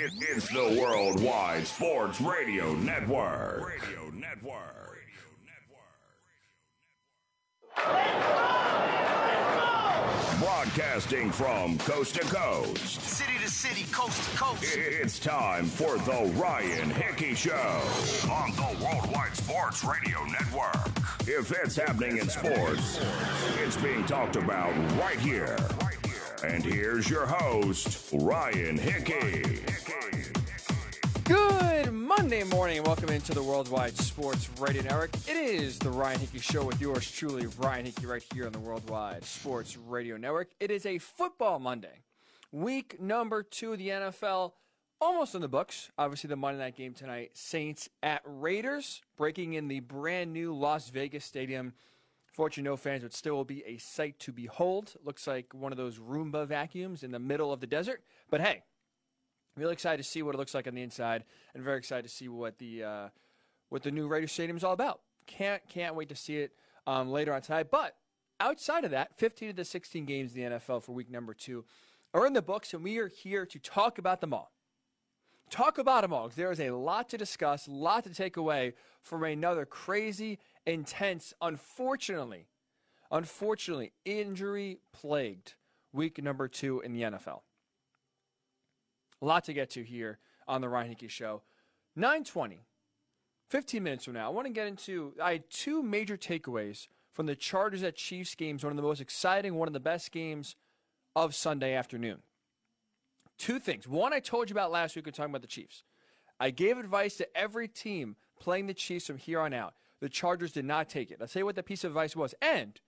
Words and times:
It, 0.00 0.12
it's 0.20 0.48
the 0.50 0.80
Worldwide 0.80 1.66
Sports 1.66 2.20
Radio 2.20 2.72
Network. 2.74 3.66
Radio 3.66 4.10
Network. 4.14 5.02
Broadcasting 10.38 11.32
from 11.32 11.78
coast 11.78 12.14
to 12.14 12.20
coast. 12.20 13.00
City 13.00 13.32
to 13.42 13.50
city, 13.50 13.86
coast 13.90 14.30
to 14.30 14.36
coast. 14.36 14.62
It's 14.76 15.18
time 15.18 15.64
for 15.64 15.98
the 15.98 16.32
Ryan 16.36 16.90
Hickey 16.90 17.34
Show 17.34 17.82
on 18.30 18.52
the 18.52 18.84
Worldwide 18.84 19.34
Sports 19.36 19.82
Radio 19.82 20.24
Network. 20.26 20.86
If 21.26 21.50
it's 21.50 21.74
happening 21.74 22.18
in 22.18 22.28
sports, 22.28 23.00
it's 23.64 23.76
being 23.78 24.04
talked 24.06 24.36
about 24.36 24.72
right 25.00 25.18
here. 25.18 25.58
And 26.44 26.64
here's 26.64 27.10
your 27.10 27.26
host, 27.26 28.10
Ryan 28.12 28.78
Hickey. 28.78 29.60
Good 31.24 31.92
Monday 31.92 32.44
morning 32.44 32.78
and 32.78 32.86
welcome 32.86 33.08
into 33.08 33.34
the 33.34 33.42
Worldwide 33.42 33.96
Sports 33.96 34.48
Radio 34.60 34.82
Network. 34.82 35.10
It 35.26 35.36
is 35.36 35.80
the 35.80 35.90
Ryan 35.90 36.20
Hickey 36.20 36.38
Show 36.38 36.64
with 36.64 36.80
yours 36.80 37.10
truly, 37.10 37.46
Ryan 37.58 37.86
Hickey, 37.86 38.06
right 38.06 38.24
here 38.32 38.46
on 38.46 38.52
the 38.52 38.60
Worldwide 38.60 39.24
Sports 39.24 39.76
Radio 39.76 40.16
Network. 40.16 40.50
It 40.60 40.70
is 40.70 40.86
a 40.86 40.98
football 40.98 41.58
Monday, 41.58 42.02
week 42.52 43.00
number 43.00 43.42
two 43.42 43.72
of 43.72 43.78
the 43.78 43.88
NFL, 43.88 44.52
almost 45.00 45.34
in 45.34 45.40
the 45.40 45.48
books. 45.48 45.90
Obviously, 45.98 46.28
the 46.28 46.36
Monday 46.36 46.60
night 46.60 46.76
game 46.76 46.94
tonight, 46.94 47.32
Saints 47.34 47.88
at 48.00 48.22
Raiders, 48.24 49.02
breaking 49.16 49.54
in 49.54 49.66
the 49.66 49.80
brand 49.80 50.32
new 50.32 50.54
Las 50.54 50.88
Vegas 50.90 51.24
Stadium. 51.24 51.72
Fortunately, 52.38 52.70
no 52.70 52.76
fans, 52.76 53.02
would 53.02 53.12
still 53.12 53.42
be 53.42 53.64
a 53.66 53.78
sight 53.78 54.18
to 54.20 54.32
behold. 54.32 54.94
Looks 55.04 55.26
like 55.26 55.52
one 55.52 55.72
of 55.72 55.76
those 55.76 55.98
Roomba 55.98 56.46
vacuums 56.46 57.02
in 57.02 57.10
the 57.10 57.18
middle 57.18 57.52
of 57.52 57.60
the 57.60 57.66
desert. 57.66 58.02
But 58.30 58.40
hey, 58.40 58.62
Really 59.58 59.72
excited 59.72 60.00
to 60.00 60.08
see 60.08 60.22
what 60.22 60.36
it 60.36 60.38
looks 60.38 60.54
like 60.54 60.68
on 60.68 60.74
the 60.76 60.82
inside, 60.82 61.24
and 61.52 61.64
very 61.64 61.78
excited 61.78 62.04
to 62.04 62.08
see 62.08 62.28
what 62.28 62.58
the 62.58 62.84
uh, 62.84 63.08
what 63.70 63.82
the 63.82 63.90
new 63.90 64.06
Raiders 64.06 64.30
Stadium 64.30 64.56
is 64.56 64.62
all 64.62 64.72
about. 64.72 65.00
Can't 65.26 65.60
can't 65.68 65.96
wait 65.96 66.08
to 66.10 66.14
see 66.14 66.36
it 66.36 66.52
um, 66.86 67.10
later 67.10 67.34
on 67.34 67.42
tonight. 67.42 67.66
But 67.68 67.96
outside 68.38 68.84
of 68.84 68.92
that, 68.92 69.18
15 69.18 69.50
of 69.50 69.56
the 69.56 69.64
16 69.64 70.04
games 70.04 70.36
in 70.36 70.44
the 70.44 70.56
NFL 70.56 70.84
for 70.84 70.92
week 70.92 71.10
number 71.10 71.34
two 71.34 71.64
are 72.14 72.24
in 72.24 72.34
the 72.34 72.42
books, 72.42 72.72
and 72.72 72.84
we 72.84 72.98
are 72.98 73.08
here 73.08 73.44
to 73.46 73.58
talk 73.58 73.98
about 73.98 74.20
them 74.20 74.32
all. 74.32 74.52
Talk 75.50 75.76
about 75.76 76.02
them 76.02 76.12
all 76.12 76.28
there 76.28 76.52
is 76.52 76.60
a 76.60 76.70
lot 76.70 77.08
to 77.08 77.18
discuss, 77.18 77.66
a 77.66 77.72
lot 77.72 78.04
to 78.04 78.14
take 78.14 78.36
away 78.36 78.74
from 79.02 79.24
another 79.24 79.66
crazy, 79.66 80.38
intense, 80.68 81.32
unfortunately, 81.40 82.46
unfortunately, 83.10 83.92
injury 84.04 84.78
plagued 84.92 85.54
week 85.92 86.22
number 86.22 86.46
two 86.46 86.80
in 86.80 86.92
the 86.92 87.02
NFL. 87.02 87.40
A 89.20 89.24
lot 89.24 89.44
to 89.44 89.52
get 89.52 89.70
to 89.70 89.82
here 89.82 90.18
on 90.46 90.60
the 90.60 90.68
Ryan 90.68 90.90
Hickey 90.90 91.08
Show. 91.08 91.42
920, 91.96 92.60
15 93.48 93.82
minutes 93.82 94.04
from 94.04 94.14
now, 94.14 94.26
I 94.26 94.28
want 94.28 94.46
to 94.46 94.52
get 94.52 94.68
into. 94.68 95.14
I 95.20 95.32
had 95.32 95.50
two 95.50 95.82
major 95.82 96.16
takeaways 96.16 96.86
from 97.12 97.26
the 97.26 97.34
Chargers 97.34 97.82
at 97.82 97.96
Chiefs 97.96 98.34
games, 98.36 98.62
one 98.62 98.70
of 98.70 98.76
the 98.76 98.82
most 98.82 99.00
exciting, 99.00 99.54
one 99.54 99.66
of 99.66 99.74
the 99.74 99.80
best 99.80 100.12
games 100.12 100.54
of 101.16 101.34
Sunday 101.34 101.74
afternoon. 101.74 102.18
Two 103.38 103.58
things. 103.58 103.88
One, 103.88 104.12
I 104.12 104.20
told 104.20 104.50
you 104.50 104.54
about 104.54 104.70
last 104.70 104.94
week 104.94 105.06
when 105.06 105.14
talking 105.14 105.30
about 105.30 105.42
the 105.42 105.48
Chiefs. 105.48 105.82
I 106.38 106.50
gave 106.50 106.78
advice 106.78 107.16
to 107.16 107.36
every 107.36 107.66
team 107.66 108.16
playing 108.38 108.66
the 108.66 108.74
Chiefs 108.74 109.06
from 109.06 109.18
here 109.18 109.40
on 109.40 109.52
out. 109.52 109.74
The 110.00 110.08
Chargers 110.08 110.52
did 110.52 110.64
not 110.64 110.88
take 110.88 111.10
it. 111.10 111.18
I'll 111.20 111.26
tell 111.26 111.40
you 111.40 111.46
what 111.46 111.56
that 111.56 111.66
piece 111.66 111.84
of 111.84 111.90
advice 111.90 112.14
was. 112.14 112.34
And 112.40 112.80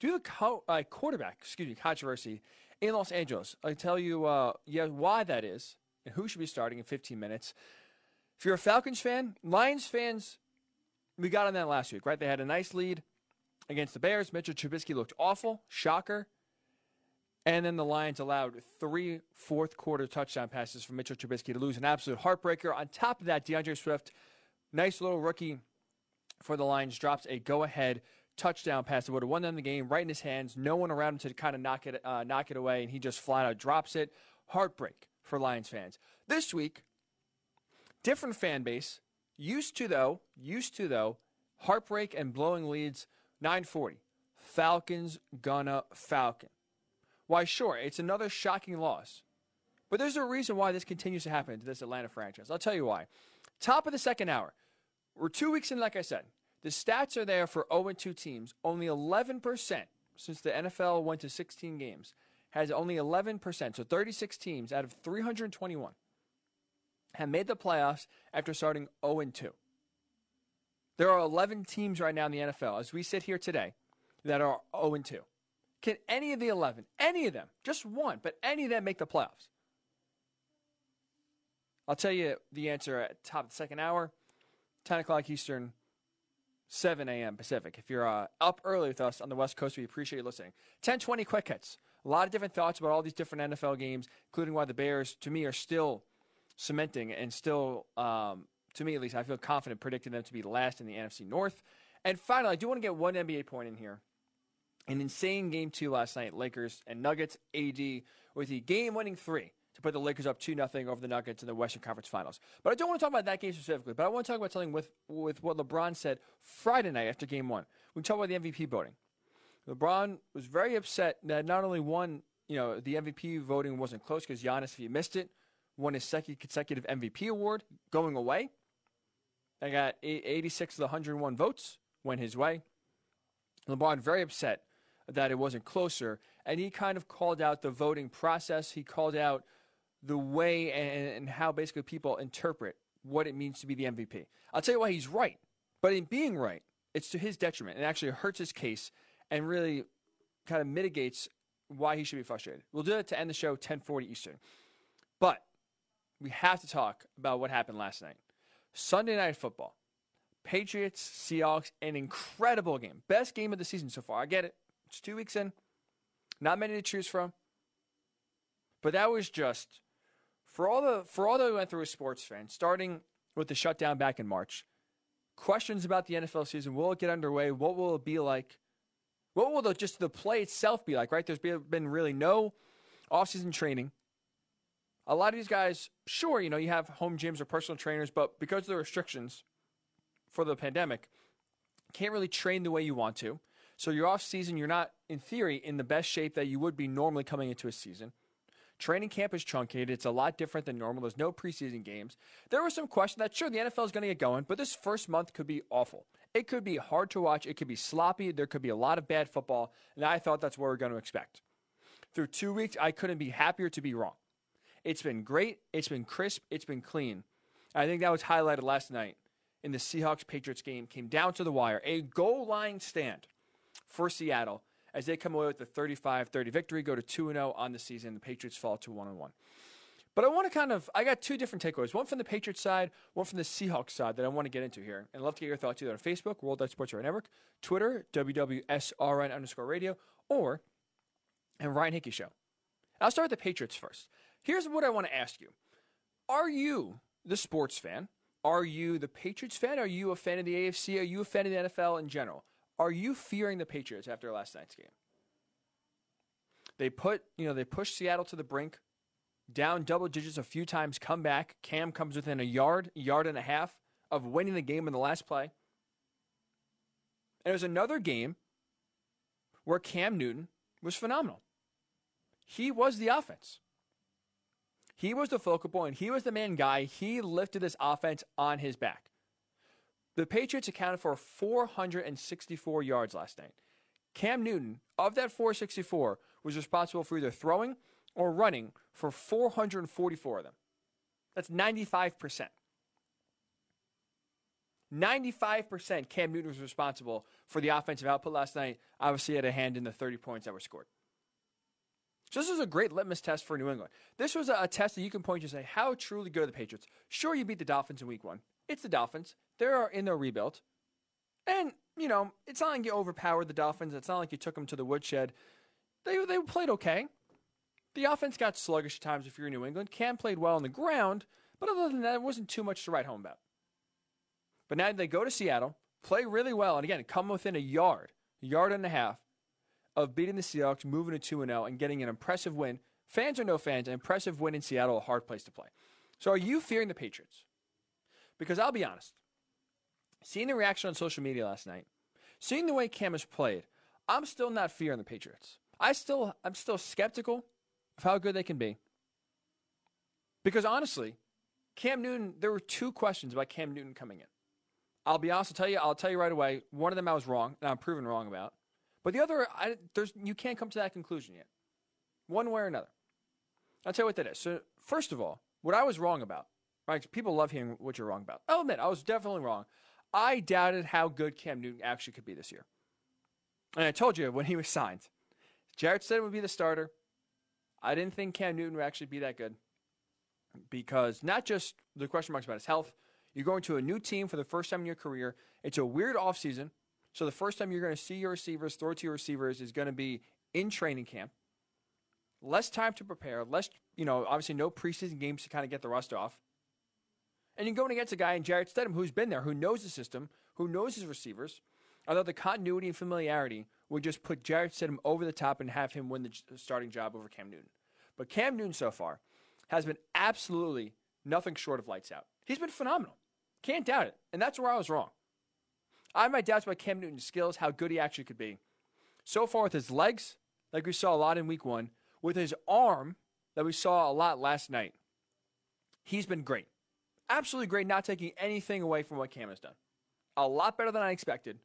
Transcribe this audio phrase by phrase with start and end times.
[0.00, 2.42] do the co- uh, quarterback, excuse me, controversy
[2.80, 3.54] in Los Angeles.
[3.62, 7.18] I tell you, uh, yeah, why that is and who should be starting in 15
[7.18, 7.54] minutes.
[8.38, 10.38] If you're a Falcons fan, Lions fans,
[11.16, 12.18] we got on that last week, right?
[12.18, 13.02] They had a nice lead
[13.68, 14.32] against the Bears.
[14.32, 16.26] Mitchell Trubisky looked awful, shocker.
[17.44, 21.76] And then the Lions allowed three fourth quarter touchdown passes for Mitchell Trubisky to lose
[21.76, 22.74] an absolute heartbreaker.
[22.74, 24.12] On top of that, DeAndre Swift,
[24.72, 25.58] nice little rookie
[26.42, 28.02] for the Lions, drops a go ahead
[28.36, 30.56] touchdown pass that would have won them the game right in his hands.
[30.56, 32.98] No one around him to kind of knock it uh, knock it away, and he
[32.98, 34.12] just flat out drops it.
[34.46, 35.98] Heartbreak for Lions fans.
[36.28, 36.82] This week,
[38.02, 39.00] different fan base.
[39.36, 41.18] Used to though, used to though,
[41.58, 43.06] heartbreak and blowing leads.
[43.40, 43.96] 940.
[44.38, 46.50] Falcons gonna Falcon.
[47.26, 49.22] Why, sure, it's another shocking loss.
[49.90, 52.50] But there's a reason why this continues to happen to this Atlanta franchise.
[52.50, 53.06] I'll tell you why.
[53.60, 54.52] Top of the second hour.
[55.16, 56.24] We're two weeks in, like I said.
[56.62, 58.54] The stats are there for 0 2 teams.
[58.64, 59.82] Only 11%
[60.16, 62.14] since the NFL went to 16 games
[62.50, 65.92] has only 11%, so 36 teams out of 321
[67.14, 69.50] have made the playoffs after starting 0 2.
[70.98, 73.74] There are 11 teams right now in the NFL, as we sit here today,
[74.24, 75.20] that are 0 2.
[75.80, 78.98] Can any of the 11, any of them, just one, but any of them make
[78.98, 79.48] the playoffs?
[81.88, 84.12] I'll tell you the answer at top of the second hour,
[84.84, 85.72] 10 o'clock Eastern,
[86.68, 87.36] 7 a.m.
[87.36, 87.76] Pacific.
[87.78, 90.52] If you're uh, up early with us on the West Coast, we appreciate you listening.
[90.80, 91.78] 1020 quick hits.
[92.04, 95.16] A lot of different thoughts about all these different NFL games, including why the Bears,
[95.20, 96.02] to me, are still
[96.56, 98.44] cementing and still, um,
[98.74, 101.26] to me at least, I feel confident predicting them to be last in the NFC
[101.26, 101.62] North.
[102.04, 104.00] And finally, I do want to get one NBA point in here.
[104.88, 107.36] An insane game two last night, Lakers and Nuggets.
[107.54, 108.02] AD
[108.34, 111.42] with the game winning three to put the Lakers up 2 0 over the Nuggets
[111.42, 112.40] in the Western Conference Finals.
[112.62, 114.38] But I don't want to talk about that game specifically, but I want to talk
[114.38, 117.64] about something with, with what LeBron said Friday night after game one.
[117.94, 118.92] We talk about the MVP voting.
[119.68, 124.22] LeBron was very upset that not only one, you know, the MVP voting wasn't close
[124.22, 125.30] because Giannis, if he missed it,
[125.76, 128.50] won his second consecutive MVP award going away.
[129.62, 132.62] I got 86 of the 101 votes went his way.
[133.68, 134.62] LeBron very upset
[135.08, 138.72] that it wasn't closer, and he kind of called out the voting process.
[138.72, 139.44] He called out
[140.02, 144.26] the way and, and how basically people interpret what it means to be the MVP.
[144.52, 145.38] I'll tell you why he's right,
[145.80, 146.62] but in being right,
[146.94, 147.76] it's to his detriment.
[147.76, 148.90] and actually hurts his case
[149.30, 149.84] and really
[150.46, 151.28] kind of mitigates
[151.68, 152.62] why he should be frustrated.
[152.72, 154.38] We'll do it to end the show 10:40 Eastern.
[155.18, 155.42] But
[156.20, 158.16] we have to talk about what happened last night.
[158.74, 159.76] Sunday night football.
[160.44, 163.02] Patriots, Seahawks, an incredible game.
[163.06, 164.20] Best game of the season so far.
[164.20, 164.54] I get it.
[164.86, 165.52] It's 2 weeks in.
[166.40, 167.32] Not many to choose from.
[168.82, 169.80] But that was just
[170.52, 173.00] for all the for all that we went through as sports fans, starting
[173.36, 174.64] with the shutdown back in March.
[175.36, 176.74] Questions about the NFL season.
[176.74, 177.50] Will it get underway?
[177.50, 178.58] What will it be like?
[179.34, 181.26] What will the, just the play itself be like, right?
[181.26, 182.52] There's been really no
[183.10, 183.92] offseason training
[185.06, 188.10] A lot of these guys, sure, you know, you have home gyms or personal trainers,
[188.10, 189.44] but because of the restrictions
[190.30, 191.08] for the pandemic,
[191.92, 193.40] can't really train the way you want to.
[193.76, 196.76] So your off season, you're not, in theory, in the best shape that you would
[196.76, 198.12] be normally coming into a season.
[198.82, 199.90] Training camp is truncated.
[199.90, 201.02] It's a lot different than normal.
[201.02, 202.16] There's no preseason games.
[202.50, 204.74] There was some question that, sure, the NFL is going to get going, but this
[204.74, 206.04] first month could be awful.
[206.34, 207.46] It could be hard to watch.
[207.46, 208.32] It could be sloppy.
[208.32, 209.72] There could be a lot of bad football.
[209.94, 211.42] And I thought that's what we're going to expect.
[212.12, 214.14] Through two weeks, I couldn't be happier to be wrong.
[214.82, 215.58] It's been great.
[215.72, 216.42] It's been crisp.
[216.50, 217.22] It's been clean.
[217.76, 219.16] I think that was highlighted last night
[219.62, 220.88] in the Seahawks Patriots game.
[220.88, 221.80] Came down to the wire.
[221.84, 223.28] A goal line stand
[223.86, 224.64] for Seattle
[224.94, 227.78] as they come away with the 35 30 victory, go to 2 0 on the
[227.78, 228.14] season.
[228.14, 229.30] The Patriots fall to 1 1.
[230.14, 232.60] But I want to kind of, I got two different takeaways one from the Patriots
[232.60, 235.06] side, one from the Seahawks side that I want to get into here.
[235.12, 237.28] And I'd love to get your thoughts either on Facebook, World Sports Radio Network,
[237.62, 239.96] Twitter, WWSRN underscore radio,
[240.28, 240.60] or
[241.58, 242.28] and Ryan Hickey Show.
[243.00, 244.08] I'll start with the Patriots first.
[244.42, 245.48] Here's what I want to ask you
[246.28, 248.08] Are you the sports fan?
[248.44, 249.78] Are you the Patriots fan?
[249.78, 250.98] Are you a fan of the AFC?
[250.98, 252.44] Are you a fan of the NFL in general?
[252.82, 254.90] Are you fearing the Patriots after last night's game?
[256.78, 258.80] They put, you know, they pushed Seattle to the brink,
[259.52, 261.54] down double digits a few times, come back.
[261.62, 263.78] Cam comes within a yard, yard and a half
[264.10, 265.52] of winning the game in the last play.
[267.44, 268.34] And it was another game
[269.62, 270.48] where Cam Newton
[270.82, 271.40] was phenomenal.
[272.44, 273.60] He was the offense.
[274.96, 275.98] He was the focal point.
[275.98, 276.82] He was the main guy.
[276.82, 279.11] He lifted this offense on his back.
[280.16, 283.52] The Patriots accounted for 464 yards last night.
[284.14, 287.76] Cam Newton, of that 464, was responsible for either throwing
[288.14, 290.52] or running for 444 of them.
[291.34, 292.48] That's 95%.
[294.94, 298.78] 95% Cam Newton was responsible for the offensive output last night.
[299.00, 300.86] Obviously, had a hand in the 30 points that were scored.
[302.30, 303.90] So this was a great litmus test for New England.
[304.18, 306.46] This was a, test that you can point to and say, how truly good are
[306.46, 306.86] the Patriots?
[307.08, 308.40] Sure, you beat the Dolphins in week one.
[308.68, 309.34] It's the Dolphins.
[309.58, 310.60] They're in their rebuild.
[311.46, 313.94] And, you know, it's not like you overpowered the Dolphins.
[313.94, 315.32] It's not like you took them to the woodshed.
[316.04, 317.06] They, they played okay.
[317.94, 319.90] The offense got sluggish at times if you're in New England.
[319.90, 321.26] Cam played well on the ground,
[321.60, 323.38] but other than that, it wasn't too much to write home about.
[324.68, 328.12] But now they go to Seattle, play really well, and again, come within a yard,
[328.42, 329.18] a yard and a half
[329.94, 332.78] of beating the Seahawks, moving to 2 0, and getting an impressive win.
[333.06, 335.68] Fans or no fans, an impressive win in Seattle, a hard place to play.
[336.18, 337.44] So are you fearing the Patriots?
[338.38, 339.12] Because I'll be honest,
[340.22, 341.86] seeing the reaction on social media last night,
[342.40, 343.64] seeing the way Cam has played,
[344.08, 345.58] I'm still not fearing the Patriots.
[345.78, 347.44] I still I'm still skeptical
[347.98, 348.78] of how good they can be.
[350.44, 351.14] Because honestly,
[351.76, 354.26] Cam Newton, there were two questions about Cam Newton coming in.
[355.04, 356.62] I'll be honest, I'll tell you, I'll tell you right away.
[356.70, 358.54] One of them I was wrong, and I'm proven wrong about.
[359.02, 361.46] But the other, I, there's you can't come to that conclusion yet,
[362.28, 362.88] one way or another.
[363.84, 364.38] I'll tell you what that is.
[364.38, 366.46] So first of all, what I was wrong about,
[366.86, 367.04] right?
[367.10, 368.42] People love hearing what you're wrong about.
[368.48, 369.64] I'll admit I was definitely wrong.
[370.12, 372.64] I doubted how good Cam Newton actually could be this year,
[373.76, 375.08] and I told you when he was signed,
[375.76, 376.90] Jarrett Stidham would be the starter.
[377.82, 379.54] I didn't think Cam Newton would actually be that good
[380.70, 382.92] because not just the question marks about his health.
[383.34, 385.36] You're going to a new team for the first time in your career.
[385.64, 386.70] It's a weird offseason.
[387.12, 389.72] So the first time you're going to see your receivers, throw to your receivers, is
[389.72, 390.22] going to be
[390.54, 391.30] in training camp.
[392.40, 395.82] Less time to prepare, less, you know, obviously no preseason games to kind of get
[395.82, 396.38] the rust off.
[397.56, 399.90] And you're going against a guy in Jarrett Stidham who's been there, who knows the
[399.90, 401.60] system, who knows his receivers.
[402.08, 405.92] Although the continuity and familiarity would just put Jarrett Stidham over the top and have
[405.92, 407.68] him win the starting job over Cam Newton.
[408.16, 409.20] But Cam Newton so far
[409.68, 410.94] has been absolutely
[411.24, 412.26] nothing short of lights out.
[412.44, 413.16] He's been phenomenal.
[413.62, 414.16] Can't doubt it.
[414.32, 415.10] And that's where I was wrong.
[416.14, 418.58] I have my doubts about Cam Newton's skills, how good he actually could be.
[419.24, 420.36] So far with his legs,
[420.72, 421.90] like we saw a lot in week one,
[422.20, 423.16] with his arm
[423.54, 424.94] that we saw a lot last night,
[426.02, 426.66] he's been great.
[427.30, 429.74] Absolutely great, not taking anything away from what Cam has done.
[430.36, 431.58] A lot better than I expected.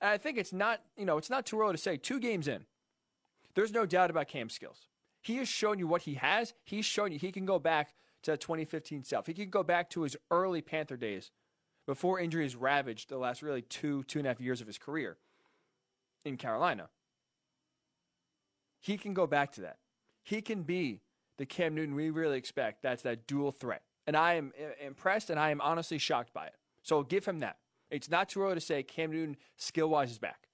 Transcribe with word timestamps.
And 0.00 0.10
I 0.10 0.18
think 0.18 0.38
it's 0.38 0.52
not, 0.52 0.80
you 0.96 1.04
know, 1.04 1.18
it's 1.18 1.30
not 1.30 1.46
too 1.46 1.60
early 1.60 1.72
to 1.72 1.78
say, 1.78 1.96
two 1.96 2.20
games 2.20 2.48
in, 2.48 2.66
there's 3.54 3.72
no 3.72 3.86
doubt 3.86 4.10
about 4.10 4.28
Cam's 4.28 4.52
skills. 4.52 4.88
He 5.22 5.36
has 5.36 5.48
shown 5.48 5.78
you 5.78 5.86
what 5.86 6.02
he 6.02 6.14
has. 6.14 6.52
He's 6.64 6.84
shown 6.84 7.12
you 7.12 7.18
he 7.18 7.32
can 7.32 7.46
go 7.46 7.58
back 7.58 7.94
to 8.24 8.36
2015 8.36 9.04
self. 9.04 9.26
He 9.26 9.34
can 9.34 9.48
go 9.48 9.62
back 9.62 9.88
to 9.90 10.02
his 10.02 10.16
early 10.30 10.60
Panther 10.60 10.96
days 10.96 11.30
before 11.86 12.20
injuries 12.20 12.56
ravaged 12.56 13.08
the 13.08 13.18
last 13.18 13.42
really 13.42 13.62
two, 13.62 14.02
two 14.04 14.18
and 14.18 14.26
a 14.26 14.30
half 14.30 14.40
years 14.40 14.60
of 14.60 14.66
his 14.66 14.78
career 14.78 15.16
in 16.24 16.36
Carolina. 16.36 16.88
He 18.80 18.98
can 18.98 19.14
go 19.14 19.26
back 19.26 19.52
to 19.52 19.62
that. 19.62 19.78
He 20.22 20.42
can 20.42 20.62
be 20.62 21.00
the 21.38 21.46
Cam 21.46 21.74
Newton 21.74 21.94
we 21.94 22.10
really 22.10 22.38
expect. 22.38 22.82
That's 22.82 23.02
that 23.02 23.26
dual 23.26 23.52
threat. 23.52 23.82
And 24.06 24.16
I 24.16 24.34
am 24.34 24.52
impressed 24.84 25.30
and 25.30 25.38
I 25.40 25.50
am 25.50 25.60
honestly 25.60 25.98
shocked 25.98 26.32
by 26.32 26.46
it. 26.46 26.54
So 26.82 27.02
give 27.02 27.24
him 27.24 27.40
that. 27.40 27.56
It's 27.90 28.10
not 28.10 28.28
too 28.28 28.42
early 28.42 28.54
to 28.54 28.60
say 28.60 28.82
Cam 28.82 29.10
Newton 29.10 29.36
skill 29.56 29.88
wise 29.88 30.10
is 30.10 30.18
back. 30.18 30.48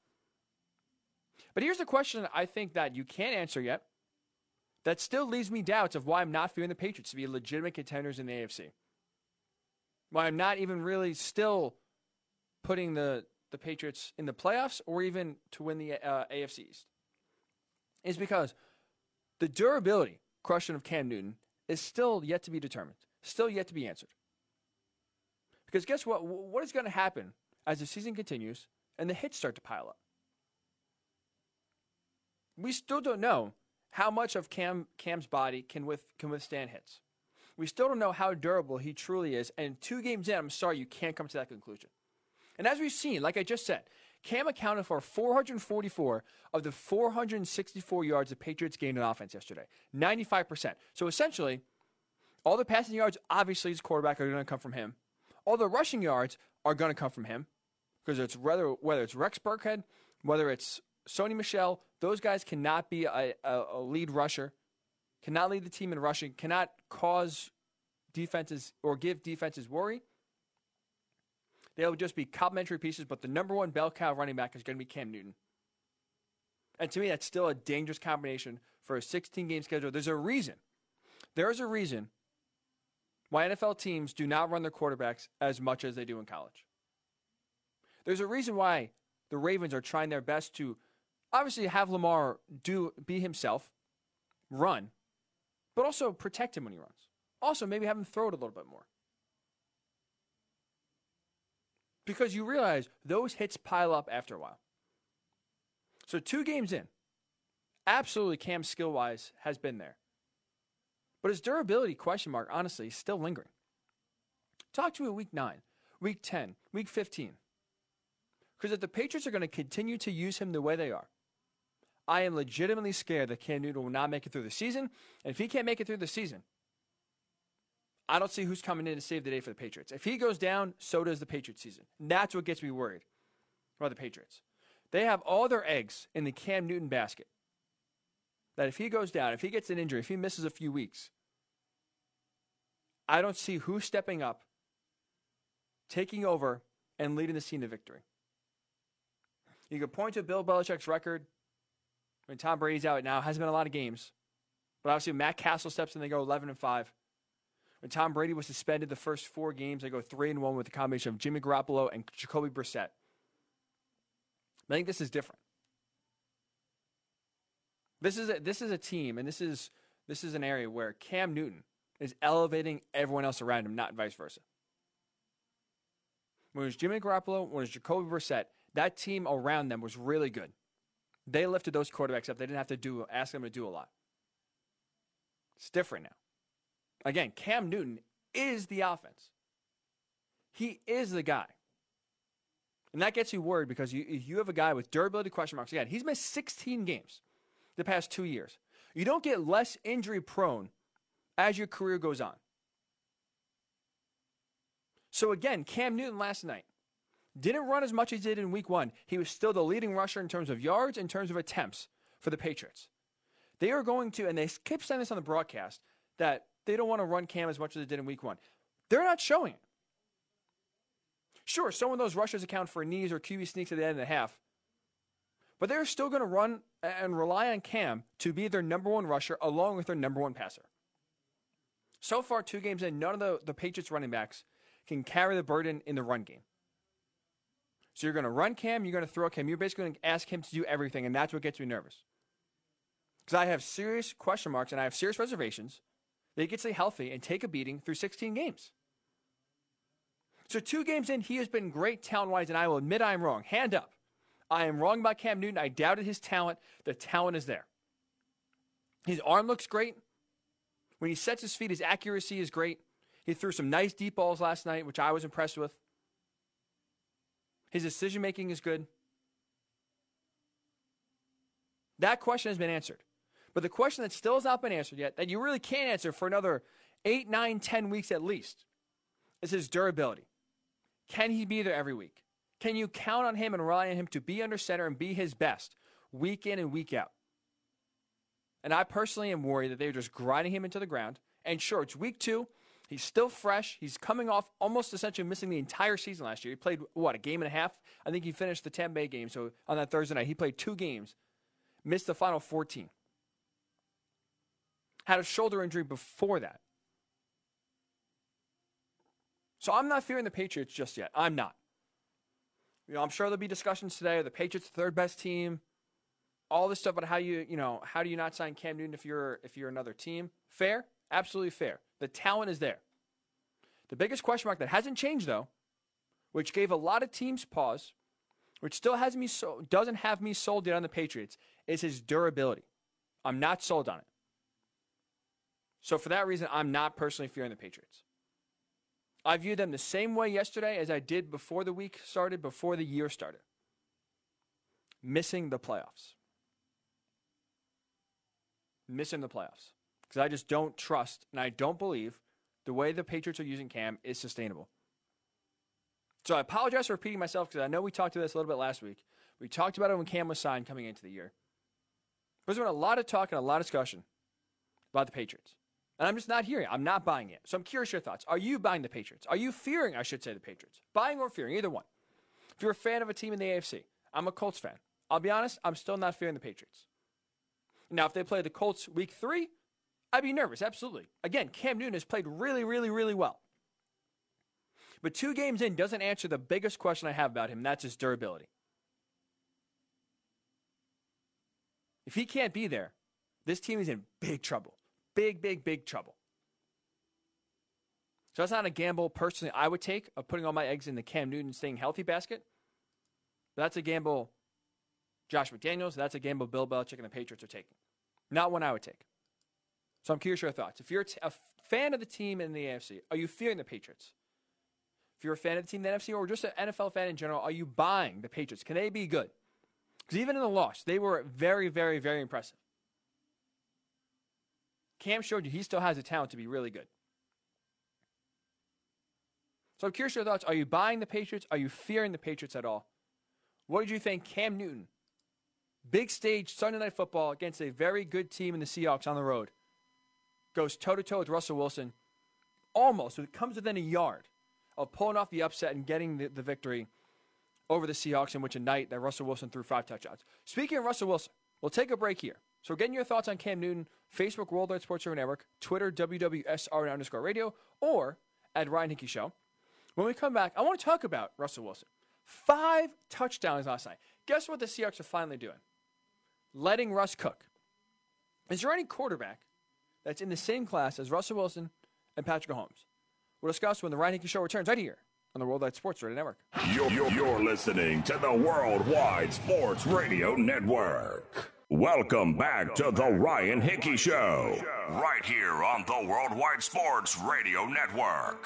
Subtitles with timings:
[1.54, 3.82] But here's the question I think that you can't answer yet.
[4.84, 7.74] That still leaves me doubts of why I'm not fearing the Patriots to be legitimate
[7.74, 8.70] contenders in the AFC
[10.10, 11.74] why I'm not even really still
[12.62, 16.86] putting the, the Patriots in the playoffs or even to win the uh, AFC East
[18.04, 18.54] is because
[19.38, 21.36] the durability question of Cam Newton
[21.68, 24.10] is still yet to be determined, still yet to be answered.
[25.66, 26.24] Because guess what?
[26.24, 27.32] What is going to happen
[27.66, 28.66] as the season continues
[28.98, 29.98] and the hits start to pile up?
[32.56, 33.52] We still don't know
[33.90, 37.00] how much of Cam Cam's body can with can withstand hits.
[37.56, 39.52] We still don't know how durable he truly is.
[39.58, 41.90] And two games in, I'm sorry, you can't come to that conclusion.
[42.56, 43.82] And as we've seen, like I just said,
[44.22, 49.64] Cam accounted for 444 of the 464 yards the Patriots gained in offense yesterday.
[49.96, 50.74] 95%.
[50.94, 51.60] So essentially,
[52.44, 54.94] all the passing yards, obviously, his quarterback are going to come from him.
[55.44, 57.46] All the rushing yards are going to come from him
[58.04, 59.84] because it's whether whether it's Rex Burkhead,
[60.22, 64.52] whether it's Sony Michel, those guys cannot be a, a, a lead rusher,
[65.22, 67.50] cannot lead the team in rushing, cannot cause
[68.12, 70.02] defenses or give defenses worry.
[71.76, 74.76] They'll just be complementary pieces, but the number one bell cow running back is going
[74.76, 75.34] to be Cam Newton.
[76.78, 79.90] And to me, that's still a dangerous combination for a 16 game schedule.
[79.90, 80.54] There's a reason.
[81.36, 82.08] There is a reason
[83.30, 86.66] why NFL teams do not run their quarterbacks as much as they do in college.
[88.04, 88.90] There's a reason why
[89.30, 90.76] the Ravens are trying their best to
[91.32, 93.70] obviously have Lamar do be himself,
[94.50, 94.90] run,
[95.76, 97.08] but also protect him when he runs.
[97.40, 98.84] Also, maybe have him throw it a little bit more.
[102.04, 104.58] Because you realize those hits pile up after a while.
[106.06, 106.88] So, two games in,
[107.86, 109.96] absolutely Cam skill wise has been there.
[111.22, 113.48] But his durability question mark, honestly, is still lingering.
[114.72, 115.62] Talk to me week 9,
[116.00, 117.32] week 10, week 15.
[118.56, 121.08] Because if the Patriots are going to continue to use him the way they are,
[122.06, 124.90] I am legitimately scared that Cam Newton will not make it through the season.
[125.24, 126.42] And if he can't make it through the season,
[128.08, 129.92] I don't see who's coming in to save the day for the Patriots.
[129.92, 131.84] If he goes down, so does the Patriots season.
[132.00, 133.02] And that's what gets me worried
[133.78, 134.42] about the Patriots.
[134.90, 137.28] They have all their eggs in the Cam Newton basket.
[138.60, 140.70] That if he goes down, if he gets an injury, if he misses a few
[140.70, 141.08] weeks,
[143.08, 144.42] I don't see who's stepping up,
[145.88, 146.60] taking over,
[146.98, 148.00] and leading the team to victory.
[149.70, 151.24] You could point to Bill Belichick's record
[152.26, 153.22] when Tom Brady's out now.
[153.22, 154.12] Hasn't been a lot of games,
[154.84, 156.02] but obviously Matt Cassel steps in.
[156.02, 156.92] They go 11 and five.
[157.80, 160.68] When Tom Brady was suspended the first four games, they go three and one with
[160.68, 162.88] a combination of Jimmy Garoppolo and Jacoby Brissett.
[164.68, 165.39] I think this is different.
[168.00, 169.70] This is a, this is a team, and this is
[170.08, 171.62] this is an area where Cam Newton
[172.00, 174.40] is elevating everyone else around him, not vice versa.
[176.52, 179.96] When it was Jimmy Garoppolo, when it was Jacoby Brissett, that team around them was
[179.96, 180.52] really good.
[181.26, 182.38] They lifted those quarterbacks up.
[182.38, 183.88] They didn't have to do ask them to do a lot.
[185.58, 187.08] It's different now.
[187.08, 188.00] Again, Cam Newton
[188.34, 189.30] is the offense.
[190.52, 191.46] He is the guy.
[192.92, 195.70] And that gets you worried because you, you have a guy with durability question marks.
[195.70, 197.20] Again, he's missed 16 games
[197.80, 198.58] the past two years.
[198.94, 200.70] You don't get less injury prone
[201.38, 202.34] as your career goes on.
[205.10, 206.64] So again, Cam Newton last night,
[207.38, 208.92] didn't run as much as he did in week one.
[209.06, 211.88] He was still the leading rusher in terms of yards, in terms of attempts
[212.20, 212.88] for the Patriots.
[213.60, 215.80] They are going to, and they keep saying this on the broadcast,
[216.18, 218.36] that they don't want to run Cam as much as they did in week one.
[218.88, 219.60] They're not showing it.
[221.44, 223.96] Sure, some of those rushes account for knees or QB sneaks at the end of
[223.96, 224.36] the half.
[225.58, 229.06] But they're still going to run and rely on Cam to be their number one
[229.06, 230.62] rusher along with their number one passer.
[232.00, 234.44] So far, two games in, none of the, the Patriots running backs
[234.88, 236.40] can carry the burden in the run game.
[237.94, 239.48] So you're going to run Cam, you're going to throw Cam.
[239.48, 241.96] You're basically going to ask him to do everything, and that's what gets me nervous.
[243.26, 245.80] Because I have serious question marks and I have serious reservations
[246.34, 248.72] that he gets stay healthy and take a beating through 16 games.
[250.48, 253.22] So two games in, he has been great talent-wise, and I will admit I am
[253.22, 253.44] wrong.
[253.44, 253.92] Hand up.
[254.50, 255.58] I am wrong about Cam Newton.
[255.58, 256.58] I doubted his talent.
[256.84, 257.66] The talent is there.
[259.06, 259.96] His arm looks great.
[260.98, 262.80] When he sets his feet, his accuracy is great.
[263.24, 265.72] He threw some nice deep balls last night, which I was impressed with.
[267.70, 268.86] His decision making is good.
[272.00, 273.04] That question has been answered.
[273.54, 276.12] But the question that still has not been answered yet, that you really can't answer
[276.12, 276.62] for another
[277.04, 278.64] eight, nine, ten weeks at least,
[279.42, 280.26] is his durability.
[281.08, 282.22] Can he be there every week?
[282.60, 285.14] Can you count on him and rely on him to be under center and be
[285.14, 285.76] his best
[286.12, 287.10] week in and week out?
[288.62, 291.18] And I personally am worried that they're just grinding him into the ground.
[291.44, 292.46] And sure, it's week two.
[292.88, 293.78] He's still fresh.
[293.80, 296.52] He's coming off almost essentially missing the entire season last year.
[296.52, 297.80] He played, what, a game and a half?
[298.04, 299.28] I think he finished the Tampa Bay game.
[299.28, 301.14] So on that Thursday night, he played two games,
[301.84, 302.90] missed the final 14.
[305.06, 306.60] Had a shoulder injury before that.
[309.60, 311.10] So I'm not fearing the Patriots just yet.
[311.14, 311.54] I'm not.
[312.90, 314.18] You know, I'm sure there'll be discussions today.
[314.18, 315.60] Are the Patriots the third best team?
[316.50, 318.92] All this stuff about how you, you know, how do you not sign Cam Newton
[318.92, 320.30] if you're if you're another team?
[320.48, 321.80] Fair, Absolutely fair.
[321.98, 322.78] The talent is there.
[323.88, 325.48] The biggest question mark that hasn't changed, though,
[326.32, 327.92] which gave a lot of teams pause,
[328.60, 332.00] which still has me so, doesn't have me sold yet on the Patriots, is his
[332.00, 332.62] durability.
[333.24, 334.04] I'm not sold on it.
[335.80, 338.02] So for that reason, I'm not personally fearing the Patriots.
[339.24, 342.76] I view them the same way yesterday as I did before the week started, before
[342.76, 343.40] the year started.
[345.02, 346.14] Missing the playoffs.
[348.88, 349.72] Missing the playoffs.
[350.02, 352.18] Because I just don't trust and I don't believe
[352.66, 354.68] the way the Patriots are using Cam is sustainable.
[356.24, 358.50] So I apologize for repeating myself because I know we talked about this a little
[358.50, 359.04] bit last week.
[359.40, 361.32] We talked about it when Cam was signed coming into the year.
[362.46, 364.02] There's been a lot of talk and a lot of discussion
[364.92, 365.54] about the Patriots.
[366.00, 366.72] And I'm just not hearing it.
[366.72, 367.40] I'm not buying it.
[367.44, 368.24] So I'm curious your thoughts.
[368.26, 369.26] Are you buying the Patriots?
[369.28, 370.80] Are you fearing, I should say, the Patriots?
[370.94, 371.84] Buying or fearing, either one.
[372.56, 374.78] If you're a fan of a team in the AFC, I'm a Colts fan.
[375.10, 376.86] I'll be honest, I'm still not fearing the Patriots.
[377.90, 379.48] Now, if they play the Colts week three,
[380.10, 381.10] I'd be nervous, absolutely.
[381.22, 383.40] Again, Cam Newton has played really, really, really well.
[385.02, 387.82] But two games in doesn't answer the biggest question I have about him, and that's
[387.82, 388.48] his durability.
[392.06, 392.94] If he can't be there,
[393.44, 394.74] this team is in big trouble.
[395.14, 396.14] Big, big, big trouble.
[398.36, 400.94] So that's not a gamble personally I would take of putting all my eggs in
[400.94, 402.44] the Cam Newton staying healthy basket.
[403.56, 404.30] But that's a gamble
[405.28, 407.76] Josh McDaniels, that's a gamble Bill Belichick and the Patriots are taking.
[408.30, 409.06] Not one I would take.
[410.02, 410.80] So I'm curious your thoughts.
[410.80, 411.32] If you're a
[411.68, 414.12] fan of the team in the AFC, are you fearing the Patriots?
[415.18, 417.08] If you're a fan of the team in the NFC or just an NFL fan
[417.08, 418.64] in general, are you buying the Patriots?
[418.64, 419.30] Can they be good?
[419.98, 422.56] Because even in the loss, they were very, very, very impressive.
[425.00, 426.86] Cam showed you he still has the talent to be really good.
[429.80, 430.44] So I'm curious your thoughts.
[430.44, 431.46] Are you buying the Patriots?
[431.50, 432.86] Are you fearing the Patriots at all?
[433.66, 434.86] What did you think Cam Newton?
[435.90, 439.22] Big stage Sunday night football against a very good team in the Seahawks on the
[439.22, 439.50] road
[440.54, 441.92] goes toe to toe with Russell Wilson,
[442.74, 444.28] almost, it comes within a yard
[444.76, 446.86] of pulling off the upset and getting the, the victory
[447.68, 450.20] over the Seahawks, in which a night that Russell Wilson threw five touchdowns.
[450.44, 451.32] Speaking of Russell Wilson,
[451.62, 452.38] we'll take a break here.
[452.62, 456.92] So, getting your thoughts on Cam Newton, Facebook World Worldwide Sports Radio Network, Twitter WWSR
[456.92, 458.18] underscore radio, or
[458.54, 459.32] at Ryan Hickey Show.
[459.94, 461.88] When we come back, I want to talk about Russell Wilson.
[462.24, 463.96] Five touchdowns last night.
[464.26, 465.56] Guess what the Seahawks are finally doing?
[466.54, 467.44] Letting Russ cook.
[468.50, 469.40] Is there any quarterback
[470.04, 471.70] that's in the same class as Russell Wilson
[472.16, 472.84] and Patrick Mahomes.
[473.40, 474.98] We'll discuss when the Ryan Hickey Show returns right here
[475.34, 476.38] on the Worldwide Sports Radio Network.
[476.74, 481.52] You're, you're, you're listening to the Worldwide Sports Radio Network.
[481.72, 488.44] Welcome back to the Ryan Hickey Show, right here on the Worldwide Sports Radio Network.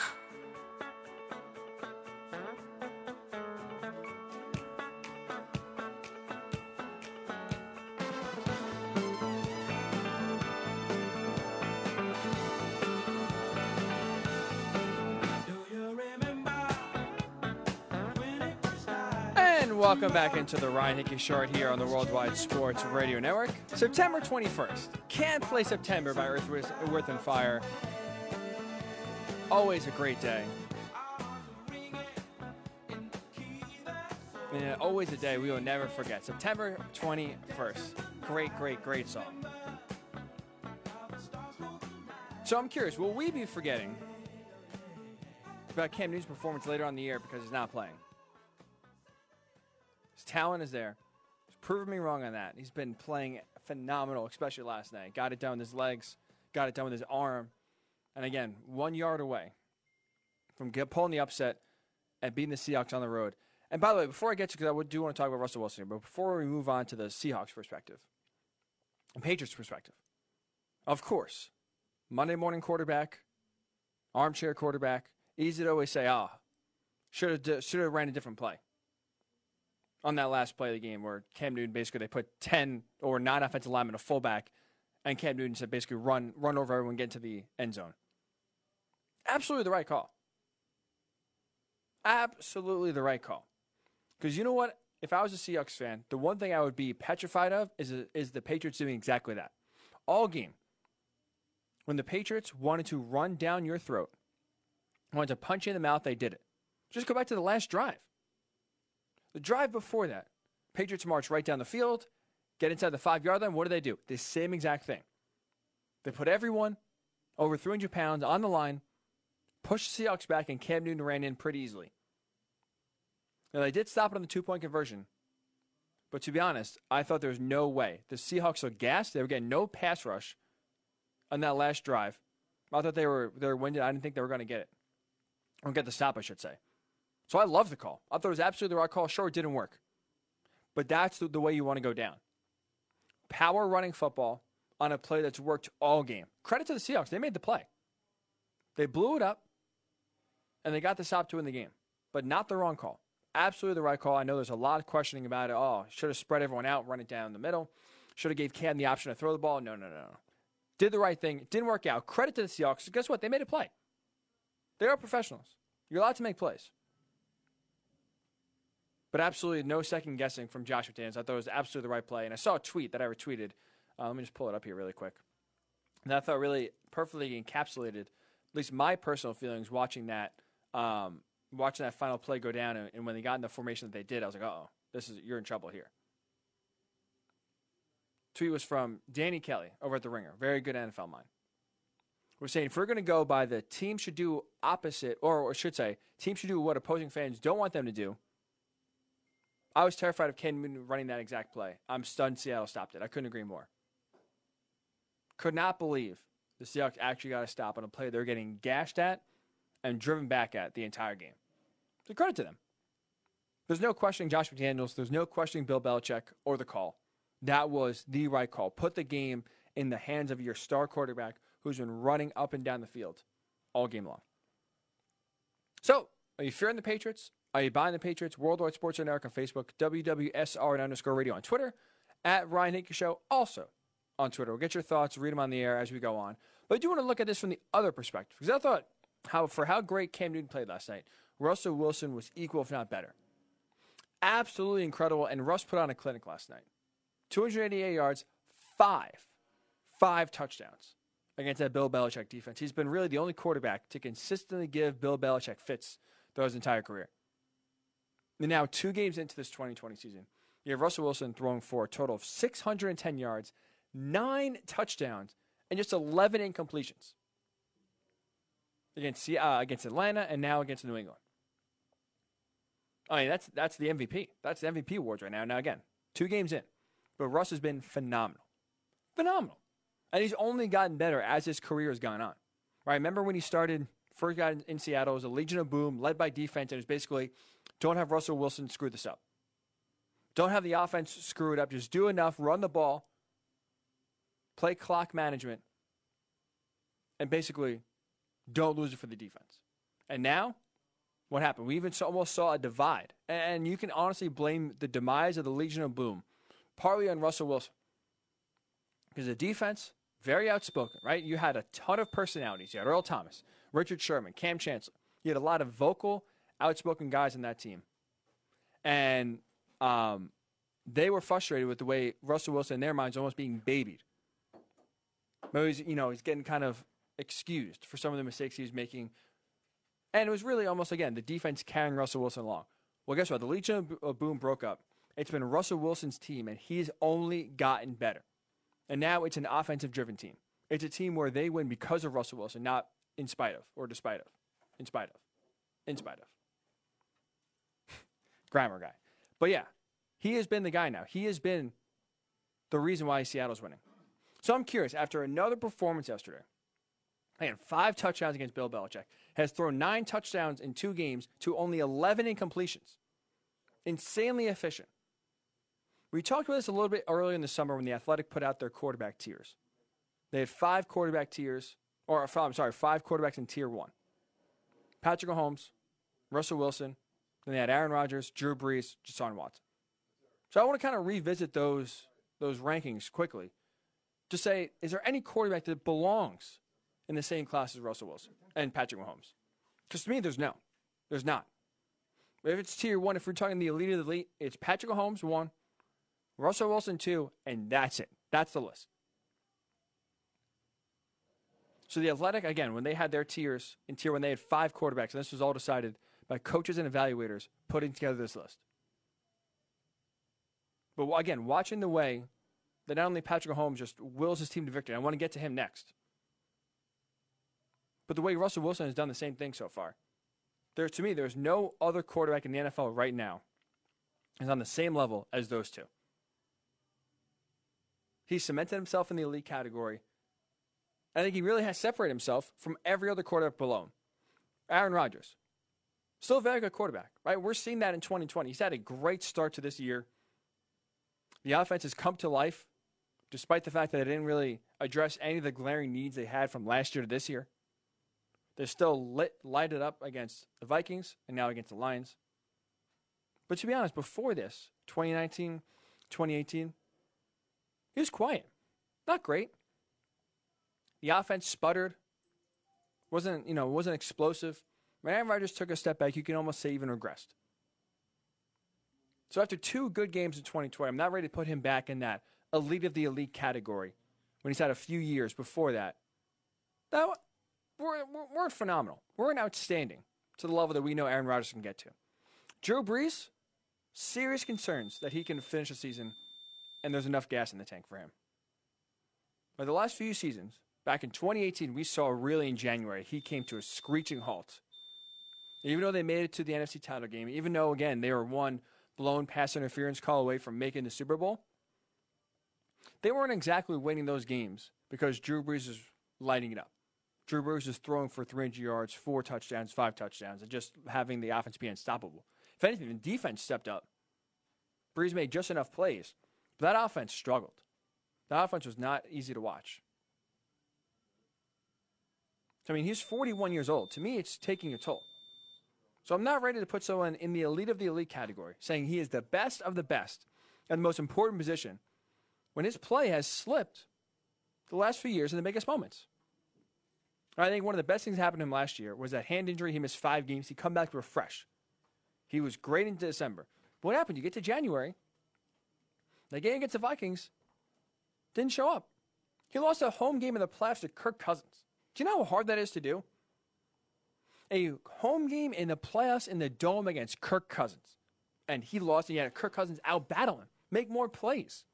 [19.94, 23.50] Welcome back into the Ryan Hickey Short here on the Worldwide Sports Radio Network.
[23.68, 24.88] September 21st.
[25.09, 27.62] Can't play September by Earth, Earth and Fire.
[29.52, 30.42] Always a great day.
[34.52, 36.24] And always a day we will never forget.
[36.24, 37.92] September 21st.
[38.22, 39.46] Great, great, great song.
[42.44, 43.94] So I'm curious, will we be forgetting
[45.70, 47.94] about Cam Newton's performance later on the year because he's not playing?
[50.35, 50.97] Talent is there.
[51.47, 52.55] He's proven me wrong on that.
[52.59, 55.14] He's been playing phenomenal, especially last night.
[55.14, 56.16] Got it done with his legs,
[56.53, 57.51] got it done with his arm.
[58.16, 59.53] And again, one yard away
[60.57, 61.59] from get, pulling the upset
[62.20, 63.35] and beating the Seahawks on the road.
[63.70, 65.38] And by the way, before I get to, because I do want to talk about
[65.38, 68.01] Russell Wilson but before we move on to the Seahawks perspective
[69.14, 69.94] and Patriots perspective,
[70.85, 71.51] of course,
[72.11, 73.20] Monday morning quarterback,
[74.16, 76.31] armchair quarterback, easy to always say, ah,
[77.12, 78.59] should have should have ran a different play
[80.05, 83.19] on that last play of the game where Cam Newton basically they put 10 or
[83.19, 84.51] nine offensive linemen, a fullback,
[85.05, 87.95] and Cam Newton said basically run run over everyone, get into the end zone.
[89.27, 90.14] Absolutely the right call.
[92.05, 93.47] Absolutely the right call.
[94.19, 94.79] Because you know what?
[95.01, 97.93] If I was a Seahawks fan, the one thing I would be petrified of is,
[98.14, 99.53] is the Patriots doing exactly that.
[100.07, 100.55] All game.
[101.85, 104.11] When the Patriots wanted to run down your throat,
[105.12, 106.40] wanted to punch you in the mouth, they did it.
[106.90, 107.99] Just go back to the last drive.
[109.35, 110.29] The drive before that,
[110.75, 112.07] Patriots march right down the field,
[112.61, 113.53] get inside the five yard line.
[113.53, 113.99] What do they do?
[114.09, 115.03] The same exact thing.
[116.05, 116.77] They put everyone
[117.37, 118.81] over 300 pounds on the line,
[119.62, 121.92] push the Seahawks back, and Cam Newton ran in pretty easily.
[123.53, 125.07] Now, they did stop it on the two point conversion.
[126.12, 128.01] But to be honest, I thought there was no way.
[128.09, 129.14] The Seahawks were gassed.
[129.14, 130.37] They were getting no pass rush
[131.31, 132.20] on that last drive.
[132.73, 133.83] I thought they were they were winded.
[133.83, 134.68] I didn't think they were going to get it
[135.64, 136.55] or get the stop, I should say.
[137.29, 138.03] So I love the call.
[138.11, 139.07] I thought it was absolutely the right call.
[139.07, 139.79] Sure, it didn't work,
[140.75, 142.15] but that's the, the way you want to go down.
[143.29, 144.43] Power running football
[144.81, 146.27] on a play that's worked all game.
[146.43, 147.65] Credit to the Seahawks; they made the play.
[148.77, 149.43] They blew it up,
[150.65, 151.71] and they got the stop to win the game,
[152.13, 153.01] but not the wrong call.
[153.35, 154.17] Absolutely the right call.
[154.17, 155.55] I know there's a lot of questioning about it.
[155.55, 157.71] Oh, should have spread everyone out, run it down the middle.
[158.15, 159.61] Should have gave Cam the option to throw the ball.
[159.61, 160.19] No, no, no, no.
[160.79, 161.39] Did the right thing.
[161.39, 162.07] It didn't work out.
[162.07, 162.91] Credit to the Seahawks.
[162.91, 163.21] Guess what?
[163.21, 163.71] They made a play.
[164.79, 165.47] They are professionals.
[165.91, 166.71] You're allowed to make plays.
[169.14, 171.16] But absolutely no second guessing from Josh McDaniels.
[171.16, 172.24] I thought it was absolutely the right play.
[172.24, 173.53] And I saw a tweet that I retweeted.
[173.96, 175.12] Uh, let me just pull it up here really quick.
[176.03, 178.07] And I thought really perfectly encapsulated at
[178.55, 180.33] least my personal feelings watching that
[180.74, 181.20] um,
[181.53, 182.77] watching that final play go down.
[182.77, 184.68] And, and when they got in the formation that they did, I was like, oh,
[184.92, 185.90] this is you're in trouble here.
[188.35, 190.33] Tweet was from Danny Kelly over at the Ringer.
[190.40, 191.27] Very good NFL mind.
[192.40, 195.55] We're saying if we're going to go by the team should do opposite, or, or
[195.55, 198.16] should say, team should do what opposing fans don't want them to do.
[199.77, 201.77] I was terrified of Cam Newton running that exact play.
[201.89, 203.03] I'm stunned Seattle stopped it.
[203.03, 203.69] I couldn't agree more.
[205.37, 206.19] Could not believe
[206.61, 209.23] the Seahawks actually got a stop on a play they're getting gashed at
[209.83, 211.35] and driven back at the entire game.
[212.07, 212.57] So credit to them.
[213.67, 214.95] There's no questioning Josh McDaniels.
[214.95, 216.99] There's no questioning Bill Belichick or the call.
[217.43, 218.71] That was the right call.
[218.71, 222.63] Put the game in the hands of your star quarterback who's been running up and
[222.63, 223.23] down the field
[223.73, 224.21] all game long.
[225.83, 226.09] So,
[226.39, 227.31] are you fearing the Patriots?
[227.55, 228.37] Are you buying the Patriots?
[228.37, 231.73] Worldwide Sports Network on Facebook, WWSRN underscore radio on Twitter,
[232.25, 233.69] at Ryan Hickey Show, also
[234.19, 234.51] on Twitter.
[234.51, 236.37] We'll get your thoughts, read them on the air as we go on.
[236.69, 238.87] But I do want to look at this from the other perspective because I thought
[239.29, 241.05] how for how great Cam Newton played last night,
[241.38, 243.14] Russell Wilson was equal, if not better.
[244.21, 246.64] Absolutely incredible, and Russ put on a clinic last night.
[247.31, 248.25] 288 yards,
[248.77, 249.29] five,
[250.01, 250.97] five touchdowns
[251.38, 252.59] against that Bill Belichick defense.
[252.59, 255.99] He's been really the only quarterback to consistently give Bill Belichick fits
[256.35, 257.11] throughout his entire career.
[258.48, 260.26] Now, two games into this 2020 season,
[260.64, 263.52] you have Russell Wilson throwing for a total of 610 yards,
[263.92, 265.37] nine touchdowns,
[265.70, 267.14] and just 11 incompletions
[268.96, 271.18] against uh, against Atlanta and now against New England.
[273.11, 274.28] I mean, that's that's the MVP.
[274.42, 275.44] That's the MVP awards right now.
[275.44, 275.78] Now again,
[276.14, 276.62] two games in,
[277.18, 278.44] but Russ has been phenomenal,
[279.16, 279.59] phenomenal,
[280.12, 282.35] and he's only gotten better as his career has gone on.
[282.87, 282.94] Right?
[282.94, 286.30] Remember when he started first got in Seattle was a Legion of Boom, led by
[286.30, 287.30] defense, and was basically
[287.81, 289.21] don't have Russell Wilson screw this up.
[290.35, 291.71] Don't have the offense screw it up.
[291.71, 293.07] Just do enough, run the ball,
[294.57, 295.61] play clock management,
[297.21, 297.81] and basically
[298.53, 299.59] don't lose it for the defense.
[300.09, 300.57] And now,
[301.29, 301.67] what happened?
[301.67, 303.13] We even saw, almost saw a divide.
[303.29, 306.23] And you can honestly blame the demise of the Legion of Boom
[306.77, 307.73] partly on Russell Wilson.
[309.09, 311.23] Because the defense, very outspoken, right?
[311.23, 312.75] You had a ton of personalities.
[312.75, 314.95] You had Earl Thomas, Richard Sherman, Kam Chancellor.
[315.23, 316.25] You had a lot of vocal,
[316.61, 317.83] outspoken guys in that team.
[318.85, 319.38] And
[319.81, 320.31] um,
[320.87, 324.03] they were frustrated with the way Russell Wilson, in their minds, almost being babied.
[325.53, 326.85] Maybe he's, you know, he's getting kind of
[327.19, 329.11] excused for some of the mistakes he was making.
[330.12, 332.64] And it was really almost, again, the defense carrying Russell Wilson along.
[333.07, 333.40] Well, guess what?
[333.40, 334.81] The Legion of Boom broke up.
[335.17, 338.23] It's been Russell Wilson's team, and he's only gotten better.
[338.88, 340.37] And now it's an offensive driven team.
[340.71, 342.87] It's a team where they win because of Russell Wilson, not
[343.17, 344.27] in spite of or despite of.
[344.79, 345.17] In spite of.
[345.87, 346.34] In spite of.
[348.55, 348.93] Grammar guy.
[349.40, 349.64] But yeah,
[350.21, 351.05] he has been the guy now.
[351.09, 351.73] He has been
[352.71, 353.81] the reason why Seattle's winning.
[354.43, 356.45] So I'm curious, after another performance yesterday,
[357.40, 359.05] Man, five touchdowns against Bill Belichick.
[359.35, 362.97] Has thrown nine touchdowns in two games to only 11 incompletions.
[363.85, 364.88] Insanely efficient.
[366.12, 368.45] We talked about this a little bit earlier in the summer when the Athletic put
[368.45, 369.57] out their quarterback tiers.
[370.31, 373.90] They had five quarterback tiers, or I'm sorry, five quarterbacks in tier one.
[375.03, 375.71] Patrick Mahomes,
[376.31, 376.97] Russell Wilson,
[377.44, 379.62] then they had Aaron Rodgers, Drew Brees, Deshaun Watson.
[380.50, 382.07] So I want to kind of revisit those
[382.40, 383.50] those rankings quickly.
[384.30, 386.59] To say, is there any quarterback that belongs
[387.09, 389.35] in the same class as Russell Wilson and Patrick Mahomes?
[389.88, 390.54] Because to me, there's no.
[391.11, 391.46] There's not.
[392.44, 395.22] If it's tier one, if we're talking the elite of the elite, it's Patrick Mahomes,
[395.22, 395.50] one,
[396.37, 398.09] Russell Wilson, two, and that's it.
[398.30, 398.88] That's the list.
[401.88, 404.74] So the Athletic, again, when they had their tiers in tier one, they had five
[404.74, 405.94] quarterbacks, and this was all decided
[406.29, 408.59] by coaches and evaluators putting together this list.
[410.97, 412.25] But again, watching the way
[412.87, 415.33] that not only Patrick Mahomes just wills his team to victory, I want to get
[415.33, 415.93] to him next.
[418.07, 419.97] But the way Russell Wilson has done the same thing so far.
[420.77, 423.43] There, to me, there's no other quarterback in the NFL right now
[424.41, 425.85] is on the same level as those two.
[428.27, 430.01] He's cemented himself in the elite category.
[431.15, 433.93] I think he really has separated himself from every other quarterback below him.
[434.69, 435.37] Aaron Rodgers,
[436.25, 437.41] still a very good quarterback, right?
[437.41, 438.49] We're seeing that in 2020.
[438.49, 440.07] He's had a great start to this year.
[441.45, 442.67] The offense has come to life,
[443.31, 446.51] despite the fact that they didn't really address any of the glaring needs they had
[446.51, 447.47] from last year to this year.
[448.57, 452.17] They're still lit, lighted up against the Vikings and now against the Lions.
[453.49, 455.61] But to be honest, before this, 2019,
[456.09, 456.73] 2018,
[457.95, 458.47] he was quiet.
[459.07, 459.51] Not great.
[461.03, 461.95] The offense sputtered.
[463.11, 464.63] Wasn't, you know, wasn't explosive.
[465.05, 467.27] When Aaron Rodgers took a step back, you can almost say even regressed.
[469.29, 471.99] So after two good games in 2020, I'm not ready to put him back in
[471.99, 472.23] that
[472.55, 473.93] elite of the elite category
[474.40, 475.97] when he's had a few years before that.
[476.90, 477.07] That
[477.79, 478.03] we're,
[478.35, 479.03] we're, phenomenal.
[479.19, 480.05] We're an outstanding
[480.38, 481.90] to the level that we know Aaron Rodgers can get to.
[482.62, 483.29] Drew Brees,
[483.93, 486.14] serious concerns that he can finish the season
[486.83, 488.11] and there's enough gas in the tank for him.
[489.59, 493.45] But the last few seasons, back in 2018, we saw really in January, he came
[493.45, 494.61] to a screeching halt.
[495.64, 498.24] Even though they made it to the NFC title game, even though, again, they were
[498.24, 498.61] one
[498.96, 501.40] blown pass interference call away from making the Super Bowl,
[503.03, 505.81] they weren't exactly winning those games because Drew Brees was
[506.20, 506.70] lighting it up.
[507.27, 511.31] Drew Brees is throwing for 300 yards, four touchdowns, five touchdowns, and just having the
[511.31, 512.24] offense be unstoppable.
[512.57, 513.88] If anything, the defense stepped up.
[514.94, 516.12] Brees made just enough plays,
[516.59, 517.55] but that offense struggled.
[518.29, 519.81] That offense was not easy to watch.
[522.68, 523.90] I mean, he's 41 years old.
[523.92, 525.03] To me, it's taking a toll.
[526.05, 528.87] So I'm not ready to put someone in the elite of the elite category, saying
[528.87, 530.27] he is the best of the best
[530.69, 531.79] and the most important position
[532.53, 533.87] when his play has slipped
[534.71, 536.07] the last few years in the biggest moments.
[537.37, 539.25] I think one of the best things that happened to him last year was that
[539.25, 539.73] hand injury.
[539.73, 540.49] He missed five games.
[540.49, 541.47] He come back refreshed.
[542.27, 543.47] He was great into December.
[543.81, 544.19] But what happened?
[544.19, 544.95] You get to January,
[546.31, 547.31] the game against the Vikings
[548.35, 548.88] didn't show up.
[549.51, 551.64] He lost a home game in the playoffs to Kirk Cousins.
[551.95, 553.05] Do you know how hard that is to do?
[554.55, 557.97] A home game in the playoffs in the dome against Kirk Cousins.
[558.47, 561.64] And he lost, and he had Kirk Cousins out battle him, make more plays.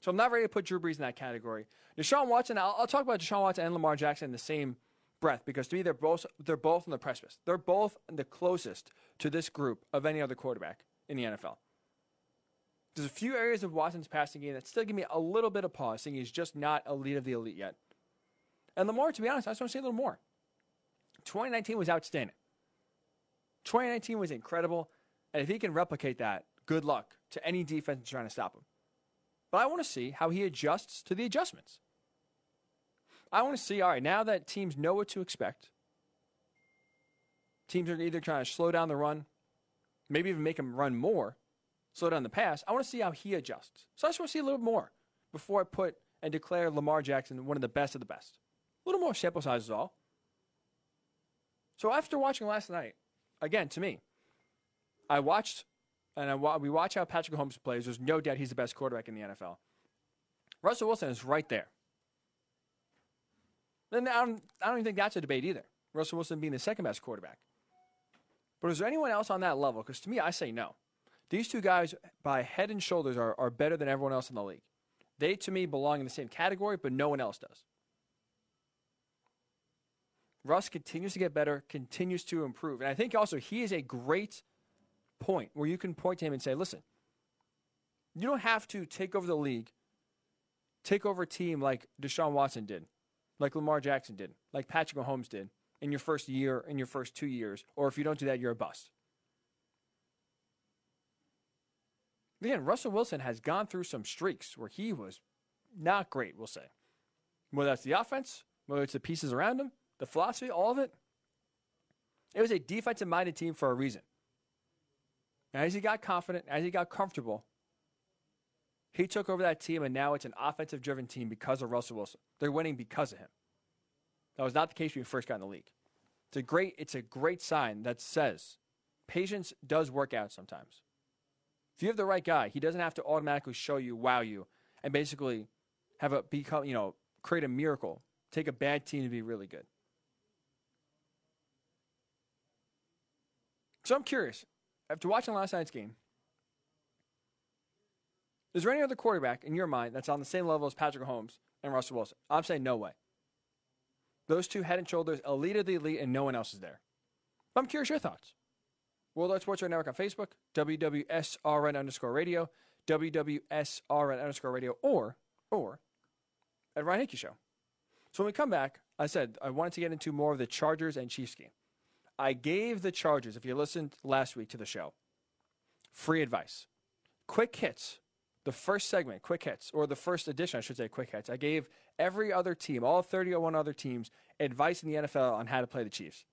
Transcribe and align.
So 0.00 0.10
I'm 0.10 0.16
not 0.16 0.30
ready 0.30 0.44
to 0.44 0.48
put 0.48 0.64
Drew 0.64 0.80
Brees 0.80 0.96
in 0.96 1.02
that 1.02 1.16
category. 1.16 1.66
Deshaun 1.98 2.28
Watson, 2.28 2.56
I'll, 2.56 2.74
I'll 2.78 2.86
talk 2.86 3.02
about 3.02 3.20
Deshaun 3.20 3.42
Watson 3.42 3.64
and 3.64 3.74
Lamar 3.74 3.96
Jackson 3.96 4.26
in 4.26 4.32
the 4.32 4.38
same 4.38 4.76
breath 5.20 5.42
because 5.44 5.66
to 5.66 5.74
me 5.74 5.82
they're 5.82 5.92
both 5.92 6.24
they're 6.38 6.56
both 6.56 6.86
on 6.86 6.92
the 6.92 6.98
precipice. 6.98 7.38
They're 7.44 7.58
both 7.58 7.96
the 8.10 8.22
closest 8.22 8.92
to 9.18 9.28
this 9.28 9.48
group 9.48 9.84
of 9.92 10.06
any 10.06 10.22
other 10.22 10.36
quarterback 10.36 10.84
in 11.08 11.16
the 11.16 11.24
NFL. 11.24 11.56
There's 12.94 13.06
a 13.06 13.12
few 13.12 13.36
areas 13.36 13.64
of 13.64 13.72
Watson's 13.72 14.08
passing 14.08 14.42
game 14.42 14.54
that 14.54 14.66
still 14.66 14.84
give 14.84 14.96
me 14.96 15.04
a 15.10 15.18
little 15.18 15.50
bit 15.50 15.64
of 15.64 15.72
pause, 15.72 16.02
saying 16.02 16.16
he's 16.16 16.30
just 16.30 16.56
not 16.56 16.82
elite 16.88 17.16
of 17.16 17.24
the 17.24 17.32
elite 17.32 17.56
yet. 17.56 17.74
And 18.76 18.86
Lamar, 18.86 19.12
to 19.12 19.22
be 19.22 19.28
honest, 19.28 19.48
I 19.48 19.52
just 19.52 19.60
want 19.60 19.70
to 19.70 19.72
say 19.72 19.78
a 19.80 19.82
little 19.82 19.92
more. 19.92 20.18
2019 21.28 21.76
was 21.76 21.90
outstanding. 21.90 22.34
2019 23.64 24.18
was 24.18 24.30
incredible. 24.30 24.88
And 25.34 25.42
if 25.42 25.48
he 25.48 25.58
can 25.58 25.74
replicate 25.74 26.18
that, 26.18 26.46
good 26.64 26.84
luck 26.84 27.14
to 27.32 27.46
any 27.46 27.64
defense 27.64 28.08
trying 28.08 28.24
to 28.24 28.30
stop 28.30 28.54
him. 28.54 28.62
But 29.52 29.58
I 29.58 29.66
want 29.66 29.82
to 29.82 29.88
see 29.88 30.10
how 30.10 30.30
he 30.30 30.42
adjusts 30.44 31.02
to 31.02 31.14
the 31.14 31.26
adjustments. 31.26 31.80
I 33.30 33.42
want 33.42 33.58
to 33.58 33.62
see, 33.62 33.82
all 33.82 33.90
right, 33.90 34.02
now 34.02 34.24
that 34.24 34.46
teams 34.46 34.78
know 34.78 34.94
what 34.94 35.08
to 35.08 35.20
expect, 35.20 35.68
teams 37.68 37.90
are 37.90 38.00
either 38.00 38.20
trying 38.20 38.44
to 38.44 38.50
slow 38.50 38.70
down 38.70 38.88
the 38.88 38.96
run, 38.96 39.26
maybe 40.08 40.30
even 40.30 40.42
make 40.42 40.56
them 40.56 40.74
run 40.74 40.96
more, 40.96 41.36
slow 41.92 42.08
down 42.08 42.22
the 42.22 42.30
pass. 42.30 42.64
I 42.66 42.72
want 42.72 42.84
to 42.84 42.90
see 42.90 43.00
how 43.00 43.10
he 43.10 43.34
adjusts. 43.34 43.84
So 43.96 44.06
I 44.06 44.10
just 44.10 44.18
want 44.18 44.28
to 44.28 44.32
see 44.32 44.38
a 44.38 44.44
little 44.44 44.58
more 44.58 44.92
before 45.30 45.60
I 45.60 45.64
put 45.64 45.96
and 46.22 46.32
declare 46.32 46.70
Lamar 46.70 47.02
Jackson 47.02 47.44
one 47.44 47.58
of 47.58 47.60
the 47.60 47.68
best 47.68 47.94
of 47.94 48.00
the 48.00 48.06
best. 48.06 48.38
A 48.86 48.88
little 48.88 49.00
more 49.00 49.14
sample 49.14 49.42
size 49.42 49.64
is 49.64 49.70
all. 49.70 49.97
So 51.78 51.92
after 51.92 52.18
watching 52.18 52.46
last 52.46 52.68
night, 52.68 52.94
again, 53.40 53.68
to 53.70 53.80
me, 53.80 54.00
I 55.08 55.20
watched 55.20 55.64
and 56.18 56.30
I, 56.30 56.34
we 56.56 56.68
watch 56.68 56.94
how 56.94 57.04
Patrick 57.04 57.38
Mahomes 57.38 57.62
plays. 57.62 57.84
There's 57.84 58.00
no 58.00 58.20
doubt 58.20 58.38
he's 58.38 58.48
the 58.48 58.56
best 58.56 58.74
quarterback 58.74 59.06
in 59.06 59.14
the 59.14 59.20
NFL. 59.20 59.56
Russell 60.62 60.88
Wilson 60.88 61.10
is 61.10 61.24
right 61.24 61.48
there. 61.48 61.68
Then 63.92 64.08
I 64.08 64.24
don't, 64.24 64.42
I 64.60 64.66
don't 64.66 64.76
even 64.76 64.84
think 64.84 64.96
that's 64.96 65.14
a 65.14 65.20
debate 65.20 65.44
either. 65.44 65.62
Russell 65.94 66.18
Wilson 66.18 66.40
being 66.40 66.52
the 66.52 66.58
second 66.58 66.84
best 66.84 67.00
quarterback. 67.02 67.38
But 68.60 68.72
is 68.72 68.80
there 68.80 68.88
anyone 68.88 69.12
else 69.12 69.30
on 69.30 69.40
that 69.42 69.58
level? 69.58 69.82
Because 69.82 70.00
to 70.00 70.10
me, 70.10 70.18
I 70.18 70.30
say 70.30 70.50
no. 70.50 70.74
These 71.30 71.46
two 71.46 71.60
guys, 71.60 71.94
by 72.24 72.42
head 72.42 72.72
and 72.72 72.82
shoulders, 72.82 73.16
are, 73.16 73.36
are 73.38 73.50
better 73.50 73.76
than 73.76 73.88
everyone 73.88 74.12
else 74.12 74.28
in 74.28 74.34
the 74.34 74.42
league. 74.42 74.62
They, 75.20 75.36
to 75.36 75.52
me, 75.52 75.66
belong 75.66 76.00
in 76.00 76.04
the 76.04 76.10
same 76.10 76.28
category, 76.28 76.76
but 76.76 76.92
no 76.92 77.08
one 77.08 77.20
else 77.20 77.38
does. 77.38 77.64
Russ 80.48 80.68
continues 80.68 81.12
to 81.12 81.18
get 81.18 81.34
better, 81.34 81.62
continues 81.68 82.24
to 82.24 82.44
improve. 82.44 82.80
And 82.80 82.88
I 82.88 82.94
think 82.94 83.14
also 83.14 83.36
he 83.36 83.62
is 83.62 83.70
a 83.70 83.82
great 83.82 84.42
point 85.20 85.50
where 85.52 85.68
you 85.68 85.76
can 85.76 85.94
point 85.94 86.20
to 86.20 86.24
him 86.24 86.32
and 86.32 86.40
say, 86.40 86.54
listen, 86.54 86.82
you 88.14 88.22
don't 88.22 88.40
have 88.40 88.66
to 88.68 88.86
take 88.86 89.14
over 89.14 89.26
the 89.26 89.36
league, 89.36 89.70
take 90.84 91.04
over 91.04 91.22
a 91.22 91.26
team 91.26 91.60
like 91.60 91.86
Deshaun 92.00 92.32
Watson 92.32 92.64
did, 92.64 92.86
like 93.38 93.54
Lamar 93.54 93.80
Jackson 93.80 94.16
did, 94.16 94.32
like 94.52 94.68
Patrick 94.68 95.04
Mahomes 95.04 95.28
did 95.28 95.50
in 95.82 95.92
your 95.92 95.98
first 95.98 96.28
year, 96.28 96.64
in 96.66 96.78
your 96.78 96.86
first 96.86 97.14
two 97.14 97.26
years, 97.26 97.64
or 97.76 97.86
if 97.86 97.98
you 97.98 98.04
don't 98.04 98.18
do 98.18 98.26
that, 98.26 98.40
you're 98.40 98.52
a 98.52 98.56
bust. 98.56 98.90
Again, 102.42 102.64
Russell 102.64 102.92
Wilson 102.92 103.20
has 103.20 103.40
gone 103.40 103.66
through 103.66 103.84
some 103.84 104.04
streaks 104.04 104.56
where 104.56 104.68
he 104.68 104.92
was 104.92 105.20
not 105.78 106.08
great, 106.08 106.38
we'll 106.38 106.46
say. 106.46 106.70
Whether 107.50 107.70
that's 107.70 107.82
the 107.82 107.92
offense, 107.92 108.44
whether 108.66 108.82
it's 108.82 108.92
the 108.92 109.00
pieces 109.00 109.32
around 109.32 109.60
him, 109.60 109.72
the 109.98 110.06
philosophy, 110.06 110.50
all 110.50 110.70
of 110.70 110.78
it, 110.78 110.92
it 112.34 112.40
was 112.40 112.50
a 112.50 112.58
defensive 112.58 113.08
minded 113.08 113.36
team 113.36 113.54
for 113.54 113.70
a 113.70 113.74
reason. 113.74 114.02
As 115.54 115.74
he 115.74 115.80
got 115.80 116.02
confident, 116.02 116.44
as 116.48 116.62
he 116.62 116.70
got 116.70 116.90
comfortable, 116.90 117.44
he 118.92 119.06
took 119.06 119.28
over 119.28 119.42
that 119.42 119.60
team, 119.60 119.82
and 119.82 119.94
now 119.94 120.14
it's 120.14 120.24
an 120.24 120.34
offensive 120.40 120.82
driven 120.82 121.06
team 121.06 121.28
because 121.28 121.62
of 121.62 121.70
Russell 121.70 121.96
Wilson. 121.96 122.20
They're 122.38 122.52
winning 122.52 122.76
because 122.76 123.12
of 123.12 123.18
him. 123.18 123.28
That 124.36 124.44
was 124.44 124.54
not 124.54 124.70
the 124.70 124.74
case 124.74 124.94
when 124.94 125.02
he 125.02 125.04
first 125.04 125.26
got 125.26 125.36
in 125.36 125.40
the 125.40 125.46
league. 125.46 125.70
It's 126.28 126.36
a 126.36 126.42
great, 126.42 126.74
it's 126.78 126.94
a 126.94 127.02
great 127.02 127.40
sign 127.40 127.82
that 127.82 128.00
says 128.00 128.58
patience 129.06 129.52
does 129.66 129.90
work 129.90 130.12
out 130.12 130.32
sometimes. 130.32 130.82
If 131.76 131.82
you 131.82 131.88
have 131.88 131.96
the 131.96 132.04
right 132.04 132.24
guy, 132.24 132.48
he 132.48 132.60
doesn't 132.60 132.80
have 132.80 132.94
to 132.94 133.04
automatically 133.04 133.52
show 133.54 133.76
you, 133.76 133.96
wow 133.96 134.20
you, 134.20 134.46
and 134.82 134.92
basically 134.92 135.46
have 135.98 136.12
a 136.12 136.22
become, 136.22 136.64
you 136.64 136.74
know, 136.74 136.94
create 137.22 137.44
a 137.44 137.48
miracle, 137.48 138.02
take 138.30 138.48
a 138.48 138.52
bad 138.52 138.84
team 138.84 139.04
to 139.04 139.08
be 139.08 139.22
really 139.22 139.46
good. 139.46 139.64
So 143.88 143.94
I'm 143.94 144.02
curious. 144.02 144.44
After 144.90 145.08
watching 145.08 145.32
last 145.32 145.54
night's 145.54 145.70
game, 145.70 145.92
is 148.52 148.62
there 148.62 148.70
any 148.70 148.82
other 148.82 148.94
quarterback 148.94 149.44
in 149.44 149.54
your 149.54 149.66
mind 149.66 149.94
that's 149.94 150.10
on 150.10 150.18
the 150.18 150.26
same 150.26 150.46
level 150.46 150.66
as 150.66 150.74
Patrick 150.74 151.08
Mahomes 151.08 151.38
and 151.64 151.72
Russell 151.72 151.96
Wilson? 151.96 152.18
I'm 152.28 152.42
saying 152.42 152.62
no 152.62 152.76
way. 152.76 152.90
Those 154.28 154.46
two 154.46 154.60
head 154.60 154.78
and 154.78 154.86
shoulders, 154.86 155.20
elite 155.26 155.56
of 155.56 155.64
the 155.64 155.76
elite, 155.76 156.00
and 156.00 156.12
no 156.12 156.22
one 156.24 156.34
else 156.34 156.52
is 156.52 156.60
there. 156.60 156.80
I'm 157.56 157.64
curious 157.64 157.88
your 157.88 157.98
thoughts. 157.98 158.34
Worldwide 159.14 159.40
Sports 159.40 159.62
Radio 159.62 159.78
Network 159.78 159.98
on 159.98 160.06
Facebook, 160.06 160.32
WWSRN 160.54 161.74
underscore 161.74 162.12
radio, 162.12 162.50
WWSRN 162.88 164.20
underscore 164.20 164.52
radio, 164.52 164.76
or, 164.82 165.16
or 165.50 165.80
at 166.76 166.84
Ryan 166.84 167.00
Hickey 167.00 167.16
Show. 167.16 167.38
So 168.12 168.22
when 168.22 168.26
we 168.26 168.32
come 168.34 168.50
back, 168.50 168.80
I 168.98 169.06
said 169.06 169.38
I 169.40 169.48
wanted 169.48 169.72
to 169.72 169.80
get 169.80 169.92
into 169.92 170.12
more 170.12 170.32
of 170.32 170.38
the 170.38 170.46
Chargers 170.46 170.98
and 170.98 171.08
Chiefs 171.08 171.34
game. 171.34 171.52
I 172.18 172.32
gave 172.32 172.82
the 172.82 172.90
Chargers, 172.90 173.36
if 173.36 173.44
you 173.44 173.54
listened 173.54 173.96
last 174.02 174.36
week 174.36 174.48
to 174.50 174.56
the 174.56 174.66
show, 174.66 174.92
free 175.92 176.22
advice. 176.22 176.66
Quick 177.26 177.54
hits. 177.54 177.98
The 178.44 178.52
first 178.52 178.88
segment, 178.88 179.22
quick 179.22 179.44
hits, 179.44 179.70
or 179.74 179.86
the 179.86 179.96
first 179.96 180.26
edition, 180.26 180.58
I 180.58 180.60
should 180.62 180.76
say, 180.76 180.88
quick 180.88 181.10
hits. 181.10 181.28
I 181.28 181.36
gave 181.36 181.68
every 181.98 182.32
other 182.32 182.54
team, 182.54 182.82
all 182.82 183.02
31 183.02 183.54
other 183.54 183.72
teams, 183.72 184.10
advice 184.40 184.82
in 184.82 184.90
the 184.90 185.02
NFL 185.02 185.34
on 185.34 185.46
how 185.46 185.60
to 185.60 185.66
play 185.66 185.84
the 185.84 185.90
Chiefs. 185.90 186.24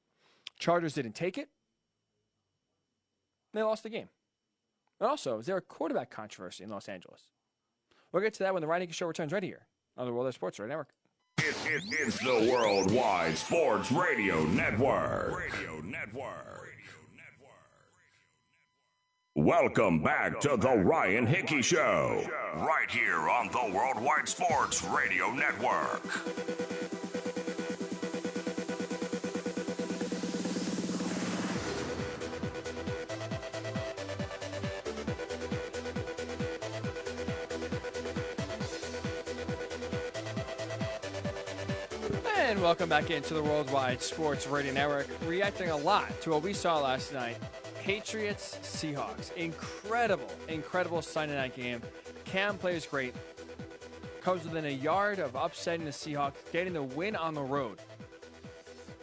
Chargers 0.57 0.93
didn't 0.93 1.13
take 1.13 1.37
it. 1.37 1.49
They 3.53 3.63
lost 3.63 3.83
the 3.83 3.89
game. 3.89 4.09
And 4.99 5.09
also, 5.09 5.39
is 5.39 5.45
there 5.45 5.57
a 5.57 5.61
quarterback 5.61 6.09
controversy 6.09 6.63
in 6.63 6.69
Los 6.69 6.87
Angeles? 6.87 7.21
We'll 8.11 8.23
get 8.23 8.33
to 8.35 8.43
that 8.43 8.53
when 8.53 8.61
the 8.61 8.67
Ryan 8.67 8.89
Show 8.91 9.07
returns 9.07 9.33
right 9.33 9.43
here 9.43 9.67
on 9.97 10.05
the 10.05 10.13
World 10.13 10.27
of 10.27 10.33
Sports 10.33 10.57
Radio 10.59 10.69
Network. 10.69 10.89
It, 11.37 11.55
it, 11.65 11.83
it's 11.91 12.19
the 12.19 12.49
Worldwide 12.51 13.37
Sports 13.37 13.91
Radio 13.91 14.43
Network. 14.45 15.37
Radio 15.37 15.81
Network. 15.81 16.71
Welcome 19.35 20.01
back 20.01 20.39
to 20.41 20.55
the 20.55 20.77
Ryan 20.77 21.25
Hickey 21.27 21.61
Show, 21.61 22.25
right 22.55 22.89
here 22.89 23.29
on 23.29 23.49
the 23.51 23.69
Worldwide 23.75 24.29
Sports 24.29 24.81
Radio 24.85 25.29
Network. 25.31 26.84
And 42.55 42.63
welcome 42.63 42.87
back 42.87 43.11
into 43.11 43.33
the 43.33 43.43
Worldwide 43.43 44.01
Sports 44.01 44.47
Radio 44.47 44.71
Network. 44.71 45.07
Reacting 45.25 45.71
a 45.71 45.75
lot 45.75 46.09
to 46.21 46.29
what 46.29 46.41
we 46.41 46.53
saw 46.53 46.79
last 46.79 47.13
night 47.13 47.35
Patriots 47.81 48.57
Seahawks. 48.63 49.35
Incredible, 49.35 50.31
incredible 50.47 51.01
Sunday 51.01 51.35
night 51.35 51.53
game. 51.53 51.81
Cam 52.23 52.57
plays 52.57 52.85
great. 52.85 53.13
Comes 54.21 54.45
within 54.45 54.63
a 54.67 54.69
yard 54.69 55.19
of 55.19 55.35
upsetting 55.35 55.83
the 55.83 55.91
Seahawks, 55.91 56.35
getting 56.53 56.71
the 56.71 56.81
win 56.81 57.17
on 57.17 57.33
the 57.33 57.41
road, 57.41 57.79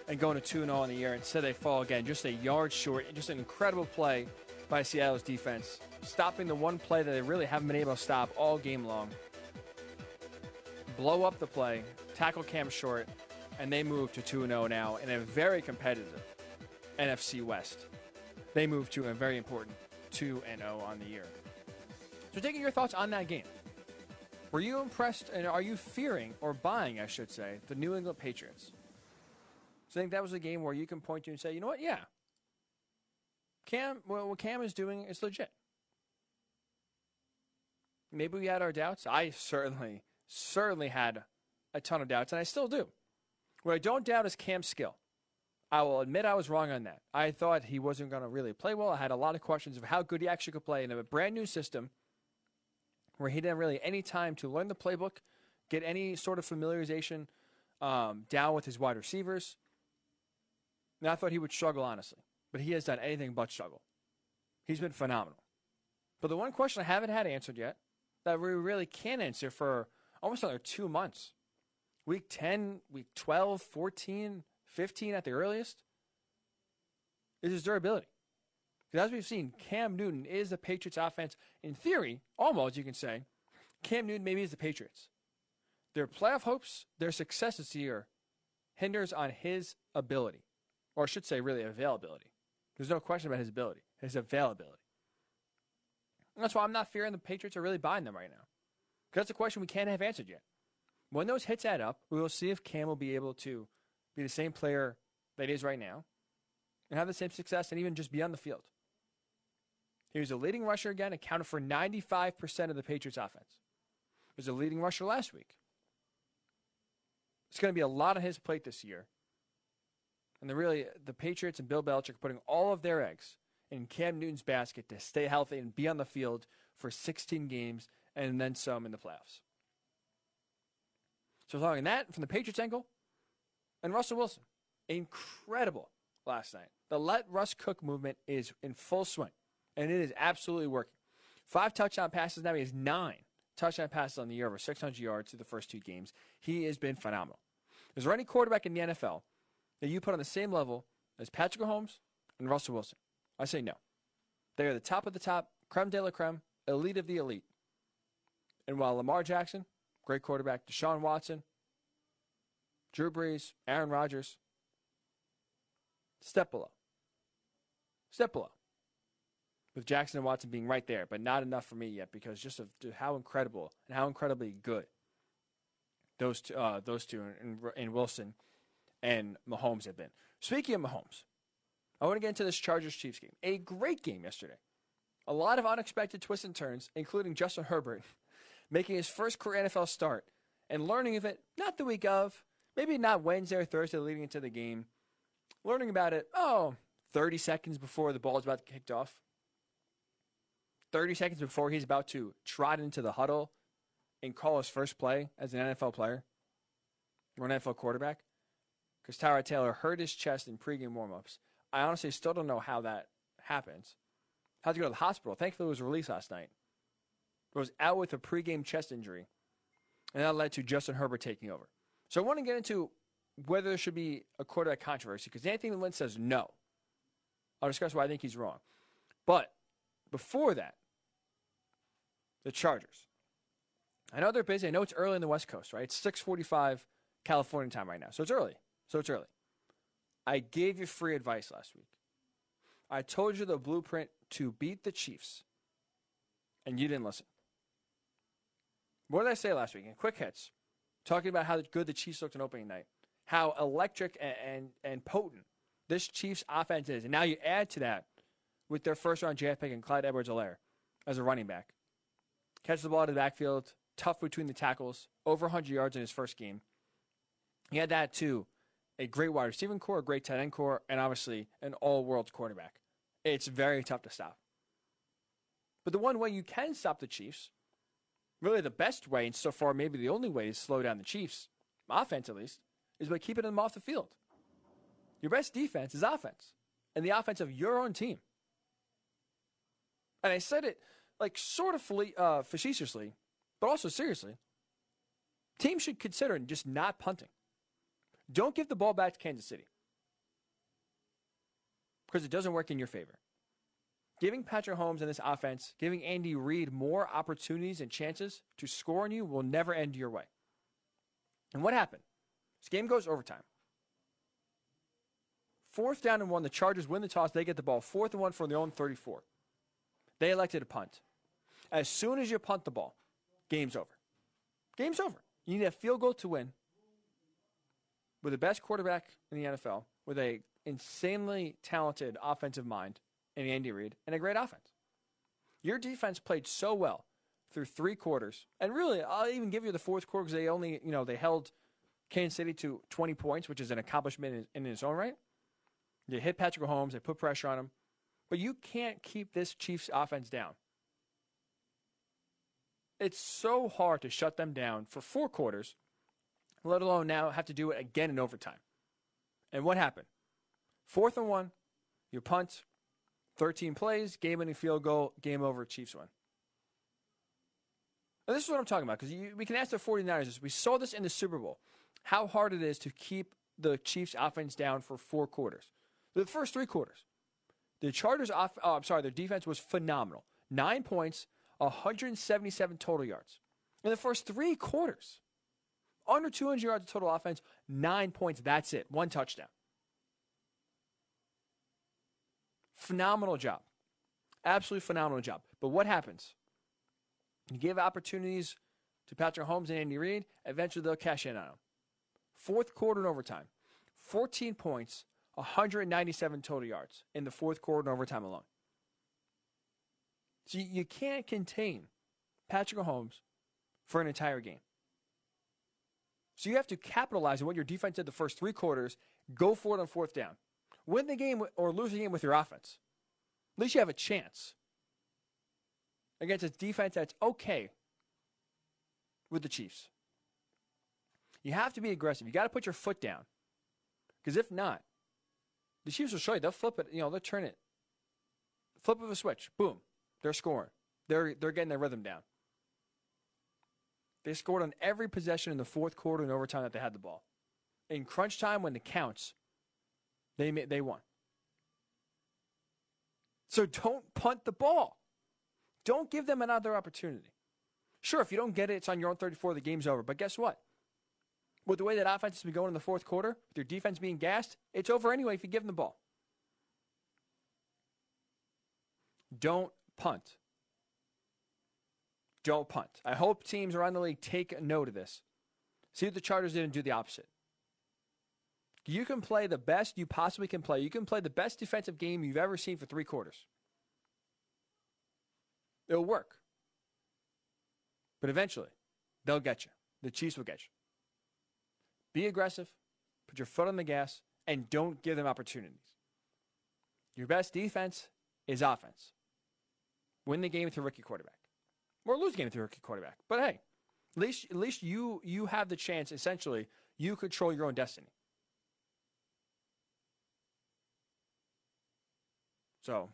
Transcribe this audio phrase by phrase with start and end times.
[0.08, 1.12] and going to 2 0 in the year.
[1.12, 3.04] Instead, they fall again, just a yard short.
[3.14, 4.28] Just an incredible play
[4.70, 8.30] by Seattle's defense, stopping the one play that they really haven't been able to stop
[8.34, 9.10] all game long.
[10.96, 11.82] Blow up the play,
[12.14, 13.08] tackle Cam short,
[13.62, 16.22] and they move to 2 0 now in a very competitive
[16.98, 17.86] NFC West
[18.54, 19.76] they move to a very important
[20.10, 21.24] 2 0 on the year.
[22.34, 23.44] So, taking your thoughts on that game.
[24.50, 28.18] Were you impressed and are you fearing or buying, I should say, the New England
[28.18, 28.72] Patriots?
[29.88, 31.60] So I think that was a game where you can point to and say, you
[31.60, 32.00] know what, yeah.
[33.64, 35.50] Cam, well, what Cam is doing is legit.
[38.10, 39.06] Maybe we had our doubts.
[39.06, 41.24] I certainly, certainly had
[41.72, 42.88] a ton of doubts, and I still do.
[43.62, 44.96] What I don't doubt is Cam's skill.
[45.70, 47.00] I will admit I was wrong on that.
[47.14, 48.90] I thought he wasn't going to really play well.
[48.90, 51.02] I had a lot of questions of how good he actually could play in a
[51.02, 51.90] brand new system
[53.16, 55.18] where he didn't really any time to learn the playbook,
[55.70, 57.26] get any sort of familiarization
[57.80, 59.56] um, down with his wide receivers.
[61.00, 62.18] And I thought he would struggle, honestly.
[62.52, 63.80] But he has done anything but struggle.
[64.66, 65.42] He's been phenomenal.
[66.20, 67.76] But the one question I haven't had answered yet
[68.24, 69.88] that we really can answer for
[70.22, 71.32] almost another two months
[72.06, 75.82] week 10, week 12, 14, 15 at the earliest,
[77.42, 78.08] is his durability.
[78.90, 82.94] Because as we've seen, Cam Newton is the Patriots offense, in theory, almost you can
[82.94, 83.24] say,
[83.82, 85.08] Cam Newton maybe is the Patriots.
[85.94, 88.06] Their playoff hopes, their success this year
[88.76, 90.44] hinders on his ability,
[90.96, 92.32] or I should say, really availability.
[92.76, 94.82] There's no question about his ability, his availability.
[96.34, 98.46] And that's why I'm not fearing the Patriots are really buying them right now.
[99.10, 100.40] Because that's a question we can't have answered yet.
[101.12, 103.68] When those hits add up, we will see if Cam will be able to
[104.16, 104.96] be the same player
[105.36, 106.04] that he is right now,
[106.90, 108.62] and have the same success and even just be on the field.
[110.14, 113.58] He was a leading rusher again, accounted for 95% of the Patriots' offense.
[114.34, 115.56] He was a leading rusher last week.
[117.50, 119.06] It's going to be a lot on his plate this year.
[120.40, 123.36] And really the Patriots and Bill Belichick are putting all of their eggs
[123.70, 126.46] in Cam Newton's basket to stay healthy and be on the field
[126.78, 129.40] for 16 games and then some in the playoffs.
[131.52, 132.86] So talking that from the Patriots angle,
[133.82, 134.42] and Russell Wilson,
[134.88, 135.90] incredible
[136.26, 136.68] last night.
[136.88, 139.32] The let Russ cook movement is in full swing,
[139.76, 140.94] and it is absolutely working.
[141.44, 142.54] Five touchdown passes now.
[142.54, 143.18] He has nine
[143.54, 146.14] touchdown passes on the year, over 600 yards through the first two games.
[146.40, 147.38] He has been phenomenal.
[147.96, 149.20] Is there any quarterback in the NFL
[149.82, 150.86] that you put on the same level
[151.18, 151.98] as Patrick Mahomes
[152.40, 152.96] and Russell Wilson?
[153.38, 153.74] I say no.
[154.56, 157.44] They are the top of the top, creme de la creme, elite of the elite.
[158.66, 159.66] And while Lamar Jackson,
[160.04, 161.42] great quarterback, Deshaun Watson,
[162.92, 164.36] Drew Brees, Aaron Rodgers.
[166.20, 166.70] Step below.
[168.10, 168.50] Step below.
[169.74, 172.60] With Jackson and Watson being right there, but not enough for me yet because just
[172.60, 174.84] of how incredible and how incredibly good
[176.18, 178.34] those two, uh, those two and, and Wilson
[179.02, 180.10] and Mahomes have been.
[180.40, 181.24] Speaking of Mahomes,
[182.00, 183.32] I want to get into this Chargers Chiefs game.
[183.42, 184.58] A great game yesterday.
[185.26, 188.02] A lot of unexpected twists and turns, including Justin Herbert
[188.72, 190.24] making his first career NFL start
[190.70, 192.42] and learning of it not the week of,
[192.76, 194.86] maybe not Wednesday or Thursday leading into the game,
[195.62, 196.74] learning about it, oh,
[197.12, 199.14] 30 seconds before the ball is about to kicked off.
[200.92, 203.52] 30 seconds before he's about to trot into the huddle
[204.22, 206.24] and call his first play as an NFL player
[207.38, 208.20] or an NFL quarterback.
[209.02, 211.38] Because Tyrod Taylor hurt his chest in pregame warmups.
[211.72, 213.06] I honestly still don't know how that
[213.44, 213.96] happens.
[214.62, 215.34] Had to go to the hospital.
[215.34, 216.50] Thankfully, it was released last night.
[217.54, 219.26] Was out with a pregame chest injury.
[220.14, 221.68] And that led to Justin Herbert taking over.
[222.08, 222.90] So I want to get into
[223.46, 226.50] whether there should be a quarterback controversy because Anthony Lynn says no.
[227.60, 228.58] I'll discuss why I think he's wrong.
[229.26, 229.52] But
[230.10, 230.74] before that,
[232.44, 233.06] the Chargers.
[234.12, 234.68] I know they're busy.
[234.68, 235.84] I know it's early in the West Coast, right?
[235.84, 236.84] It's 6:45
[237.24, 238.10] California time right now.
[238.10, 238.54] So it's early.
[238.88, 239.28] So it's early.
[240.26, 241.88] I gave you free advice last week.
[242.90, 245.44] I told you the blueprint to beat the Chiefs,
[246.66, 247.26] and you didn't listen.
[249.12, 249.84] What did I say last week?
[249.86, 250.50] In quick hits,
[251.04, 252.86] talking about how good the Chiefs looked on opening night,
[253.26, 255.42] how electric and, and, and potent
[255.86, 257.04] this Chiefs offense is.
[257.04, 258.06] And now you add to that
[258.70, 260.56] with their first round draft pick and Clyde Edwards Helaire
[261.06, 261.74] as a running back.
[262.64, 266.10] Catch the ball of the backfield, tough between the tackles, over 100 yards in his
[266.10, 266.62] first game.
[267.70, 268.46] He had that too.
[268.98, 272.32] A great wide receiving corps, a great tight end corps, and obviously an all world
[272.32, 272.80] quarterback.
[273.26, 274.38] It's very tough to stop.
[275.84, 277.50] But the one way you can stop the Chiefs,
[278.42, 281.04] really the best way, and so far maybe the only way to slow down the
[281.04, 281.48] Chiefs,
[281.88, 282.60] offense at least,
[283.00, 284.08] is by keeping them off the field.
[285.20, 286.52] Your best defense is offense,
[286.94, 288.18] and the offense of your own team.
[290.22, 290.78] And I said it
[291.20, 291.82] like sort of
[292.18, 293.12] uh, facetiously,
[293.60, 294.34] but also seriously.
[295.58, 297.28] Teams should consider just not punting.
[298.30, 299.66] Don't give the ball back to Kansas City
[302.06, 303.14] because it doesn't work in your favor.
[304.22, 309.02] Giving Patrick Mahomes and this offense, giving Andy Reid more opportunities and chances to score
[309.02, 310.22] on you will never end your way.
[311.52, 312.04] And what happened?
[312.60, 313.42] This game goes overtime.
[315.72, 317.32] Fourth down and one, the Chargers win the toss.
[317.32, 317.80] They get the ball.
[317.80, 319.24] Fourth and one from their own 34.
[320.20, 321.00] They elected a punt.
[321.72, 322.94] As soon as you punt the ball,
[323.50, 323.90] game's over.
[324.76, 325.18] Game's over.
[325.46, 326.52] You need a field goal to win
[328.22, 333.00] with the best quarterback in the NFL, with a insanely talented offensive mind
[333.36, 334.74] in Andy Reid, and a great offense.
[335.62, 337.04] Your defense played so well
[337.52, 340.80] through three quarters, and really, I'll even give you the fourth quarter because they only,
[340.84, 341.52] you know, they held
[342.10, 345.14] Kansas City to 20 points, which is an accomplishment in, in its own right.
[346.08, 347.70] They hit Patrick Mahomes, they put pressure on him,
[348.28, 350.54] but you can't keep this Chiefs offense down.
[352.98, 355.74] It's so hard to shut them down for four quarters
[356.64, 358.60] let alone now have to do it again in overtime.
[359.52, 360.06] And what happened?
[360.86, 361.50] Fourth and one,
[362.10, 362.62] you punt,
[363.42, 366.06] 13 plays, game winning field goal, game over, Chiefs win.
[368.28, 370.40] And this is what I'm talking about because we can ask the 49ers this.
[370.40, 371.58] We saw this in the Super Bowl,
[372.04, 375.64] how hard it is to keep the Chiefs offense down for four quarters.
[376.14, 376.98] The first three quarters.
[377.80, 380.22] The Chargers off oh, I'm sorry, their defense was phenomenal.
[380.52, 381.26] 9 points,
[381.58, 383.40] 177 total yards.
[383.82, 385.18] In the first 3 quarters.
[386.06, 388.40] Under 200 yards of total offense, nine points.
[388.40, 388.86] That's it.
[388.88, 389.48] One touchdown.
[392.82, 393.60] Phenomenal job.
[394.44, 395.40] Absolutely phenomenal job.
[395.60, 396.34] But what happens?
[397.48, 398.56] You give opportunities
[399.08, 401.54] to Patrick Mahomes and Andy Reid, eventually they'll cash in on them.
[402.36, 403.44] Fourth quarter and overtime,
[404.08, 405.04] 14 points,
[405.34, 408.42] 197 total yards in the fourth quarter and overtime alone.
[410.46, 411.84] So you can't contain
[412.48, 413.20] Patrick Mahomes
[413.86, 414.58] for an entire game.
[416.34, 418.96] So you have to capitalize on what your defense did the first three quarters,
[419.32, 420.34] go for it on fourth down.
[420.86, 422.78] Win the game or lose the game with your offense.
[423.56, 424.54] At least you have a chance
[426.20, 427.70] against a defense that's okay
[429.30, 429.88] with the Chiefs.
[431.42, 432.26] You have to be aggressive.
[432.26, 433.24] You got to put your foot down.
[434.22, 434.82] Because if not,
[435.84, 436.40] the Chiefs will show you.
[436.40, 436.88] They'll flip it.
[436.92, 437.56] You know, they'll turn it.
[438.82, 439.50] Flip of a switch.
[439.58, 439.78] Boom.
[440.22, 440.70] They're scoring.
[441.08, 442.20] They're, they're getting their rhythm down.
[444.24, 447.00] They scored on every possession in the fourth quarter and overtime that they had the
[447.00, 447.24] ball.
[447.90, 449.34] In crunch time, when it counts,
[450.38, 451.00] they they won.
[453.48, 454.98] So don't punt the ball.
[455.84, 457.32] Don't give them another opportunity.
[458.00, 459.54] Sure, if you don't get it, it's on your own 34.
[459.54, 460.02] The game's over.
[460.02, 460.58] But guess what?
[461.66, 463.98] With the way that offense has been going in the fourth quarter, with your defense
[463.98, 465.98] being gassed, it's over anyway if you give them the ball.
[469.38, 470.36] Don't punt
[472.44, 473.00] don't punt.
[473.04, 475.22] I hope teams around the league take note of this.
[475.92, 477.26] See what the Chargers did and do the opposite.
[478.84, 480.80] You can play the best you possibly can play.
[480.80, 483.46] You can play the best defensive game you've ever seen for three quarters.
[485.88, 486.36] It'll work.
[488.20, 488.68] But eventually,
[489.24, 489.70] they'll get you.
[490.02, 490.68] The Chiefs will get you.
[492.12, 492.68] Be aggressive,
[493.28, 495.78] put your foot on the gas, and don't give them opportunities.
[497.16, 498.08] Your best defense
[498.46, 499.12] is offense.
[500.26, 501.34] Win the game with your rookie quarterback
[502.04, 503.18] or lose the game your rookie quarterback.
[503.28, 503.60] But hey,
[504.16, 506.12] at least at least you you have the chance.
[506.12, 506.68] Essentially,
[506.98, 508.08] you control your own destiny.
[512.82, 513.10] So,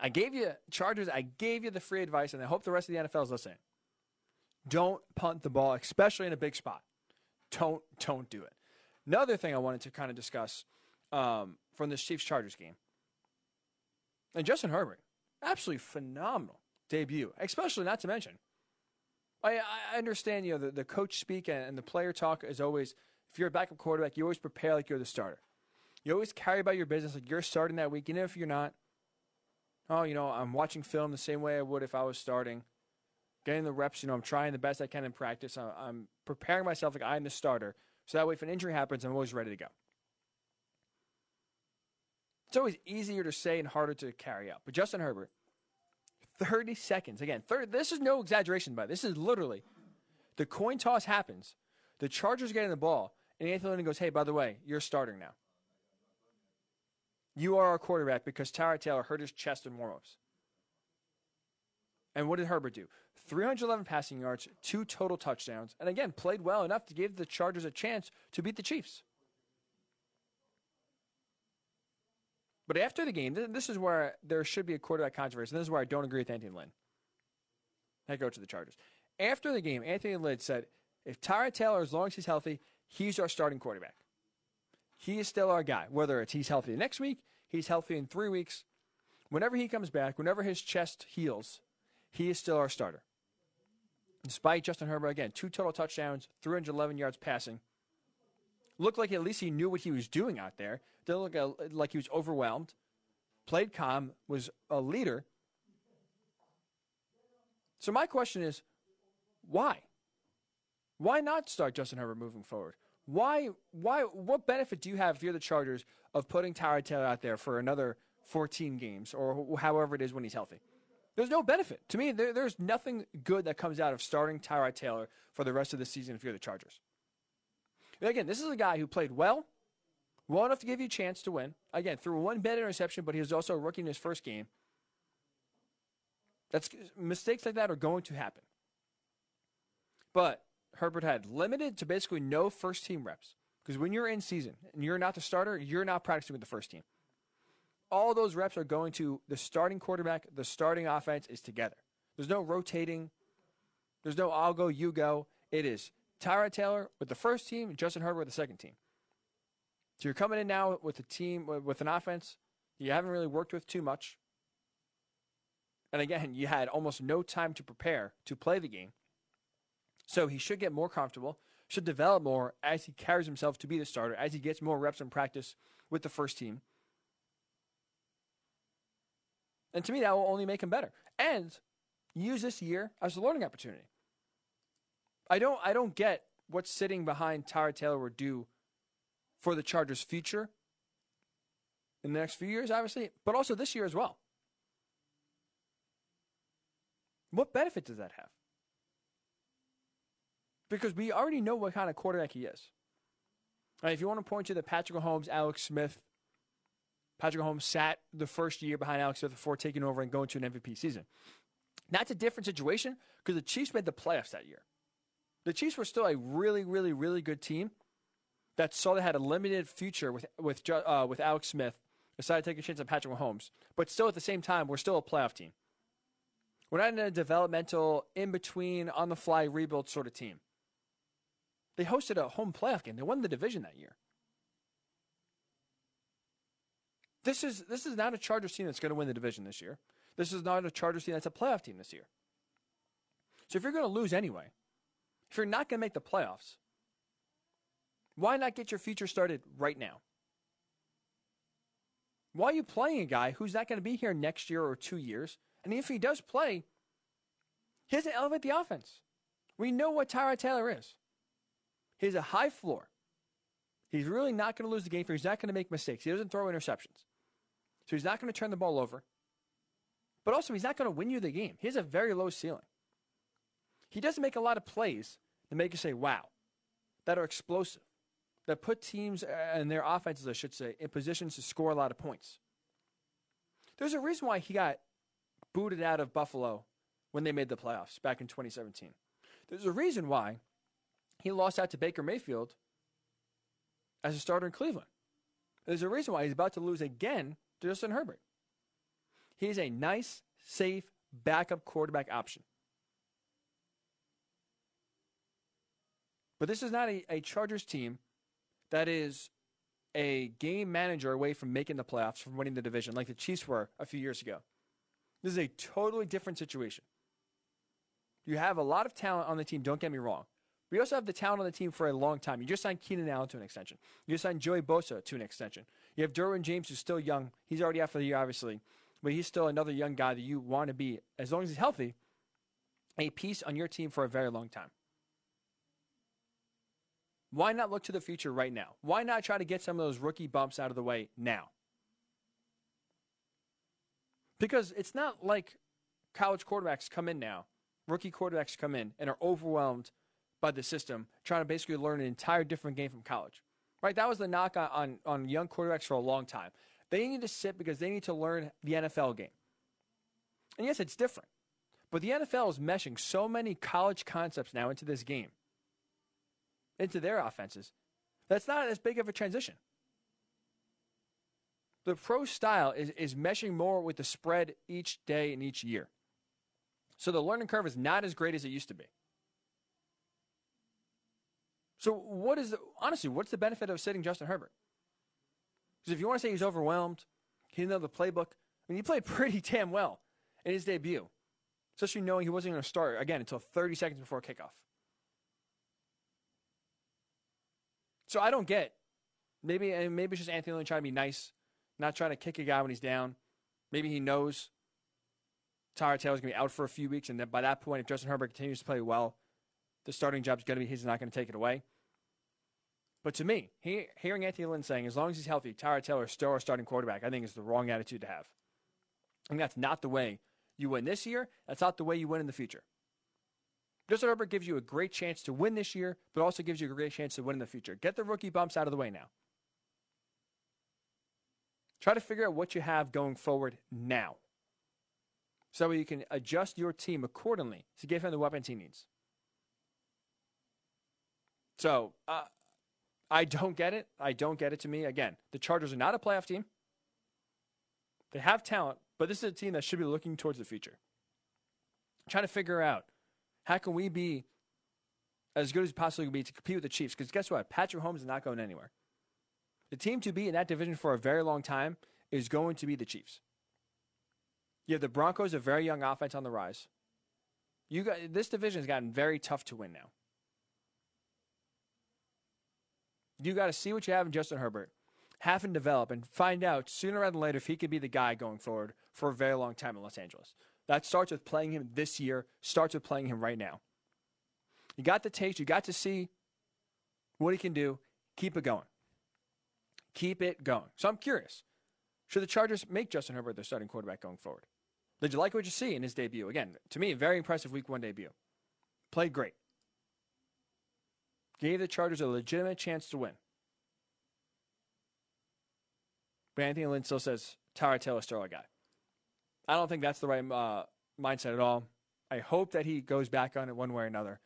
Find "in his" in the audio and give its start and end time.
133.80-133.96, 390.44-390.64, 495.74-495.94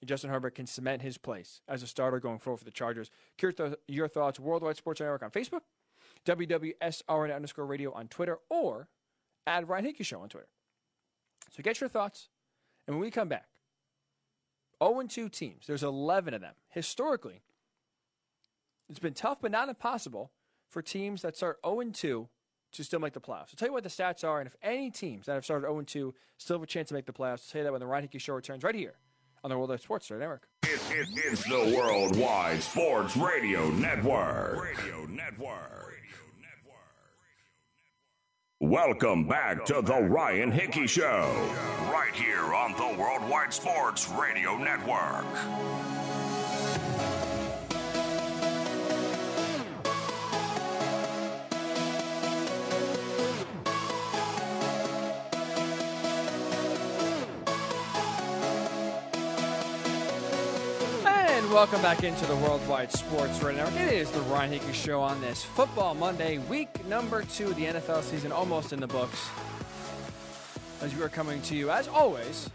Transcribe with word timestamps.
And 0.00 0.08
Justin 0.08 0.30
Herbert 0.30 0.54
can 0.54 0.66
cement 0.66 1.02
his 1.02 1.16
place 1.16 1.62
as 1.68 1.82
a 1.82 1.86
starter 1.86 2.20
going 2.20 2.38
forward 2.38 2.58
for 2.58 2.64
the 2.64 2.70
Chargers. 2.70 3.10
Curious 3.38 3.74
your 3.88 4.08
thoughts, 4.08 4.38
Worldwide 4.38 4.76
Sports 4.76 5.00
Network 5.00 5.22
on 5.22 5.30
Facebook, 5.30 5.62
WWSRN 6.26 7.34
underscore 7.34 7.66
radio 7.66 7.92
on 7.92 8.08
Twitter, 8.08 8.38
or 8.50 8.88
at 9.46 9.66
Ryan 9.66 9.86
Hickey 9.86 10.04
Show 10.04 10.20
on 10.20 10.28
Twitter. 10.28 10.48
So 11.50 11.62
get 11.62 11.80
your 11.80 11.88
thoughts. 11.88 12.28
And 12.86 12.96
when 12.96 13.02
we 13.02 13.10
come 13.10 13.28
back, 13.28 13.46
0 14.82 15.02
2 15.08 15.28
teams. 15.28 15.66
There's 15.66 15.82
11 15.82 16.34
of 16.34 16.40
them. 16.40 16.54
Historically, 16.68 17.42
it's 18.88 18.98
been 18.98 19.14
tough 19.14 19.38
but 19.40 19.50
not 19.50 19.68
impossible 19.68 20.32
for 20.68 20.82
teams 20.82 21.22
that 21.22 21.36
start 21.36 21.58
0 21.64 21.82
2 21.92 22.28
to 22.72 22.84
still 22.84 23.00
make 23.00 23.12
the 23.12 23.20
playoffs. 23.20 23.50
I'll 23.50 23.56
tell 23.56 23.68
you 23.68 23.72
what 23.72 23.84
the 23.84 23.88
stats 23.88 24.24
are, 24.24 24.40
and 24.40 24.46
if 24.46 24.56
any 24.62 24.90
teams 24.90 25.26
that 25.26 25.34
have 25.34 25.44
started 25.44 25.66
0 25.66 25.82
2 25.82 26.14
still 26.38 26.56
have 26.56 26.62
a 26.62 26.66
chance 26.66 26.88
to 26.88 26.94
make 26.94 27.06
the 27.06 27.12
playoffs, 27.12 27.42
I'll 27.48 27.52
tell 27.52 27.58
you 27.60 27.64
that 27.64 27.72
when 27.72 27.80
the 27.80 27.86
Ryan 27.86 28.04
Hickey 28.04 28.18
Show 28.18 28.34
returns 28.34 28.62
right 28.64 28.74
here 28.74 28.94
on 29.42 29.50
the 29.50 29.58
Worldwide 29.58 29.82
Sports 29.82 30.10
Network. 30.10 30.48
It, 30.62 30.80
it, 30.90 31.08
it's 31.14 31.44
the 31.44 31.74
Worldwide 31.76 32.62
Sports 32.62 33.16
Radio 33.16 33.70
Network. 33.70 34.62
Radio 34.62 35.06
Network. 35.06 35.84
Welcome 38.60 39.28
back 39.28 39.66
to 39.66 39.82
the 39.82 40.00
Ryan 40.00 40.50
Hickey 40.50 40.86
Show, 40.86 41.30
right 41.94 42.14
here 42.16 42.52
on 42.52 42.72
the 42.72 43.00
Worldwide 43.00 43.54
Sports 43.54 44.08
Radio 44.08 44.56
Network. 44.56 45.24
And 61.06 61.52
welcome 61.52 61.80
back 61.80 62.02
into 62.02 62.26
the 62.26 62.34
Worldwide 62.34 62.90
Sports 62.90 63.40
Radio 63.40 63.62
Network. 63.66 63.82
It 63.82 63.92
is 63.92 64.10
the 64.10 64.20
Ryan 64.22 64.54
Hickey 64.54 64.72
Show 64.72 65.00
on 65.00 65.20
this 65.20 65.44
Football 65.44 65.94
Monday, 65.94 66.38
week 66.38 66.84
number 66.86 67.22
two 67.22 67.50
of 67.50 67.54
the 67.54 67.66
NFL 67.66 68.02
season, 68.02 68.32
almost 68.32 68.72
in 68.72 68.80
the 68.80 68.88
books. 68.88 69.28
As 70.84 70.94
we 70.94 71.02
are 71.02 71.08
coming 71.08 71.42
to 71.42 71.56
you, 71.56 71.70
as 71.70 71.88
always, 71.88 72.48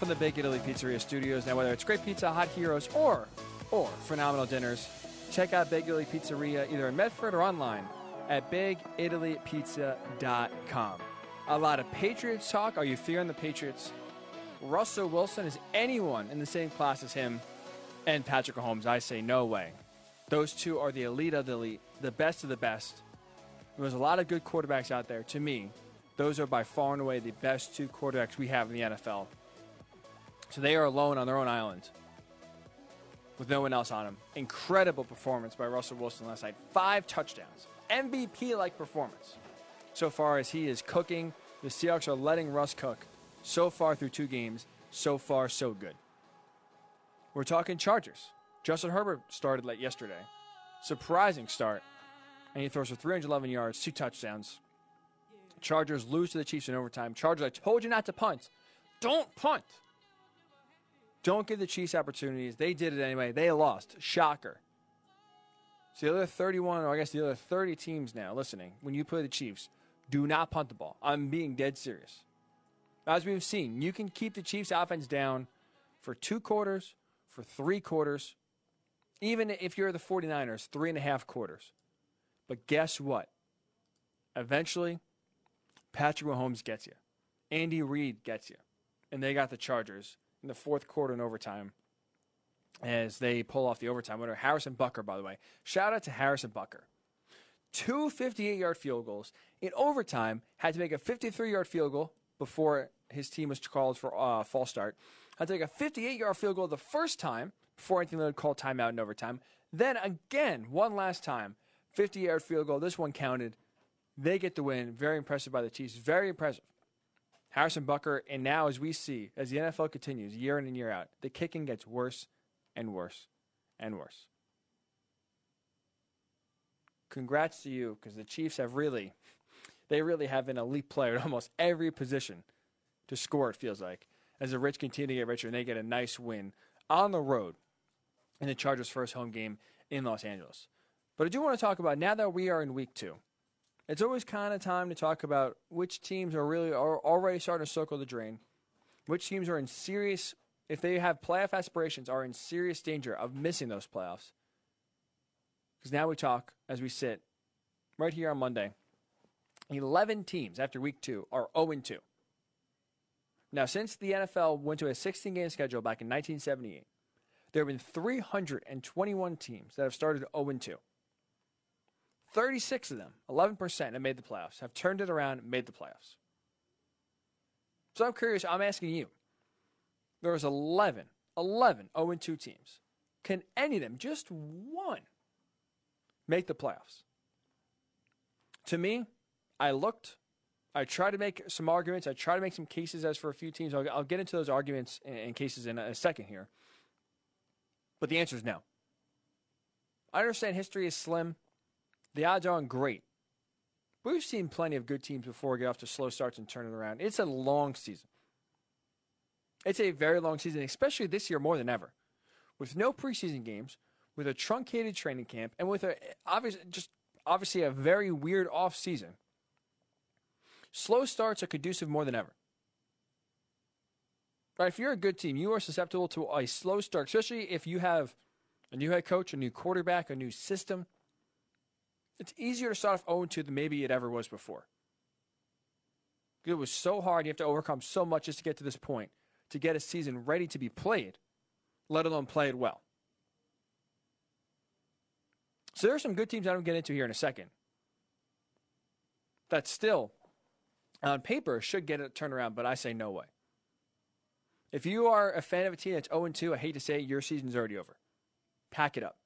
from 0.00 0.08
the 0.08 0.16
Big 0.16 0.36
Italy 0.36 0.58
Pizzeria 0.58 1.00
Studios. 1.00 1.46
Now, 1.46 1.54
whether 1.54 1.72
it's 1.72 1.84
great 1.84 2.04
pizza, 2.04 2.32
hot 2.32 2.48
heroes, 2.48 2.88
or 2.96 3.28
or 3.70 3.88
phenomenal 4.06 4.44
dinners, 4.44 4.88
check 5.30 5.52
out 5.52 5.70
Big 5.70 5.86
Italy 5.86 6.04
Pizzeria 6.04 6.68
either 6.72 6.88
in 6.88 6.96
Medford 6.96 7.32
or 7.32 7.42
online 7.42 7.84
at 8.28 8.50
BigItalyPizza.com. 8.50 11.00
A 11.46 11.56
lot 11.56 11.78
of 11.78 11.88
Patriots 11.92 12.50
talk. 12.50 12.76
Are 12.76 12.84
you 12.84 12.96
fearing 12.96 13.28
the 13.28 13.34
Patriots? 13.34 13.92
Russell 14.62 15.08
Wilson 15.08 15.46
is 15.46 15.56
anyone 15.72 16.28
in 16.32 16.40
the 16.40 16.46
same 16.46 16.70
class 16.70 17.04
as 17.04 17.12
him 17.12 17.40
and 18.04 18.26
Patrick 18.26 18.56
Mahomes, 18.56 18.84
I 18.84 18.98
say 18.98 19.22
no 19.22 19.44
way. 19.44 19.70
Those 20.28 20.54
two 20.54 20.80
are 20.80 20.90
the 20.90 21.04
elite 21.04 21.34
of 21.34 21.46
the 21.46 21.52
elite, 21.52 21.80
the 22.00 22.10
best 22.10 22.42
of 22.42 22.48
the 22.48 22.56
best. 22.56 23.02
There's 23.78 23.94
a 23.94 23.98
lot 23.98 24.18
of 24.18 24.26
good 24.26 24.42
quarterbacks 24.42 24.90
out 24.90 25.06
there. 25.06 25.22
To 25.22 25.38
me, 25.38 25.70
those 26.16 26.38
are 26.38 26.46
by 26.46 26.64
far 26.64 26.92
and 26.92 27.02
away 27.02 27.18
the 27.18 27.32
best 27.32 27.74
two 27.74 27.88
quarterbacks 27.88 28.36
we 28.36 28.48
have 28.48 28.68
in 28.68 28.74
the 28.74 28.80
NFL. 28.80 29.26
So 30.50 30.60
they 30.60 30.76
are 30.76 30.84
alone 30.84 31.16
on 31.16 31.26
their 31.26 31.36
own 31.36 31.48
island 31.48 31.88
with 33.38 33.48
no 33.48 33.62
one 33.62 33.72
else 33.72 33.90
on 33.90 34.04
them. 34.04 34.16
Incredible 34.34 35.04
performance 35.04 35.54
by 35.54 35.66
Russell 35.66 35.96
Wilson 35.96 36.26
last 36.26 36.42
night. 36.42 36.54
Five 36.72 37.06
touchdowns. 37.06 37.68
MVP 37.88 38.56
like 38.56 38.76
performance. 38.76 39.36
So 39.94 40.10
far 40.10 40.38
as 40.38 40.50
he 40.50 40.68
is 40.68 40.82
cooking, 40.82 41.32
the 41.62 41.68
Seahawks 41.68 42.06
are 42.06 42.14
letting 42.14 42.50
Russ 42.50 42.74
cook. 42.74 43.06
So 43.42 43.70
far 43.70 43.94
through 43.94 44.10
two 44.10 44.26
games, 44.26 44.66
so 44.90 45.18
far 45.18 45.48
so 45.48 45.72
good. 45.72 45.94
We're 47.32 47.44
talking 47.44 47.78
Chargers. 47.78 48.30
Justin 48.62 48.90
Herbert 48.90 49.20
started 49.28 49.64
late 49.64 49.80
yesterday. 49.80 50.20
Surprising 50.82 51.48
start. 51.48 51.82
And 52.54 52.62
he 52.62 52.68
throws 52.68 52.88
for 52.88 52.96
311 52.96 53.50
yards, 53.50 53.80
two 53.80 53.92
touchdowns. 53.92 54.58
Chargers 55.60 56.06
lose 56.06 56.30
to 56.30 56.38
the 56.38 56.44
Chiefs 56.44 56.68
in 56.68 56.74
overtime. 56.74 57.14
Chargers, 57.14 57.44
I 57.44 57.48
told 57.50 57.84
you 57.84 57.90
not 57.90 58.06
to 58.06 58.12
punt. 58.12 58.50
Don't 59.00 59.34
punt. 59.36 59.64
Don't 61.22 61.46
give 61.46 61.58
the 61.58 61.66
Chiefs 61.66 61.94
opportunities. 61.94 62.56
They 62.56 62.74
did 62.74 62.92
it 62.92 63.02
anyway. 63.02 63.32
They 63.32 63.50
lost. 63.50 63.96
Shocker. 63.98 64.58
So 65.94 66.06
the 66.06 66.12
other 66.12 66.26
31, 66.26 66.82
or 66.82 66.88
I 66.88 66.96
guess 66.96 67.10
the 67.10 67.22
other 67.22 67.34
30 67.34 67.76
teams 67.76 68.14
now 68.14 68.32
listening, 68.32 68.72
when 68.80 68.94
you 68.94 69.04
play 69.04 69.22
the 69.22 69.28
Chiefs, 69.28 69.68
do 70.10 70.26
not 70.26 70.50
punt 70.50 70.68
the 70.68 70.74
ball. 70.74 70.96
I'm 71.02 71.28
being 71.28 71.54
dead 71.54 71.76
serious. 71.76 72.20
As 73.06 73.24
we've 73.24 73.44
seen, 73.44 73.82
you 73.82 73.92
can 73.92 74.08
keep 74.08 74.34
the 74.34 74.42
Chiefs 74.42 74.70
offense 74.70 75.06
down 75.06 75.46
for 76.00 76.14
two 76.14 76.40
quarters, 76.40 76.94
for 77.28 77.42
three 77.42 77.80
quarters, 77.80 78.34
even 79.20 79.50
if 79.50 79.76
you're 79.76 79.92
the 79.92 79.98
49ers, 79.98 80.68
three 80.68 80.88
and 80.88 80.98
a 80.98 81.02
half 81.02 81.26
quarters. 81.26 81.72
But 82.48 82.66
guess 82.66 83.00
what? 83.00 83.28
Eventually, 84.34 85.00
Patrick 85.92 86.30
Mahomes 86.30 86.62
gets 86.62 86.86
you. 86.86 86.92
Andy 87.50 87.82
Reid 87.82 88.22
gets 88.24 88.50
you. 88.50 88.56
And 89.12 89.22
they 89.22 89.34
got 89.34 89.50
the 89.50 89.56
Chargers 89.56 90.16
in 90.42 90.48
the 90.48 90.54
fourth 90.54 90.86
quarter 90.86 91.12
and 91.12 91.20
overtime 91.20 91.72
as 92.82 93.18
they 93.18 93.42
pull 93.42 93.66
off 93.66 93.78
the 93.78 93.88
overtime 93.88 94.20
winner. 94.20 94.34
Harrison 94.34 94.74
Butker, 94.74 95.04
by 95.04 95.16
the 95.16 95.22
way. 95.22 95.38
Shout 95.64 95.92
out 95.92 96.02
to 96.04 96.10
Harrison 96.10 96.50
Butker. 96.50 96.82
Two 97.72 98.10
58 98.10 98.58
yard 98.58 98.76
field 98.76 99.06
goals. 99.06 99.32
In 99.60 99.70
overtime, 99.76 100.42
had 100.56 100.74
to 100.74 100.80
make 100.80 100.92
a 100.92 100.98
53 100.98 101.52
yard 101.52 101.68
field 101.68 101.92
goal 101.92 102.12
before 102.38 102.90
his 103.10 103.28
team 103.28 103.48
was 103.48 103.60
called 103.60 103.98
for 103.98 104.10
a 104.10 104.40
uh, 104.40 104.44
false 104.44 104.70
start. 104.70 104.96
Had 105.38 105.48
to 105.48 105.54
make 105.54 105.62
a 105.62 105.68
58 105.68 106.18
yard 106.18 106.36
field 106.36 106.56
goal 106.56 106.68
the 106.68 106.76
first 106.76 107.20
time 107.20 107.52
before 107.76 108.00
Anthony 108.00 108.22
Lynn 108.22 108.32
called 108.32 108.58
timeout 108.58 108.90
in 108.90 109.00
overtime. 109.00 109.40
Then 109.72 109.96
again, 109.98 110.66
one 110.70 110.96
last 110.96 111.22
time, 111.22 111.56
50 111.92 112.20
yard 112.20 112.42
field 112.42 112.66
goal. 112.66 112.80
This 112.80 112.98
one 112.98 113.12
counted. 113.12 113.54
They 114.16 114.38
get 114.38 114.54
the 114.54 114.62
win. 114.62 114.92
Very 114.92 115.16
impressive 115.16 115.52
by 115.52 115.62
the 115.62 115.70
Chiefs. 115.70 115.96
Very 115.96 116.28
impressive. 116.28 116.64
Harrison 117.50 117.84
Butker, 117.84 118.20
and 118.30 118.44
now 118.44 118.68
as 118.68 118.78
we 118.78 118.92
see, 118.92 119.30
as 119.36 119.50
the 119.50 119.56
NFL 119.56 119.90
continues 119.90 120.36
year 120.36 120.58
in 120.58 120.66
and 120.66 120.76
year 120.76 120.90
out, 120.90 121.08
the 121.20 121.28
kicking 121.28 121.64
gets 121.64 121.86
worse 121.86 122.28
and 122.76 122.94
worse 122.94 123.26
and 123.78 123.98
worse. 123.98 124.26
Congrats 127.08 127.64
to 127.64 127.70
you, 127.70 127.98
because 128.00 128.14
the 128.14 128.22
Chiefs 128.22 128.58
have 128.58 128.74
really, 128.74 129.14
they 129.88 130.00
really 130.00 130.26
have 130.26 130.48
an 130.48 130.58
elite 130.58 130.88
player 130.88 131.16
at 131.18 131.24
almost 131.24 131.50
every 131.58 131.90
position 131.90 132.44
to 133.08 133.16
score, 133.16 133.50
it 133.50 133.56
feels 133.56 133.80
like, 133.80 134.06
as 134.40 134.52
the 134.52 134.58
rich 134.58 134.78
continue 134.78 135.08
to 135.08 135.14
get 135.14 135.26
richer 135.26 135.48
and 135.48 135.54
they 135.54 135.64
get 135.64 135.76
a 135.76 135.82
nice 135.82 136.20
win 136.20 136.52
on 136.88 137.10
the 137.10 137.20
road 137.20 137.56
in 138.40 138.46
the 138.46 138.54
Chargers' 138.54 138.88
first 138.88 139.14
home 139.14 139.32
game 139.32 139.58
in 139.90 140.04
Los 140.04 140.22
Angeles. 140.22 140.68
But 141.18 141.26
I 141.26 141.28
do 141.28 141.42
want 141.42 141.58
to 141.58 141.60
talk 141.60 141.80
about 141.80 141.98
now 141.98 142.14
that 142.14 142.32
we 142.32 142.48
are 142.48 142.62
in 142.62 142.72
week 142.72 142.94
two 142.94 143.16
it's 143.90 144.02
always 144.02 144.22
kind 144.22 144.54
of 144.54 144.60
time 144.60 144.88
to 144.88 144.94
talk 144.94 145.24
about 145.24 145.56
which 145.68 146.00
teams 146.00 146.36
are 146.36 146.46
really 146.46 146.72
are 146.72 147.00
already 147.00 147.40
starting 147.40 147.66
to 147.66 147.72
circle 147.72 147.98
the 147.98 148.06
drain, 148.06 148.38
which 149.06 149.28
teams 149.28 149.48
are 149.48 149.58
in 149.58 149.66
serious, 149.66 150.32
if 150.68 150.80
they 150.80 151.00
have 151.00 151.20
playoff 151.20 151.52
aspirations, 151.52 152.08
are 152.08 152.22
in 152.22 152.32
serious 152.32 152.80
danger 152.82 153.12
of 153.12 153.34
missing 153.34 153.68
those 153.68 153.88
playoffs. 153.88 154.30
Because 155.76 155.92
now 155.92 156.06
we 156.06 156.14
talk 156.14 156.52
as 156.68 156.80
we 156.80 156.88
sit 156.88 157.20
right 157.98 158.14
here 158.14 158.30
on 158.30 158.38
Monday. 158.38 158.70
11 159.70 160.22
teams 160.22 160.60
after 160.60 160.80
week 160.80 161.00
two 161.00 161.26
are 161.32 161.48
0 161.56 161.74
2. 161.82 161.98
Now, 163.52 163.64
since 163.64 163.96
the 163.96 164.12
NFL 164.12 164.60
went 164.60 164.78
to 164.78 164.86
a 164.86 164.94
16 164.94 165.34
game 165.34 165.48
schedule 165.48 165.82
back 165.82 166.00
in 166.00 166.08
1978, 166.08 166.84
there 167.52 167.62
have 167.62 167.68
been 167.68 167.80
321 167.80 169.36
teams 169.36 169.74
that 169.74 169.82
have 169.82 169.94
started 169.94 170.24
0 170.36 170.52
2. 170.52 170.76
36 172.32 172.92
of 172.92 172.98
them, 172.98 173.12
11%, 173.28 173.92
have 173.92 174.02
made 174.02 174.16
the 174.16 174.22
playoffs, 174.22 174.60
have 174.60 174.72
turned 174.74 175.00
it 175.00 175.10
around, 175.10 175.42
made 175.44 175.66
the 175.66 175.72
playoffs. 175.72 176.16
So 177.96 178.06
I'm 178.06 178.12
curious, 178.12 178.44
I'm 178.48 178.62
asking 178.62 178.90
you. 178.90 179.08
There 180.22 180.32
was 180.32 180.44
11, 180.44 181.04
11 181.36 181.88
0 181.96 182.14
2 182.14 182.36
teams. 182.36 182.80
Can 183.24 183.42
any 183.56 183.76
of 183.76 183.82
them, 183.82 183.96
just 183.98 184.30
one, 184.30 185.00
make 186.28 186.46
the 186.46 186.54
playoffs? 186.54 187.02
To 188.66 188.78
me, 188.78 189.04
I 189.58 189.72
looked, 189.72 190.16
I 190.74 190.84
tried 190.84 191.10
to 191.12 191.18
make 191.18 191.42
some 191.48 191.68
arguments, 191.68 192.06
I 192.06 192.12
tried 192.12 192.36
to 192.36 192.40
make 192.40 192.54
some 192.54 192.66
cases 192.66 193.04
as 193.04 193.16
for 193.16 193.28
a 193.28 193.34
few 193.34 193.50
teams. 193.50 193.74
I'll, 193.74 193.88
I'll 193.90 194.04
get 194.04 194.20
into 194.20 194.36
those 194.36 194.48
arguments 194.48 195.00
and, 195.04 195.34
cases 195.34 195.66
in 195.66 195.78
a 195.78 195.94
second 195.94 196.26
here. 196.26 196.48
But 198.00 198.08
the 198.08 198.18
answer 198.18 198.36
is 198.36 198.44
no. 198.44 198.62
I 200.12 200.20
understand 200.20 200.56
history 200.56 200.86
is 200.86 200.96
slim. 200.96 201.36
The 202.14 202.24
odds 202.24 202.46
aren't 202.46 202.68
great. 202.68 203.02
We've 204.04 204.22
seen 204.22 204.48
plenty 204.48 204.76
of 204.76 204.86
good 204.86 205.02
teams 205.02 205.26
before 205.26 205.58
get 205.58 205.66
off 205.66 205.78
to 205.78 205.86
slow 205.86 206.08
starts 206.08 206.38
and 206.38 206.48
turn 206.48 206.66
it 206.66 206.70
around. 206.72 207.00
It's 207.00 207.18
a 207.18 207.24
long 207.24 207.74
season. 207.74 208.08
It's 209.66 209.80
a 209.80 209.90
very 209.90 210.20
long 210.20 210.38
season, 210.38 210.62
especially 210.62 211.06
this 211.06 211.28
year 211.28 211.38
more 211.38 211.58
than 211.58 211.68
ever. 211.68 211.92
With 212.58 212.76
no 212.76 212.92
preseason 212.92 213.44
games, 213.44 213.76
with 214.16 214.26
a 214.26 214.34
truncated 214.34 214.96
training 214.96 215.26
camp, 215.26 215.52
and 215.58 215.68
with 215.68 215.84
a 215.84 215.96
obvious 216.26 216.56
just 216.70 216.90
obviously 217.26 217.62
a 217.62 217.70
very 217.70 218.10
weird 218.10 218.48
off 218.50 218.74
season. 218.74 219.14
Slow 220.72 221.04
starts 221.04 221.42
are 221.42 221.46
conducive 221.46 221.88
more 221.88 222.04
than 222.04 222.14
ever. 222.14 222.32
Right, 224.58 224.68
if 224.68 224.78
you're 224.78 224.92
a 224.92 224.96
good 224.96 225.18
team, 225.18 225.36
you 225.36 225.52
are 225.52 225.60
susceptible 225.60 226.08
to 226.08 226.28
a 226.34 226.46
slow 226.46 226.80
start, 226.80 227.08
especially 227.08 227.50
if 227.50 227.66
you 227.66 227.78
have 227.78 228.14
a 228.70 228.76
new 228.76 228.90
head 228.90 229.04
coach, 229.04 229.32
a 229.32 229.36
new 229.36 229.50
quarterback, 229.50 230.10
a 230.10 230.16
new 230.16 230.30
system 230.30 230.86
it's 232.20 232.34
easier 232.36 232.68
to 232.68 232.74
start 232.74 233.00
off 233.00 233.04
0 233.06 233.24
2 233.24 233.42
than 233.42 233.54
maybe 233.54 233.82
it 233.82 233.90
ever 233.90 234.10
was 234.10 234.28
before. 234.28 234.66
It 236.44 236.54
was 236.54 236.70
so 236.70 237.00
hard. 237.00 237.26
You 237.26 237.30
have 237.30 237.38
to 237.38 237.44
overcome 237.44 237.80
so 237.80 238.04
much 238.04 238.26
just 238.26 238.38
to 238.38 238.44
get 238.44 238.58
to 238.58 238.64
this 238.64 238.76
point, 238.76 239.10
to 239.50 239.58
get 239.58 239.74
a 239.74 239.80
season 239.80 240.24
ready 240.24 240.46
to 240.48 240.58
be 240.58 240.68
played, 240.68 241.18
let 241.88 242.06
alone 242.06 242.26
play 242.26 242.48
it 242.48 242.56
well. 242.56 242.82
So 245.74 245.86
there 245.86 245.96
are 245.96 246.00
some 246.00 246.14
good 246.14 246.28
teams 246.28 246.46
I 246.46 246.52
don't 246.52 246.64
get 246.64 246.76
into 246.76 246.92
here 246.92 247.04
in 247.04 247.10
a 247.10 247.14
second. 247.14 247.46
That 249.48 249.66
still, 249.66 250.12
on 251.02 251.22
paper, 251.22 251.60
should 251.60 251.86
get 251.86 252.00
a 252.00 252.08
turnaround, 252.10 252.54
but 252.54 252.66
I 252.66 252.74
say 252.74 252.92
no 252.92 253.10
way. 253.10 253.26
If 254.72 254.86
you 254.86 255.06
are 255.06 255.32
a 255.32 255.42
fan 255.42 255.66
of 255.66 255.72
a 255.72 255.76
team 255.76 255.94
that's 255.94 256.08
0 256.08 256.28
2, 256.28 256.54
I 256.54 256.58
hate 256.58 256.74
to 256.74 256.80
say 256.80 256.96
it, 256.96 257.08
your 257.08 257.22
season's 257.22 257.56
already 257.56 257.78
over. 257.78 257.96
Pack 258.70 258.96
it 258.96 259.02
up. 259.02 259.16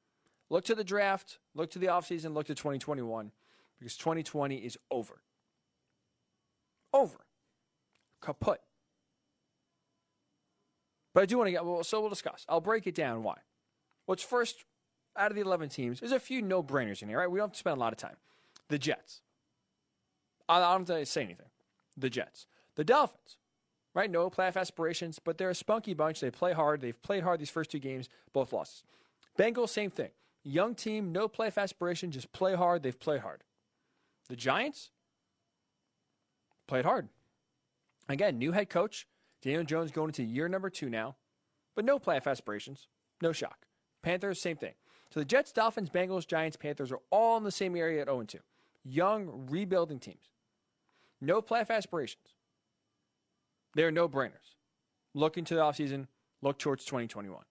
Look 0.50 0.64
to 0.66 0.74
the 0.74 0.84
draft, 0.84 1.38
look 1.54 1.70
to 1.70 1.78
the 1.78 1.86
offseason, 1.86 2.34
look 2.34 2.46
to 2.46 2.54
2021 2.54 3.32
because 3.78 3.96
2020 3.96 4.56
is 4.56 4.78
over. 4.90 5.20
Over. 6.92 7.26
Kaput. 8.22 8.58
But 11.12 11.22
I 11.22 11.26
do 11.26 11.38
want 11.38 11.48
to 11.48 11.52
get, 11.52 11.64
well, 11.64 11.84
so 11.84 12.00
we'll 12.00 12.10
discuss. 12.10 12.44
I'll 12.48 12.60
break 12.60 12.86
it 12.86 12.94
down 12.94 13.22
why. 13.22 13.38
What's 14.06 14.22
first 14.22 14.64
out 15.16 15.30
of 15.30 15.36
the 15.36 15.42
11 15.42 15.68
teams, 15.68 16.00
there's 16.00 16.12
a 16.12 16.20
few 16.20 16.42
no 16.42 16.62
brainers 16.62 17.02
in 17.02 17.08
here, 17.08 17.18
right? 17.18 17.30
We 17.30 17.38
don't 17.38 17.48
have 17.48 17.52
to 17.52 17.58
spend 17.58 17.76
a 17.76 17.80
lot 17.80 17.92
of 17.92 17.98
time. 17.98 18.16
The 18.68 18.78
Jets. 18.78 19.20
I 20.48 20.60
don't 20.60 20.88
have 20.88 20.98
to 20.98 21.06
say 21.06 21.22
anything. 21.22 21.46
The 21.96 22.10
Jets. 22.10 22.46
The 22.74 22.84
Dolphins, 22.84 23.38
right? 23.94 24.10
No 24.10 24.28
playoff 24.28 24.56
aspirations, 24.56 25.20
but 25.22 25.38
they're 25.38 25.50
a 25.50 25.54
spunky 25.54 25.94
bunch. 25.94 26.20
They 26.20 26.30
play 26.30 26.52
hard. 26.52 26.80
They've 26.80 27.00
played 27.00 27.22
hard 27.22 27.38
these 27.40 27.50
first 27.50 27.70
two 27.70 27.78
games, 27.78 28.08
both 28.32 28.52
losses. 28.52 28.82
Bengals, 29.38 29.68
same 29.68 29.90
thing. 29.90 30.10
Young 30.44 30.74
team, 30.74 31.10
no 31.10 31.26
playoff 31.26 31.56
aspiration, 31.56 32.10
just 32.10 32.32
play 32.32 32.54
hard. 32.54 32.82
They've 32.82 32.98
played 32.98 33.22
hard. 33.22 33.42
The 34.28 34.36
Giants 34.36 34.90
played 36.66 36.84
hard. 36.84 37.08
Again, 38.08 38.38
new 38.38 38.52
head 38.52 38.68
coach, 38.68 39.06
Daniel 39.42 39.64
Jones 39.64 39.90
going 39.90 40.10
into 40.10 40.22
year 40.22 40.48
number 40.48 40.68
two 40.68 40.90
now, 40.90 41.16
but 41.74 41.84
no 41.84 41.98
playoff 41.98 42.26
aspirations. 42.26 42.88
No 43.22 43.32
shock. 43.32 43.66
Panthers, 44.02 44.40
same 44.40 44.56
thing. 44.56 44.74
So 45.10 45.20
the 45.20 45.26
Jets, 45.26 45.52
Dolphins, 45.52 45.88
Bengals, 45.88 46.26
Giants, 46.26 46.56
Panthers 46.56 46.92
are 46.92 47.00
all 47.10 47.38
in 47.38 47.44
the 47.44 47.50
same 47.50 47.76
area 47.76 48.02
at 48.02 48.08
0 48.08 48.24
2. 48.24 48.38
Young, 48.84 49.46
rebuilding 49.48 49.98
teams. 49.98 50.28
No 51.20 51.40
playoff 51.40 51.70
aspirations. 51.70 52.34
They're 53.74 53.90
no 53.90 54.08
brainers. 54.08 54.56
Looking 55.14 55.44
to 55.44 55.54
the 55.54 55.60
offseason, 55.60 56.08
look 56.42 56.58
towards 56.58 56.84
2021. 56.84 57.44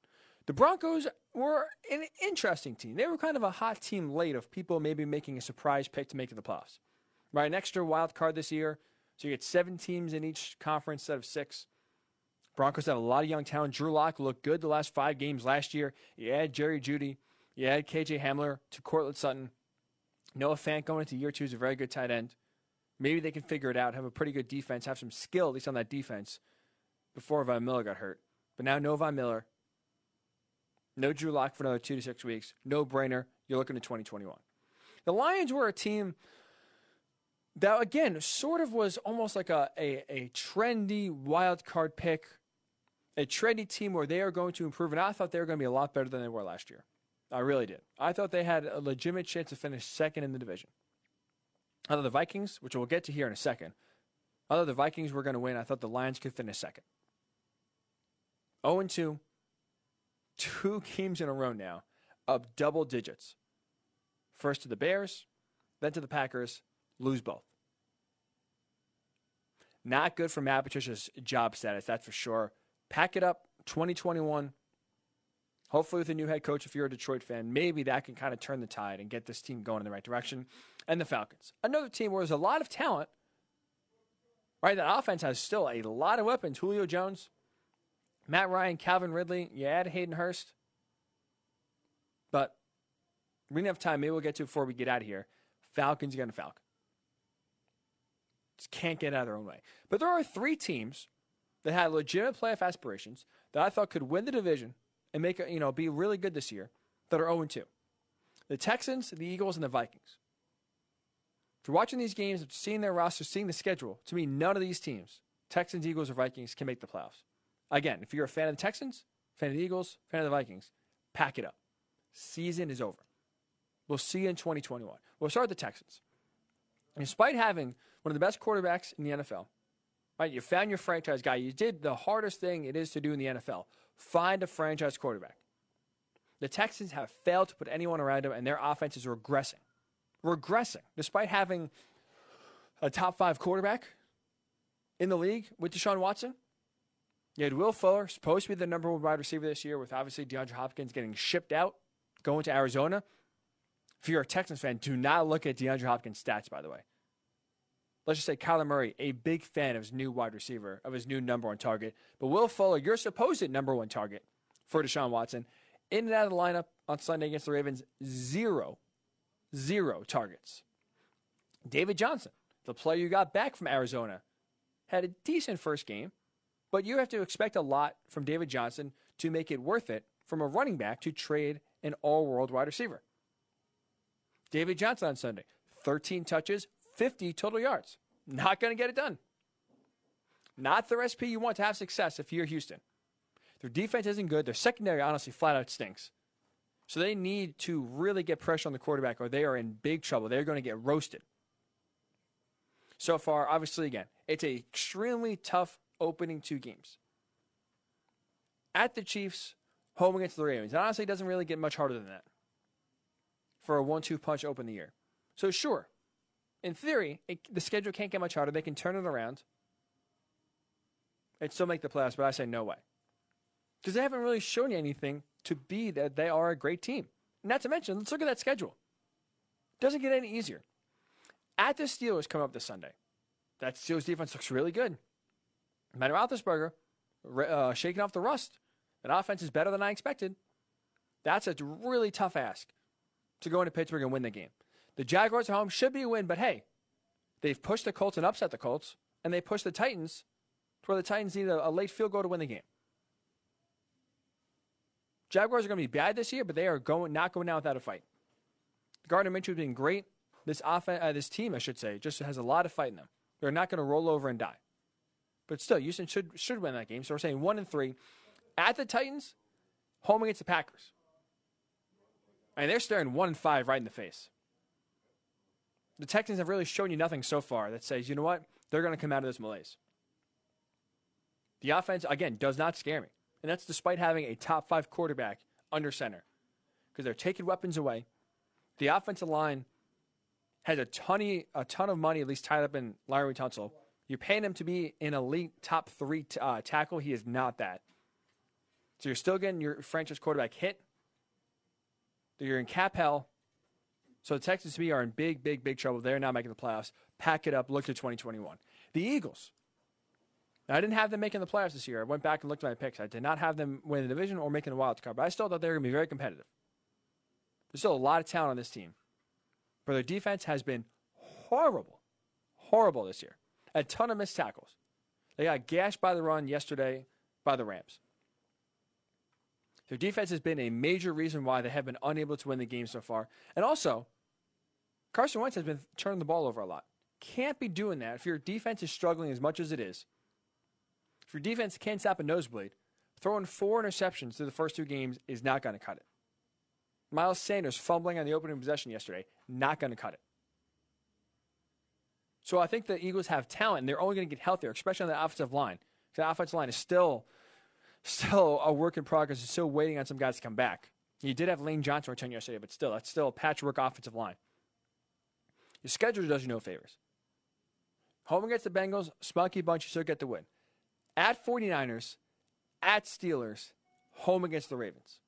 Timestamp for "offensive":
288.88-289.30, 355.24-355.54, 356.30-356.54, 363.78-364.14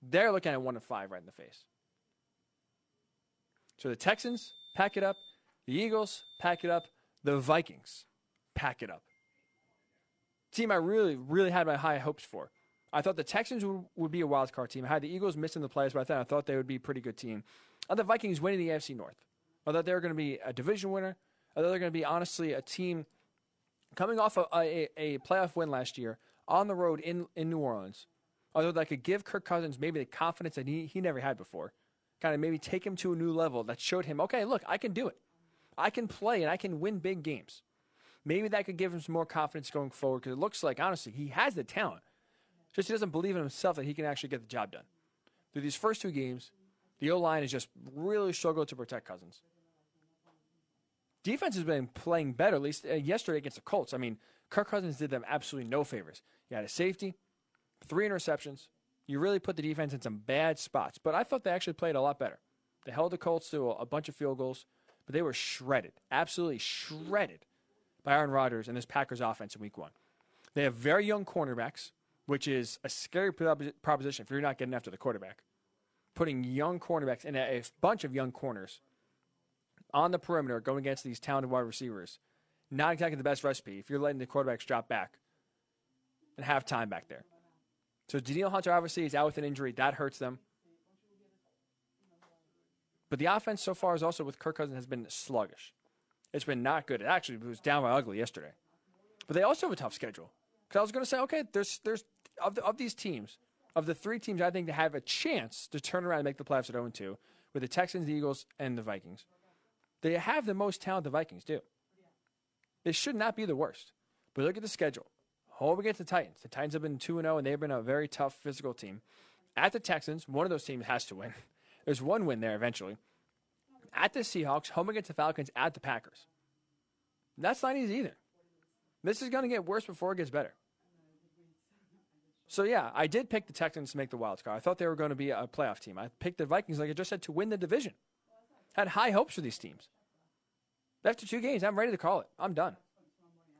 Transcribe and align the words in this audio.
They're 0.00 0.32
looking 0.32 0.52
at 0.52 0.62
one 0.62 0.74
to 0.74 0.80
five 0.80 1.10
right 1.10 1.20
in 1.20 1.26
the 1.26 1.32
face. 1.32 1.64
So 3.78 3.88
the 3.88 3.96
Texans 3.96 4.52
pack 4.74 4.96
it 4.96 5.02
up. 5.02 5.16
The 5.66 5.74
Eagles 5.74 6.24
pack 6.40 6.64
it 6.64 6.70
up. 6.70 6.84
The 7.24 7.38
Vikings 7.38 8.04
pack 8.54 8.82
it 8.82 8.90
up 8.90 9.02
team 10.52 10.70
I 10.70 10.76
really, 10.76 11.16
really 11.16 11.50
had 11.50 11.66
my 11.66 11.76
high 11.76 11.98
hopes 11.98 12.24
for. 12.24 12.50
I 12.92 13.00
thought 13.00 13.16
the 13.16 13.24
Texans 13.24 13.64
would, 13.96 14.10
be 14.10 14.20
a 14.20 14.26
wild 14.26 14.52
card 14.52 14.70
team. 14.70 14.84
I 14.84 14.88
had 14.88 15.02
the 15.02 15.12
Eagles 15.12 15.36
missing 15.36 15.62
the 15.62 15.68
playoffs, 15.68 15.94
but 15.94 16.00
I 16.00 16.04
thought, 16.04 16.20
I 16.20 16.24
thought 16.24 16.46
they 16.46 16.56
would 16.56 16.66
be 16.66 16.76
a 16.76 16.80
pretty 16.80 17.00
good 17.00 17.16
team. 17.16 17.42
I 17.88 17.94
the 17.94 18.04
Vikings 18.04 18.40
winning 18.40 18.60
the 18.60 18.68
AFC 18.68 18.94
North. 18.94 19.16
I 19.66 19.72
thought 19.72 19.86
they 19.86 19.94
were 19.94 20.00
going 20.00 20.12
to 20.12 20.16
be 20.16 20.38
a 20.44 20.52
division 20.52 20.92
winner. 20.92 21.16
I 21.56 21.60
thought 21.60 21.68
they 21.68 21.72
were 21.72 21.78
going 21.78 21.92
to 21.92 21.98
be, 21.98 22.04
honestly, 22.04 22.52
a 22.52 22.60
team 22.60 23.06
coming 23.94 24.20
off 24.20 24.36
a, 24.36 24.46
a, 24.54 24.88
a 24.96 25.18
playoff 25.18 25.56
win 25.56 25.70
last 25.70 25.96
year 25.96 26.18
on 26.46 26.68
the 26.68 26.74
road 26.74 27.00
in, 27.00 27.26
in 27.34 27.48
New 27.48 27.58
Orleans. 27.58 28.06
I 28.54 28.60
thought 28.60 28.74
that 28.74 28.88
could 28.88 29.02
give 29.02 29.24
Kirk 29.24 29.46
Cousins 29.46 29.78
maybe 29.78 30.00
the 30.00 30.06
confidence 30.06 30.56
that 30.56 30.68
he, 30.68 30.84
he 30.84 31.00
never 31.00 31.20
had 31.20 31.38
before. 31.38 31.72
Kind 32.22 32.36
of 32.36 32.40
maybe 32.40 32.56
take 32.56 32.86
him 32.86 32.94
to 32.96 33.12
a 33.12 33.16
new 33.16 33.32
level 33.32 33.64
that 33.64 33.80
showed 33.80 34.04
him, 34.04 34.20
okay, 34.20 34.44
look, 34.44 34.62
I 34.68 34.78
can 34.78 34.92
do 34.92 35.08
it. 35.08 35.16
I 35.76 35.90
can 35.90 36.06
play 36.06 36.42
and 36.42 36.50
I 36.50 36.56
can 36.56 36.78
win 36.78 37.00
big 37.00 37.24
games. 37.24 37.62
Maybe 38.24 38.46
that 38.46 38.64
could 38.64 38.76
give 38.76 38.94
him 38.94 39.00
some 39.00 39.12
more 39.12 39.26
confidence 39.26 39.72
going 39.72 39.90
forward 39.90 40.20
because 40.20 40.34
it 40.34 40.38
looks 40.38 40.62
like, 40.62 40.78
honestly, 40.78 41.10
he 41.10 41.26
has 41.28 41.56
the 41.56 41.64
talent. 41.64 42.02
Just 42.72 42.86
he 42.86 42.94
doesn't 42.94 43.10
believe 43.10 43.34
in 43.34 43.42
himself 43.42 43.74
that 43.74 43.86
he 43.86 43.92
can 43.92 44.04
actually 44.04 44.28
get 44.28 44.40
the 44.40 44.46
job 44.46 44.70
done. 44.70 44.84
Through 45.52 45.62
these 45.62 45.74
first 45.74 46.00
two 46.00 46.12
games, 46.12 46.52
the 47.00 47.10
O 47.10 47.18
line 47.18 47.42
has 47.42 47.50
just 47.50 47.66
really 47.92 48.32
struggled 48.32 48.68
to 48.68 48.76
protect 48.76 49.04
Cousins. 49.04 49.42
Defense 51.24 51.56
has 51.56 51.64
been 51.64 51.88
playing 51.88 52.34
better, 52.34 52.54
at 52.54 52.62
least 52.62 52.86
uh, 52.88 52.94
yesterday 52.94 53.38
against 53.38 53.56
the 53.56 53.62
Colts. 53.62 53.92
I 53.92 53.96
mean, 53.96 54.18
Kirk 54.48 54.70
Cousins 54.70 54.96
did 54.96 55.10
them 55.10 55.24
absolutely 55.26 55.68
no 55.68 55.82
favors. 55.82 56.22
He 56.48 56.54
had 56.54 56.62
a 56.62 56.68
safety, 56.68 57.14
three 57.84 58.08
interceptions. 58.08 58.68
You 59.12 59.18
really 59.18 59.38
put 59.38 59.56
the 59.56 59.62
defense 59.62 59.92
in 59.92 60.00
some 60.00 60.22
bad 60.24 60.58
spots, 60.58 60.96
but 60.96 61.14
I 61.14 61.22
thought 61.22 61.44
they 61.44 61.50
actually 61.50 61.74
played 61.74 61.96
a 61.96 62.00
lot 62.00 62.18
better. 62.18 62.38
They 62.86 62.92
held 62.92 63.12
the 63.12 63.18
Colts 63.18 63.50
to 63.50 63.72
a, 63.72 63.84
bunch 63.84 64.08
of 64.08 64.16
field 64.16 64.38
goals, 64.38 64.64
but 65.04 65.12
they 65.12 65.20
were 65.20 65.34
shredded, 65.34 65.92
absolutely 66.10 66.56
shredded 66.56 67.44
by 68.02 68.14
Aaron 68.14 68.30
Rodgers 68.30 68.68
and 68.68 68.76
this 68.76 68.86
Packers 68.86 69.20
offense 69.20 69.54
in 69.54 69.60
week 69.60 69.76
one. 69.76 69.90
They 70.54 70.62
have 70.62 70.72
very 70.72 71.04
young 71.04 71.26
cornerbacks, 71.26 71.90
which 72.24 72.48
is 72.48 72.78
a 72.84 72.88
scary 72.88 73.34
proposition 73.34 74.22
if 74.22 74.30
you're 74.30 74.40
not 74.40 74.56
getting 74.56 74.72
after 74.72 74.90
the 74.90 74.96
quarterback. 74.96 75.42
Putting 76.14 76.42
young 76.42 76.80
cornerbacks 76.80 77.26
and 77.26 77.36
a 77.36 77.62
bunch 77.82 78.04
of 78.04 78.14
young 78.14 78.32
corners 78.32 78.80
on 79.92 80.10
the 80.10 80.18
perimeter 80.18 80.58
going 80.58 80.78
against 80.78 81.04
these 81.04 81.20
talented 81.20 81.50
wide 81.50 81.60
receivers, 81.60 82.18
not 82.70 82.94
exactly 82.94 83.16
the 83.16 83.22
best 83.22 83.44
recipe 83.44 83.78
if 83.78 83.90
you're 83.90 84.00
letting 84.00 84.20
the 84.20 84.26
quarterbacks 84.26 84.64
drop 84.64 84.88
back 84.88 85.18
and 86.38 86.46
have 86.46 86.64
time 86.64 86.88
back 86.88 87.08
there. 87.08 87.26
So 88.08 88.20
Danielle 88.20 88.50
Hunter 88.50 88.72
obviously 88.72 89.04
is 89.04 89.14
out 89.14 89.26
with 89.26 89.38
an 89.38 89.44
injury. 89.44 89.72
That 89.72 89.94
hurts 89.94 90.18
them. 90.18 90.38
But 93.10 93.18
the 93.18 93.26
offense 93.26 93.62
so 93.62 93.74
far 93.74 93.94
is 93.94 94.02
also 94.02 94.24
with 94.24 94.38
Kirk 94.38 94.56
Cousins 94.56 94.76
has 94.76 94.86
been 94.86 95.06
sluggish. 95.08 95.74
It's 96.32 96.44
been 96.44 96.62
not 96.62 96.86
good. 96.86 97.02
It 97.02 97.06
actually 97.06 97.38
was 97.38 97.60
downright 97.60 97.92
ugly 97.92 98.18
yesterday. 98.18 98.52
But 99.26 99.36
they 99.36 99.42
also 99.42 99.66
have 99.66 99.72
a 99.72 99.76
tough 99.76 99.92
schedule. 99.92 100.30
Because 100.66 100.78
I 100.78 100.82
was 100.82 100.92
going 100.92 101.04
to 101.04 101.08
say, 101.08 101.18
okay, 101.20 101.44
there's 101.52 101.80
there's 101.84 102.04
of 102.42 102.54
the, 102.54 102.64
of 102.64 102.78
these 102.78 102.94
teams, 102.94 103.38
of 103.76 103.86
the 103.86 103.94
three 103.94 104.18
teams, 104.18 104.40
I 104.40 104.50
think 104.50 104.66
to 104.66 104.72
have 104.72 104.94
a 104.94 105.00
chance 105.00 105.66
to 105.68 105.80
turn 105.80 106.04
around 106.04 106.20
and 106.20 106.24
make 106.24 106.38
the 106.38 106.44
playoffs 106.44 106.70
at 106.70 106.72
0 106.72 106.88
2, 106.88 107.18
with 107.52 107.62
the 107.62 107.68
Texans, 107.68 108.06
the 108.06 108.14
Eagles, 108.14 108.46
and 108.58 108.76
the 108.76 108.82
Vikings. 108.82 109.26
They 110.00 110.14
have 110.14 110.46
the 110.46 110.54
most 110.54 110.80
talent. 110.80 111.04
The 111.04 111.10
Vikings 111.10 111.44
do. 111.44 111.60
They 112.84 112.92
should 112.92 113.14
not 113.14 113.36
be 113.36 113.44
the 113.44 113.56
worst. 113.56 113.92
But 114.34 114.44
look 114.44 114.56
at 114.56 114.62
the 114.62 114.68
schedule. 114.68 115.06
Home 115.62 115.78
against 115.78 115.98
the 115.98 116.04
Titans. 116.04 116.38
The 116.42 116.48
Titans 116.48 116.74
have 116.74 116.82
been 116.82 116.98
2 116.98 117.20
0, 117.20 117.38
and 117.38 117.46
they've 117.46 117.58
been 117.58 117.70
a 117.70 117.82
very 117.82 118.08
tough 118.08 118.34
physical 118.34 118.74
team. 118.74 119.00
At 119.56 119.72
the 119.72 119.80
Texans, 119.80 120.28
one 120.28 120.44
of 120.44 120.50
those 120.50 120.64
teams 120.64 120.86
has 120.86 121.04
to 121.06 121.14
win. 121.14 121.34
There's 121.84 122.02
one 122.02 122.26
win 122.26 122.40
there 122.40 122.54
eventually 122.54 122.96
at 123.94 124.12
the 124.12 124.20
Seahawks, 124.20 124.70
home 124.70 124.88
against 124.88 125.08
the 125.08 125.14
Falcons, 125.14 125.50
at 125.54 125.74
the 125.74 125.80
Packers. 125.80 126.26
That's 127.38 127.62
not 127.62 127.76
easy 127.76 127.96
either. 127.96 128.16
This 129.04 129.22
is 129.22 129.28
going 129.28 129.42
to 129.42 129.48
get 129.48 129.64
worse 129.64 129.84
before 129.84 130.12
it 130.12 130.16
gets 130.16 130.30
better. 130.30 130.54
So 132.48 132.64
yeah, 132.64 132.90
I 132.94 133.06
did 133.06 133.30
pick 133.30 133.46
the 133.46 133.52
Texans 133.52 133.92
to 133.92 133.96
make 133.96 134.10
the 134.10 134.16
wild 134.16 134.42
card. 134.44 134.56
I 134.56 134.60
thought 134.60 134.78
they 134.78 134.86
were 134.86 134.96
going 134.96 135.10
to 135.10 135.16
be 135.16 135.30
a 135.30 135.46
playoff 135.46 135.80
team. 135.80 135.98
I 135.98 136.08
picked 136.20 136.38
the 136.38 136.46
Vikings, 136.46 136.78
like 136.78 136.90
I 136.90 136.92
just 136.92 137.08
said, 137.08 137.22
to 137.22 137.32
win 137.32 137.48
the 137.48 137.56
division. 137.56 137.94
Had 138.72 138.88
high 138.88 139.10
hopes 139.10 139.34
for 139.34 139.40
these 139.40 139.58
teams. 139.58 139.88
After 141.04 141.26
two 141.26 141.40
games, 141.40 141.64
I'm 141.64 141.78
ready 141.78 141.90
to 141.90 141.98
call 141.98 142.20
it. 142.20 142.28
I'm 142.38 142.54
done. 142.54 142.76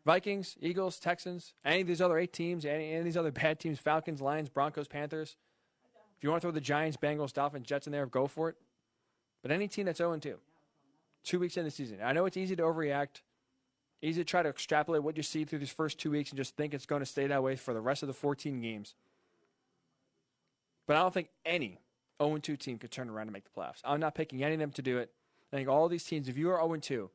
Vikings, 0.04 0.56
Eagles, 0.60 0.98
Texans, 0.98 1.54
any 1.64 1.82
of 1.82 1.86
these 1.86 2.00
other 2.00 2.18
eight 2.18 2.32
teams, 2.32 2.64
any, 2.64 2.88
any 2.88 2.96
of 2.98 3.04
these 3.04 3.16
other 3.16 3.30
bad 3.30 3.60
teams, 3.60 3.78
Falcons, 3.78 4.20
Lions, 4.20 4.48
Broncos, 4.48 4.88
Panthers. 4.88 5.36
If 6.16 6.24
you 6.24 6.30
want 6.30 6.42
to 6.42 6.46
throw 6.46 6.52
the 6.52 6.60
Giants, 6.60 6.96
Bengals, 6.96 7.32
Dolphins, 7.32 7.66
Jets 7.66 7.86
in 7.86 7.92
there, 7.92 8.06
go 8.06 8.26
for 8.26 8.48
it. 8.48 8.56
But 9.42 9.50
any 9.50 9.68
team 9.68 9.86
that's 9.86 9.98
0 9.98 10.16
2, 10.16 10.38
two 11.24 11.38
weeks 11.38 11.56
in 11.56 11.64
the 11.64 11.70
season, 11.70 11.98
I 12.02 12.12
know 12.12 12.26
it's 12.26 12.36
easy 12.36 12.56
to 12.56 12.62
overreact, 12.62 13.22
easy 14.00 14.20
to 14.20 14.24
try 14.24 14.42
to 14.42 14.48
extrapolate 14.48 15.02
what 15.02 15.16
you 15.16 15.22
see 15.22 15.44
through 15.44 15.60
these 15.60 15.72
first 15.72 15.98
two 15.98 16.10
weeks 16.10 16.30
and 16.30 16.36
just 16.36 16.56
think 16.56 16.74
it's 16.74 16.86
going 16.86 17.00
to 17.00 17.06
stay 17.06 17.26
that 17.26 17.42
way 17.42 17.56
for 17.56 17.74
the 17.74 17.80
rest 17.80 18.02
of 18.02 18.06
the 18.08 18.12
14 18.12 18.60
games. 18.60 18.94
But 20.86 20.96
I 20.96 21.00
don't 21.00 21.14
think 21.14 21.28
any 21.44 21.78
0 22.20 22.38
2 22.38 22.56
team 22.56 22.78
could 22.78 22.90
turn 22.90 23.08
around 23.08 23.28
and 23.28 23.32
make 23.32 23.44
the 23.44 23.60
playoffs. 23.60 23.80
I'm 23.84 24.00
not 24.00 24.14
picking 24.14 24.42
any 24.42 24.54
of 24.54 24.60
them 24.60 24.72
to 24.72 24.82
do 24.82 24.98
it. 24.98 25.10
I 25.52 25.56
think 25.56 25.68
all 25.68 25.88
these 25.88 26.04
teams, 26.04 26.28
if 26.28 26.36
you 26.36 26.50
are 26.50 26.58
0 26.58 26.76
2, 26.76 27.10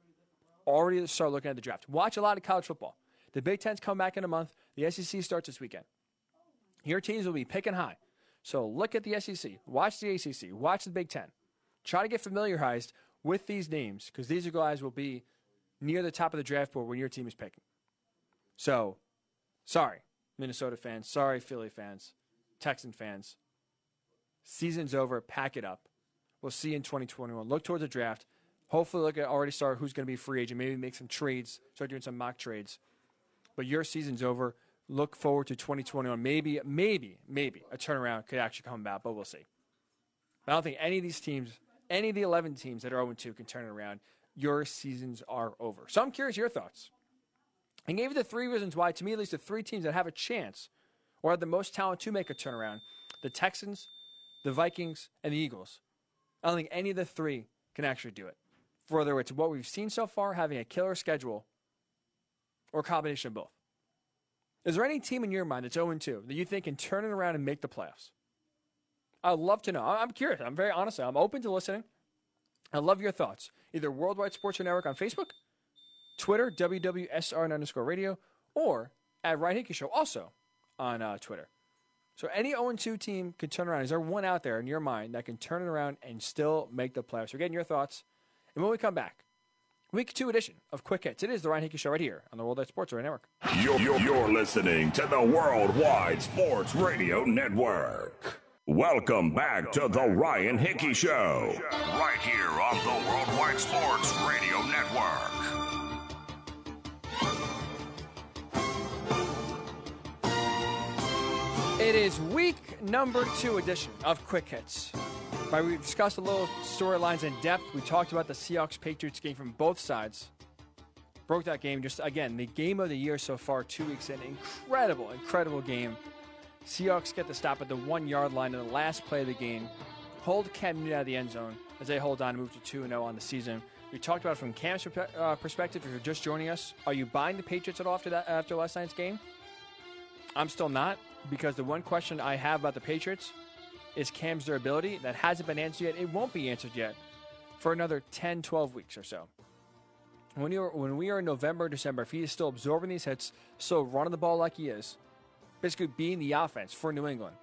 already 0.68 1.06
start 1.08 1.32
looking 1.32 1.50
at 1.50 1.56
the 1.56 1.62
draft. 1.62 1.90
Watch 1.90 2.18
a 2.18 2.22
lot 2.22 2.38
of 2.38 2.44
college 2.44 2.66
football. 2.66 2.98
The 3.34 3.42
Big 3.42 3.60
Ten's 3.60 3.80
come 3.80 3.98
back 3.98 4.18
in 4.18 4.24
a 4.24 4.28
month. 4.28 4.56
The 4.76 4.90
SEC 4.92 5.24
starts 5.24 5.48
this 5.48 5.60
weekend. 5.60 5.86
Your 6.84 7.02
teams 7.02 7.26
will 7.26 7.34
be 7.34 7.46
picking 7.46 7.74
high. 7.74 7.98
So 8.44 8.68
look 8.68 8.96
at 8.96 9.04
the 9.04 9.20
SEC, 9.20 9.60
watch 9.66 10.00
the 10.00 10.12
ACC, 10.12 10.54
watch 10.54 10.86
the 10.86 10.90
Big 10.90 11.10
Ten. 11.10 11.26
Try 11.84 12.04
to 12.04 12.08
get 12.08 12.22
familiarized 12.22 12.94
with 13.24 13.48
these 13.48 13.70
names 13.70 14.06
because 14.06 14.28
these 14.28 14.48
guys 14.50 14.82
will 14.82 14.92
be 14.92 15.24
near 15.82 16.02
the 16.02 16.12
top 16.12 16.34
of 16.34 16.38
the 16.38 16.44
draft 16.44 16.74
board 16.74 16.88
when 16.88 16.98
your 16.98 17.10
team 17.10 17.28
is 17.28 17.36
picking. 17.36 17.64
So, 18.56 18.98
sorry, 19.66 20.00
Minnesota 20.38 20.78
fans. 20.78 21.08
Sorry, 21.10 21.40
Philly 21.40 21.70
fans, 21.70 22.14
Texan 22.60 22.92
fans. 22.92 23.36
Season's 24.44 24.96
over. 24.96 25.20
Pack 25.20 25.58
it 25.58 25.66
up. 25.66 25.82
We'll 26.42 26.52
see 26.52 26.70
you 26.70 26.78
in 26.78 26.84
2021. 26.84 27.50
Look 27.50 27.64
towards 27.64 27.82
the 27.82 27.88
draft. 27.88 28.26
Hopefully, 28.68 29.04
look 29.04 29.18
at 29.18 29.26
already 29.26 29.52
start 29.52 29.78
who's 29.78 29.94
going 29.94 30.06
to 30.06 30.12
be 30.12 30.16
free 30.16 30.42
agent. 30.42 30.58
Maybe 30.58 30.76
make 30.76 30.96
some 30.96 31.08
trades. 31.08 31.60
Start 31.74 31.90
doing 31.90 32.02
some 32.02 32.18
mock 32.18 32.38
trades. 32.38 32.80
But 33.56 33.66
your 33.66 33.84
season's 33.84 34.22
over. 34.22 34.56
Look 34.90 35.16
forward 35.16 35.48
to 35.48 35.56
2021. 35.56 36.22
Maybe, 36.22 36.60
maybe, 36.64 37.18
maybe 37.28 37.64
a 37.72 37.78
turnaround 37.78 38.28
could 38.28 38.40
actually 38.40 38.70
come 38.70 38.82
about, 38.82 39.04
but 39.04 39.14
we'll 39.14 39.26
see. 39.26 39.46
I 40.48 40.54
don't 40.54 40.64
think 40.64 40.78
any 40.80 40.98
of 40.98 41.04
these 41.04 41.20
teams 41.20 41.60
any 41.90 42.10
of 42.10 42.16
the 42.16 42.22
11 42.22 42.56
teams 42.56 42.84
that 42.84 42.94
are 42.94 43.04
0 43.04 43.14
2 43.14 43.34
can 43.34 43.46
turn 43.46 43.66
it 43.66 43.70
around. 43.70 44.00
Your 44.36 44.66
seasons 44.66 45.24
are 45.28 45.54
over. 45.60 45.84
So 45.88 46.02
I'm 46.02 46.12
curious 46.12 46.38
your 46.38 46.50
thoughts. 46.50 46.92
I 47.88 47.94
gave 47.94 48.10
you 48.10 48.16
the 48.16 48.24
three 48.24 48.48
reasons 48.48 48.76
why, 48.76 48.92
to 48.92 49.04
me 49.04 49.14
at 49.14 49.20
least, 49.20 49.32
the 49.32 49.38
three 49.38 49.64
teams 49.64 49.84
that 49.86 49.94
have 49.94 50.08
a 50.08 50.12
chance 50.12 50.70
or 51.24 51.32
have 51.32 51.40
the 51.40 51.46
most 51.46 51.74
talent 51.74 52.00
to 52.02 52.12
make 52.12 52.30
a 52.30 52.36
turnaround 52.36 52.82
the 53.24 53.30
Texans, 53.30 53.88
the 54.44 54.52
Vikings, 54.52 55.10
and 55.24 55.34
the 55.34 55.38
Eagles. 55.38 55.80
I 56.44 56.48
don't 56.48 56.58
think 56.58 56.70
any 56.72 56.92
of 56.92 56.96
the 56.96 57.06
three 57.06 57.48
can 57.74 57.84
actually 57.84 58.12
do 58.12 58.28
it. 58.28 58.38
Whether 58.90 59.20
it's 59.20 59.32
what 59.32 59.50
we've 59.50 59.68
seen 59.68 59.90
so 59.90 60.08
far, 60.08 60.34
having 60.34 60.58
a 60.58 60.64
killer 60.64 60.96
schedule, 60.96 61.46
or 62.72 62.82
a 62.82 62.84
combination 62.84 63.30
of 63.30 63.34
both. 63.34 63.52
Is 64.66 64.76
there 64.76 64.86
any 64.86 65.00
team 65.00 65.24
in 65.24 65.32
your 65.32 65.46
mind 65.46 65.66
that's 65.66 65.76
0 65.76 65.98
2 65.98 66.24
that 66.28 66.34
you 66.34 66.46
think 66.46 66.66
can 66.66 66.76
turn 66.76 67.06
it 67.06 67.10
around 67.10 67.36
and 67.36 67.46
make 67.46 67.62
the 67.62 67.68
playoffs? 67.68 68.12
I'd 69.24 69.40
love 69.40 69.62
to 69.64 69.72
know. 69.72 69.84
I'm 69.84 70.12
curious. 70.12 70.42
I'm 70.44 70.56
very 70.56 70.72
honest. 70.72 71.00
I'm 71.00 71.18
open 71.18 71.42
to 71.42 71.52
listening. 71.52 71.84
I 72.74 72.80
love 72.80 73.02
your 73.02 73.12
thoughts. 73.12 73.52
Either 73.74 73.92
Worldwide 73.92 74.34
Sports 74.34 74.60
Network 74.60 74.86
on 74.86 74.96
Facebook, 74.96 75.32
Twitter, 76.18 76.52
WWSR 76.52 77.54
underscore 77.54 77.84
radio, 77.84 78.18
or 78.54 78.92
at 79.24 79.40
Ryan 79.40 79.58
Hickey 79.58 79.74
Show, 79.74 79.88
also 79.88 80.32
on 80.78 81.02
uh, 81.02 81.18
Twitter. 81.20 81.50
So 82.16 82.28
any 82.34 82.54
0-2 82.54 83.00
team 83.00 83.36
could 83.38 83.52
turn 83.52 83.68
around. 83.68 83.84
Is 83.84 83.90
there 83.90 84.00
one 84.00 84.26
out 84.26 84.44
there 84.44 84.60
in 84.60 84.68
your 84.68 84.80
mind 84.80 85.14
that 85.14 85.26
can 85.26 85.38
turn 85.38 85.62
it 85.62 85.66
around 85.66 85.98
and 86.02 86.22
still 86.22 86.68
make 86.74 86.94
the 86.94 87.04
playoffs? 87.04 87.34
We're 87.34 87.40
getting 87.40 87.54
your 87.54 87.64
thoughts. 87.64 88.04
And 88.58 88.64
when 88.64 88.72
we 88.72 88.80
come 88.80 88.96
back, 88.96 89.24
week 89.92 90.14
two 90.16 90.30
edition 90.30 90.56
of 90.72 90.84
Quick 90.84 91.04
Hits. 91.04 91.22
It 91.22 91.30
is 91.30 91.44
the 91.44 91.50
Ryan 91.50 91.62
Hickey 91.62 91.78
Show 91.78 91.92
right 91.92 92.02
here 92.02 92.24
on 92.32 92.40
the 92.40 92.44
Worldwide 92.44 92.68
Sports 92.68 92.92
Radio 92.92 93.04
Network. 93.04 93.30
You're, 93.62 93.80
you're, 93.80 94.00
you're 94.00 94.34
listening 94.34 94.92
to 94.94 95.06
the 95.06 95.22
Worldwide 95.22 96.24
Sports 96.24 96.74
Radio 96.74 97.24
Network. 97.24 98.42
Welcome 98.66 99.36
back 99.36 99.72
to 99.74 99.88
the 99.88 100.08
Ryan 100.10 100.58
Hickey 100.58 100.96
Show, 100.96 101.54
right 101.72 102.18
here 102.20 102.50
on 102.50 102.78
the 102.80 103.08
Worldwide 103.08 103.60
Sports 103.60 104.12
Radio 104.28 104.64
Network. 104.64 105.34
It 111.80 111.94
is 111.94 112.20
week 112.20 112.82
number 112.82 113.24
two 113.38 113.60
edition 113.60 113.92
of 114.04 114.26
Quick 114.26 114.50
Hits. 114.50 114.92
Right, 115.50 115.64
we 115.64 115.78
discussed 115.78 116.18
a 116.18 116.22
little 116.22 116.46
storylines 116.62 117.24
in 117.24 117.34
depth. 117.42 117.64
We 117.74 117.80
talked 117.80 118.12
about 118.12 118.28
the 118.28 118.34
Seahawks 118.34 118.78
Patriots 118.80 119.22
game 119.22 119.34
from 119.34 119.52
both 119.52 119.80
sides. 119.80 120.28
Broke 121.26 121.46
that 121.46 121.62
game 121.62 121.82
just 121.82 122.02
again, 122.04 122.36
the 122.36 122.48
game 122.48 122.82
of 122.82 122.90
the 122.90 122.98
year 122.98 123.18
so 123.18 123.38
far, 123.38 123.64
two 123.64 123.86
weeks 123.86 124.10
in. 124.10 124.20
Incredible, 124.24 125.10
incredible 125.12 125.62
game. 125.62 125.96
Seahawks 126.66 127.16
get 127.16 127.30
the 127.30 127.34
stop 127.34 127.62
at 127.62 127.70
the 127.70 127.78
one 127.78 128.10
yard 128.10 128.34
line 128.34 128.54
in 128.54 128.60
the 128.60 128.74
last 128.74 129.06
play 129.06 129.22
of 129.22 129.28
the 129.28 129.34
game. 129.36 129.70
Hold 130.24 130.52
Cam 130.52 130.80
Newton 130.80 130.94
out 130.94 131.00
of 131.02 131.06
the 131.06 131.16
end 131.16 131.32
zone 131.32 131.56
as 131.80 131.88
they 131.88 131.98
hold 131.98 132.22
on 132.22 132.32
and 132.32 132.40
move 132.40 132.52
to 132.52 132.60
2 132.60 132.86
0 132.86 133.02
on 133.02 133.16
the 133.16 133.22
season. 133.22 133.62
We 133.94 134.00
talked 134.00 134.26
about 134.26 134.34
it 134.34 134.40
from 134.40 134.52
Cam's 134.52 134.86
uh, 135.18 135.36
perspective. 135.36 135.82
If 135.86 135.92
you're 135.92 136.00
just 136.02 136.24
joining 136.24 136.50
us, 136.50 136.74
are 136.86 136.94
you 136.94 137.06
buying 137.06 137.38
the 137.38 137.44
Patriots 137.44 137.80
at 137.80 137.88
all 137.88 137.96
after, 137.96 138.10
that, 138.10 138.28
after 138.28 138.54
last 138.56 138.76
night's 138.76 138.94
game? 138.94 139.18
I'm 140.36 140.50
still 140.50 140.68
not 140.68 140.98
because 141.30 141.56
the 141.56 141.64
one 141.64 141.84
question 141.84 142.20
I 142.20 142.36
have 142.36 142.60
about 142.60 142.74
the 142.74 142.82
Patriots 142.82 143.32
is 143.98 144.12
Cam's 144.12 144.46
durability. 144.46 145.00
That 145.00 145.16
hasn't 145.16 145.48
been 145.48 145.60
answered 145.60 145.86
yet. 145.86 145.98
It 145.98 146.14
won't 146.14 146.32
be 146.32 146.50
answered 146.50 146.72
yet 146.76 146.96
for 147.58 147.74
another 147.74 148.04
10, 148.12 148.44
12 148.44 148.76
weeks 148.76 148.98
or 148.98 149.04
so. 149.04 149.24
When, 150.36 150.52
you 150.52 150.62
are, 150.62 150.70
when 150.70 150.98
we 150.98 151.10
are 151.10 151.20
in 151.20 151.26
November, 151.26 151.68
December, 151.68 152.04
if 152.04 152.12
he 152.12 152.22
is 152.22 152.32
still 152.32 152.48
absorbing 152.48 152.92
these 152.92 153.06
hits, 153.06 153.34
still 153.58 153.84
running 153.84 154.12
the 154.12 154.18
ball 154.18 154.38
like 154.38 154.56
he 154.56 154.70
is, 154.70 154.98
basically 155.62 155.88
being 155.88 156.20
the 156.20 156.34
offense 156.34 156.74
for 156.74 156.94
New 156.94 157.08
England, 157.08 157.36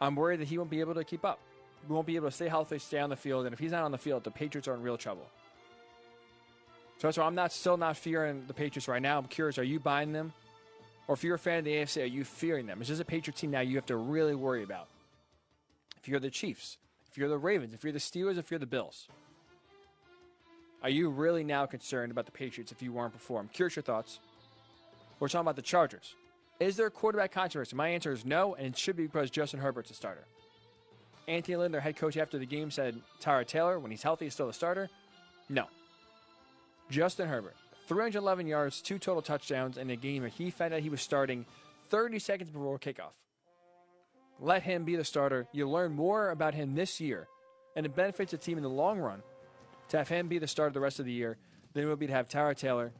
I'm 0.00 0.16
worried 0.16 0.40
that 0.40 0.48
he 0.48 0.58
won't 0.58 0.70
be 0.70 0.80
able 0.80 0.94
to 0.94 1.04
keep 1.04 1.24
up. 1.24 1.38
We 1.88 1.94
won't 1.94 2.06
be 2.06 2.16
able 2.16 2.28
to 2.28 2.34
stay 2.34 2.48
healthy, 2.48 2.80
stay 2.80 2.98
on 2.98 3.10
the 3.10 3.16
field, 3.16 3.46
and 3.46 3.52
if 3.52 3.60
he's 3.60 3.70
not 3.70 3.84
on 3.84 3.92
the 3.92 3.98
field, 3.98 4.24
the 4.24 4.32
Patriots 4.32 4.66
are 4.66 4.74
in 4.74 4.82
real 4.82 4.98
trouble. 4.98 5.26
So 6.98 7.06
that's 7.06 7.16
why 7.16 7.24
I'm 7.24 7.36
not 7.36 7.52
still 7.52 7.76
not 7.76 7.96
fearing 7.96 8.44
the 8.48 8.54
Patriots 8.54 8.88
right 8.88 9.00
now. 9.00 9.18
I'm 9.18 9.26
curious, 9.26 9.56
are 9.58 9.62
you 9.62 9.78
buying 9.78 10.12
them? 10.12 10.32
Or 11.06 11.14
if 11.14 11.22
you're 11.22 11.36
a 11.36 11.38
fan 11.38 11.60
of 11.60 11.64
the 11.64 11.74
AFC, 11.74 12.02
are 12.02 12.06
you 12.06 12.24
fearing 12.24 12.66
them? 12.66 12.82
Is 12.82 12.88
this 12.88 12.98
a 12.98 13.04
Patriot 13.04 13.36
team 13.36 13.52
now 13.52 13.60
you 13.60 13.76
have 13.76 13.86
to 13.86 13.96
really 13.96 14.34
worry 14.34 14.64
about? 14.64 14.88
If 16.06 16.10
you're 16.10 16.20
the 16.20 16.30
Chiefs, 16.30 16.78
if 17.10 17.18
you're 17.18 17.28
the 17.28 17.36
Ravens, 17.36 17.74
if 17.74 17.82
you're 17.82 17.92
the 17.92 17.98
Steelers, 17.98 18.38
if 18.38 18.48
you're 18.48 18.60
the 18.60 18.64
Bills, 18.64 19.08
are 20.80 20.88
you 20.88 21.10
really 21.10 21.42
now 21.42 21.66
concerned 21.66 22.12
about 22.12 22.26
the 22.26 22.30
Patriots 22.30 22.70
if 22.70 22.80
you 22.80 22.92
weren't 22.92 23.12
before? 23.12 23.40
I'm 23.40 23.48
curious 23.48 23.74
your 23.74 23.82
thoughts. 23.82 24.20
We're 25.18 25.26
talking 25.26 25.40
about 25.40 25.56
the 25.56 25.62
Chargers. 25.62 26.14
Is 26.60 26.76
there 26.76 26.86
a 26.86 26.92
quarterback 26.92 27.32
controversy? 27.32 27.74
My 27.74 27.88
answer 27.88 28.12
is 28.12 28.24
no, 28.24 28.54
and 28.54 28.68
it 28.68 28.78
should 28.78 28.94
be 28.94 29.02
because 29.02 29.32
Justin 29.32 29.58
Herbert's 29.58 29.90
a 29.90 29.94
starter. 29.94 30.28
Anthony 31.26 31.56
Lynn, 31.56 31.72
their 31.72 31.80
head 31.80 31.96
coach 31.96 32.16
after 32.16 32.38
the 32.38 32.46
game, 32.46 32.70
said 32.70 33.00
Tyrod 33.20 33.48
Taylor, 33.48 33.80
when 33.80 33.90
he's 33.90 34.04
healthy, 34.04 34.26
is 34.26 34.32
still 34.32 34.48
a 34.48 34.52
starter. 34.52 34.88
No. 35.48 35.64
Justin 36.88 37.28
Herbert, 37.28 37.56
311 37.88 38.46
yards, 38.46 38.80
two 38.80 39.00
total 39.00 39.22
touchdowns 39.22 39.76
in 39.76 39.90
a 39.90 39.96
game 39.96 40.22
where 40.22 40.30
he 40.30 40.52
found 40.52 40.72
out 40.72 40.82
he 40.82 40.88
was 40.88 41.00
starting 41.00 41.44
30 41.88 42.20
seconds 42.20 42.50
before 42.50 42.78
kickoff. 42.78 43.10
Let 44.40 44.62
him 44.62 44.84
be 44.84 44.96
the 44.96 45.04
starter. 45.04 45.46
You 45.52 45.68
learn 45.68 45.92
more 45.92 46.30
about 46.30 46.54
him 46.54 46.74
this 46.74 47.00
year, 47.00 47.28
and 47.74 47.86
it 47.86 47.94
benefits 47.94 48.32
the 48.32 48.38
team 48.38 48.58
in 48.58 48.62
the 48.62 48.70
long 48.70 48.98
run 48.98 49.22
to 49.88 49.98
have 49.98 50.08
him 50.08 50.28
be 50.28 50.38
the 50.38 50.46
starter 50.46 50.72
the 50.72 50.80
rest 50.80 50.98
of 50.98 51.06
the 51.06 51.12
year 51.12 51.36
than 51.72 51.84
it 51.84 51.86
would 51.86 51.98
be 51.98 52.06
to 52.06 52.12
have 52.12 52.28
Tyrod 52.28 52.56
Taylor 52.56 52.92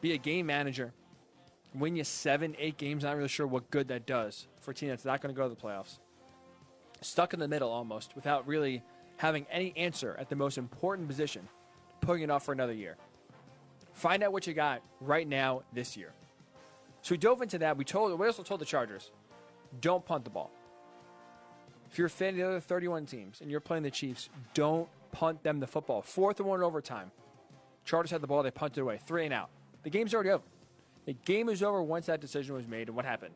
be 0.00 0.12
a 0.12 0.18
game 0.18 0.46
manager, 0.46 0.92
win 1.74 1.96
you 1.96 2.04
seven, 2.04 2.54
eight 2.58 2.76
games. 2.76 3.02
Not 3.02 3.16
really 3.16 3.28
sure 3.28 3.46
what 3.46 3.70
good 3.70 3.88
that 3.88 4.06
does 4.06 4.46
for 4.60 4.70
a 4.70 4.74
team 4.74 4.90
that's 4.90 5.04
not 5.04 5.20
going 5.20 5.34
to 5.34 5.36
go 5.36 5.48
to 5.48 5.54
the 5.54 5.60
playoffs. 5.60 5.98
Stuck 7.00 7.34
in 7.34 7.40
the 7.40 7.48
middle 7.48 7.70
almost 7.70 8.14
without 8.14 8.46
really 8.46 8.82
having 9.16 9.46
any 9.50 9.72
answer 9.76 10.16
at 10.18 10.28
the 10.28 10.36
most 10.36 10.58
important 10.58 11.08
position, 11.08 11.48
putting 12.00 12.22
it 12.22 12.30
off 12.30 12.44
for 12.44 12.52
another 12.52 12.72
year. 12.72 12.96
Find 13.92 14.22
out 14.22 14.32
what 14.32 14.46
you 14.46 14.54
got 14.54 14.82
right 15.00 15.26
now 15.26 15.62
this 15.72 15.96
year. 15.96 16.12
So 17.02 17.14
we 17.14 17.18
dove 17.18 17.42
into 17.42 17.58
that. 17.58 17.76
We 17.76 17.84
told 17.84 18.18
we 18.18 18.26
also 18.26 18.42
told 18.42 18.60
the 18.60 18.64
Chargers, 18.64 19.10
don't 19.80 20.04
punt 20.04 20.24
the 20.24 20.30
ball. 20.30 20.50
If 21.90 21.98
you're 21.98 22.06
a 22.06 22.10
fan 22.10 22.30
of 22.30 22.36
the 22.36 22.42
other 22.42 22.60
31 22.60 23.06
teams 23.06 23.40
and 23.40 23.50
you're 23.50 23.60
playing 23.60 23.82
the 23.82 23.90
Chiefs, 23.90 24.28
don't 24.54 24.88
punt 25.12 25.42
them 25.42 25.60
the 25.60 25.66
football. 25.66 26.02
Fourth 26.02 26.38
and 26.38 26.48
one 26.48 26.60
in 26.60 26.64
overtime. 26.64 27.10
Chargers 27.84 28.10
had 28.10 28.20
the 28.20 28.26
ball, 28.26 28.42
they 28.42 28.50
punted 28.50 28.82
away, 28.82 29.00
three 29.06 29.24
and 29.24 29.32
out. 29.32 29.48
The 29.82 29.90
game's 29.90 30.12
already 30.12 30.30
over. 30.30 30.44
The 31.06 31.14
game 31.24 31.48
is 31.48 31.62
over 31.62 31.82
once 31.82 32.06
that 32.06 32.20
decision 32.20 32.54
was 32.54 32.68
made. 32.68 32.88
And 32.88 32.96
what 32.96 33.06
happened? 33.06 33.34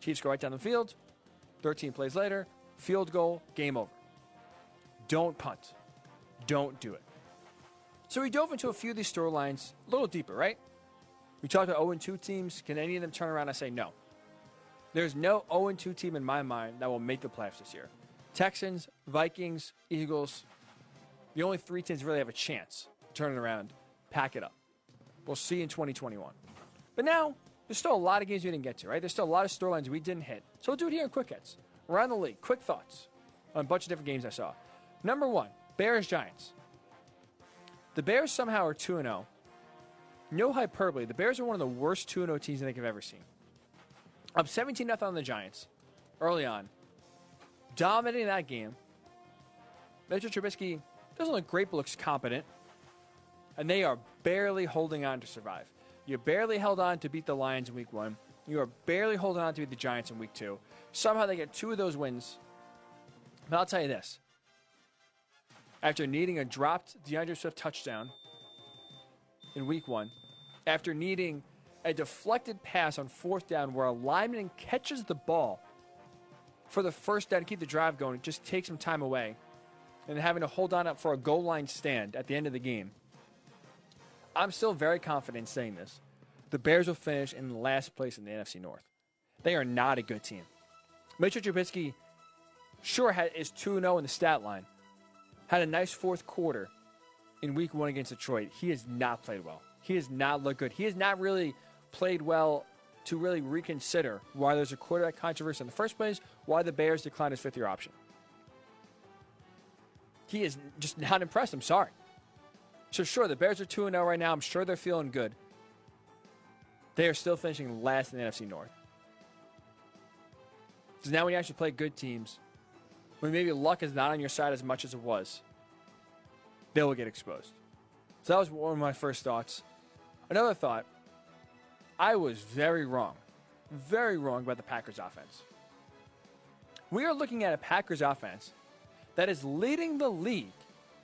Chiefs 0.00 0.20
go 0.20 0.28
right 0.28 0.38
down 0.38 0.52
the 0.52 0.58
field. 0.58 0.94
13 1.62 1.92
plays 1.92 2.14
later, 2.14 2.46
field 2.76 3.10
goal, 3.10 3.42
game 3.54 3.76
over. 3.76 3.90
Don't 5.08 5.36
punt. 5.38 5.72
Don't 6.46 6.78
do 6.80 6.94
it. 6.94 7.02
So 8.08 8.20
we 8.20 8.30
dove 8.30 8.52
into 8.52 8.68
a 8.68 8.72
few 8.72 8.90
of 8.90 8.96
these 8.96 9.10
storylines 9.10 9.72
a 9.86 9.90
little 9.90 10.06
deeper, 10.06 10.34
right? 10.34 10.58
We 11.42 11.48
talked 11.48 11.70
about 11.70 11.80
0 11.80 11.94
2 11.94 12.16
teams. 12.18 12.62
Can 12.66 12.78
any 12.78 12.96
of 12.96 13.02
them 13.02 13.10
turn 13.10 13.28
around? 13.28 13.48
I 13.48 13.52
say 13.52 13.70
no. 13.70 13.92
There's 14.92 15.14
no 15.14 15.44
0 15.52 15.72
2 15.72 15.92
team 15.92 16.16
in 16.16 16.24
my 16.24 16.42
mind 16.42 16.76
that 16.80 16.88
will 16.88 16.98
make 16.98 17.20
the 17.20 17.28
playoffs 17.28 17.58
this 17.58 17.74
year. 17.74 17.88
Texans, 18.34 18.88
Vikings, 19.06 19.72
Eagles, 19.90 20.44
the 21.34 21.42
only 21.42 21.58
three 21.58 21.82
teams 21.82 22.04
really 22.04 22.18
have 22.18 22.28
a 22.28 22.32
chance 22.32 22.88
to 23.08 23.14
turn 23.14 23.32
it 23.32 23.38
around, 23.38 23.72
pack 24.10 24.36
it 24.36 24.42
up. 24.42 24.52
We'll 25.26 25.36
see 25.36 25.62
in 25.62 25.68
2021. 25.68 26.32
But 26.96 27.04
now, 27.04 27.34
there's 27.66 27.78
still 27.78 27.94
a 27.94 27.96
lot 27.96 28.22
of 28.22 28.28
games 28.28 28.44
we 28.44 28.50
didn't 28.50 28.64
get 28.64 28.78
to, 28.78 28.88
right? 28.88 29.00
There's 29.00 29.12
still 29.12 29.24
a 29.24 29.26
lot 29.26 29.44
of 29.44 29.50
storylines 29.50 29.88
we 29.88 30.00
didn't 30.00 30.22
hit. 30.22 30.42
So 30.60 30.72
we'll 30.72 30.76
do 30.76 30.88
it 30.88 30.92
here 30.92 31.04
in 31.04 31.10
quick 31.10 31.28
hits. 31.28 31.58
Around 31.88 32.10
the 32.10 32.16
league, 32.16 32.40
quick 32.40 32.60
thoughts 32.60 33.08
on 33.54 33.64
a 33.64 33.68
bunch 33.68 33.84
of 33.84 33.88
different 33.88 34.06
games 34.06 34.24
I 34.24 34.30
saw. 34.30 34.52
Number 35.04 35.28
one, 35.28 35.48
Bears 35.76 36.06
Giants. 36.06 36.54
The 37.94 38.02
Bears 38.02 38.32
somehow 38.32 38.66
are 38.66 38.74
2 38.74 38.96
0. 39.02 39.26
No 40.30 40.52
hyperbole. 40.52 41.04
The 41.04 41.14
Bears 41.14 41.40
are 41.40 41.44
one 41.44 41.54
of 41.54 41.60
the 41.60 41.66
worst 41.66 42.08
2 42.08 42.26
0 42.26 42.38
teams 42.38 42.62
I 42.62 42.66
think 42.66 42.78
I've 42.78 42.84
ever 42.84 43.00
seen. 43.00 43.20
Up 44.38 44.46
17 44.46 44.86
0 44.86 44.96
on 45.02 45.14
the 45.14 45.22
Giants 45.22 45.66
early 46.20 46.46
on. 46.46 46.68
Dominating 47.74 48.26
that 48.26 48.46
game. 48.46 48.76
Mitchell 50.08 50.30
Trubisky 50.30 50.80
doesn't 51.18 51.34
look 51.34 51.48
great, 51.48 51.72
but 51.72 51.76
looks 51.76 51.96
competent. 51.96 52.44
And 53.56 53.68
they 53.68 53.82
are 53.82 53.98
barely 54.22 54.64
holding 54.64 55.04
on 55.04 55.18
to 55.18 55.26
survive. 55.26 55.66
You 56.06 56.18
barely 56.18 56.56
held 56.56 56.78
on 56.78 57.00
to 57.00 57.08
beat 57.08 57.26
the 57.26 57.34
Lions 57.34 57.68
in 57.68 57.74
week 57.74 57.92
one. 57.92 58.16
You 58.46 58.60
are 58.60 58.68
barely 58.86 59.16
holding 59.16 59.42
on 59.42 59.54
to 59.54 59.62
beat 59.62 59.70
the 59.70 59.76
Giants 59.76 60.12
in 60.12 60.18
week 60.20 60.32
two. 60.34 60.60
Somehow 60.92 61.26
they 61.26 61.34
get 61.34 61.52
two 61.52 61.72
of 61.72 61.76
those 61.76 61.96
wins. 61.96 62.38
But 63.50 63.58
I'll 63.58 63.66
tell 63.66 63.82
you 63.82 63.88
this 63.88 64.20
after 65.82 66.06
needing 66.06 66.38
a 66.38 66.44
dropped 66.44 66.96
DeAndre 67.04 67.36
Swift 67.36 67.58
touchdown 67.58 68.10
in 69.56 69.66
week 69.66 69.88
one, 69.88 70.12
after 70.64 70.94
needing 70.94 71.42
a 71.84 71.94
deflected 71.94 72.62
pass 72.62 72.98
on 72.98 73.08
fourth 73.08 73.46
down 73.46 73.74
where 73.74 73.86
a 73.86 73.92
lineman 73.92 74.50
catches 74.56 75.04
the 75.04 75.14
ball 75.14 75.60
for 76.68 76.82
the 76.82 76.92
first 76.92 77.30
down 77.30 77.40
to 77.40 77.44
keep 77.44 77.60
the 77.60 77.66
drive 77.66 77.98
going, 77.98 78.16
it 78.16 78.22
just 78.22 78.44
takes 78.44 78.68
some 78.68 78.76
time 78.76 79.02
away, 79.02 79.36
and 80.06 80.18
having 80.18 80.42
to 80.42 80.46
hold 80.46 80.74
on 80.74 80.86
up 80.86 80.98
for 80.98 81.12
a 81.12 81.16
goal 81.16 81.42
line 81.42 81.66
stand 81.66 82.14
at 82.14 82.26
the 82.26 82.36
end 82.36 82.46
of 82.46 82.52
the 82.52 82.58
game. 82.58 82.90
I'm 84.36 84.50
still 84.50 84.72
very 84.72 84.98
confident 84.98 85.42
in 85.42 85.46
saying 85.46 85.74
this. 85.76 86.00
The 86.50 86.58
Bears 86.58 86.86
will 86.86 86.94
finish 86.94 87.32
in 87.32 87.62
last 87.62 87.96
place 87.96 88.18
in 88.18 88.24
the 88.24 88.30
NFC 88.30 88.60
North. 88.60 88.82
They 89.42 89.54
are 89.54 89.64
not 89.64 89.98
a 89.98 90.02
good 90.02 90.22
team. 90.22 90.42
Mitchell 91.18 91.42
Trubisky 91.42 91.94
sure 92.82 93.14
is 93.34 93.50
2 93.50 93.80
0 93.80 93.98
in 93.98 94.04
the 94.04 94.08
stat 94.08 94.42
line, 94.42 94.66
had 95.48 95.62
a 95.62 95.66
nice 95.66 95.92
fourth 95.92 96.26
quarter 96.26 96.68
in 97.42 97.54
week 97.54 97.74
one 97.74 97.88
against 97.88 98.10
Detroit. 98.10 98.50
He 98.60 98.70
has 98.70 98.86
not 98.86 99.22
played 99.22 99.44
well. 99.44 99.62
He 99.80 99.94
has 99.94 100.10
not 100.10 100.42
looked 100.42 100.60
good. 100.60 100.72
He 100.72 100.84
has 100.84 100.94
not 100.94 101.18
really 101.18 101.54
played 101.92 102.22
well 102.22 102.64
to 103.06 103.16
really 103.16 103.40
reconsider 103.40 104.20
why 104.34 104.54
there's 104.54 104.72
a 104.72 104.76
quarterback 104.76 105.16
controversy 105.16 105.62
in 105.62 105.66
the 105.66 105.72
first 105.72 105.96
place, 105.96 106.20
why 106.44 106.62
the 106.62 106.72
Bears 106.72 107.02
declined 107.02 107.32
his 107.32 107.40
fifth 107.40 107.56
year 107.56 107.66
option. 107.66 107.92
He 110.26 110.42
is 110.42 110.58
just 110.78 110.98
not 110.98 111.22
impressed. 111.22 111.54
I'm 111.54 111.62
sorry. 111.62 111.90
So, 112.90 113.04
sure, 113.04 113.28
the 113.28 113.36
Bears 113.36 113.60
are 113.60 113.64
2 113.64 113.90
0 113.90 114.04
right 114.04 114.18
now. 114.18 114.32
I'm 114.32 114.40
sure 114.40 114.64
they're 114.64 114.76
feeling 114.76 115.10
good. 115.10 115.34
They 116.96 117.08
are 117.08 117.14
still 117.14 117.36
finishing 117.36 117.82
last 117.82 118.12
in 118.12 118.18
the 118.18 118.24
NFC 118.24 118.48
North. 118.48 118.72
So 121.02 121.10
now 121.10 121.24
when 121.24 121.32
you 121.32 121.38
actually 121.38 121.54
play 121.54 121.70
good 121.70 121.96
teams, 121.96 122.38
when 123.20 123.32
maybe 123.32 123.52
luck 123.52 123.82
is 123.82 123.94
not 123.94 124.10
on 124.10 124.20
your 124.20 124.28
side 124.28 124.52
as 124.52 124.62
much 124.62 124.84
as 124.84 124.94
it 124.94 125.00
was, 125.00 125.40
they 126.74 126.82
will 126.82 126.94
get 126.94 127.06
exposed. 127.06 127.52
So 128.22 128.32
that 128.32 128.38
was 128.38 128.50
one 128.50 128.72
of 128.72 128.78
my 128.78 128.92
first 128.92 129.22
thoughts. 129.24 129.62
Another 130.28 130.54
thought 130.54 130.86
I 131.98 132.16
was 132.16 132.38
very 132.38 132.86
wrong, 132.86 133.14
very 133.70 134.18
wrong 134.18 134.42
about 134.42 134.56
the 134.56 134.62
Packers 134.62 134.98
offense. 134.98 135.42
We 136.90 137.04
are 137.04 137.12
looking 137.12 137.44
at 137.44 137.52
a 137.52 137.58
Packers 137.58 138.02
offense 138.02 138.52
that 139.16 139.28
is 139.28 139.42
leading 139.42 139.98
the 139.98 140.08
league 140.08 140.52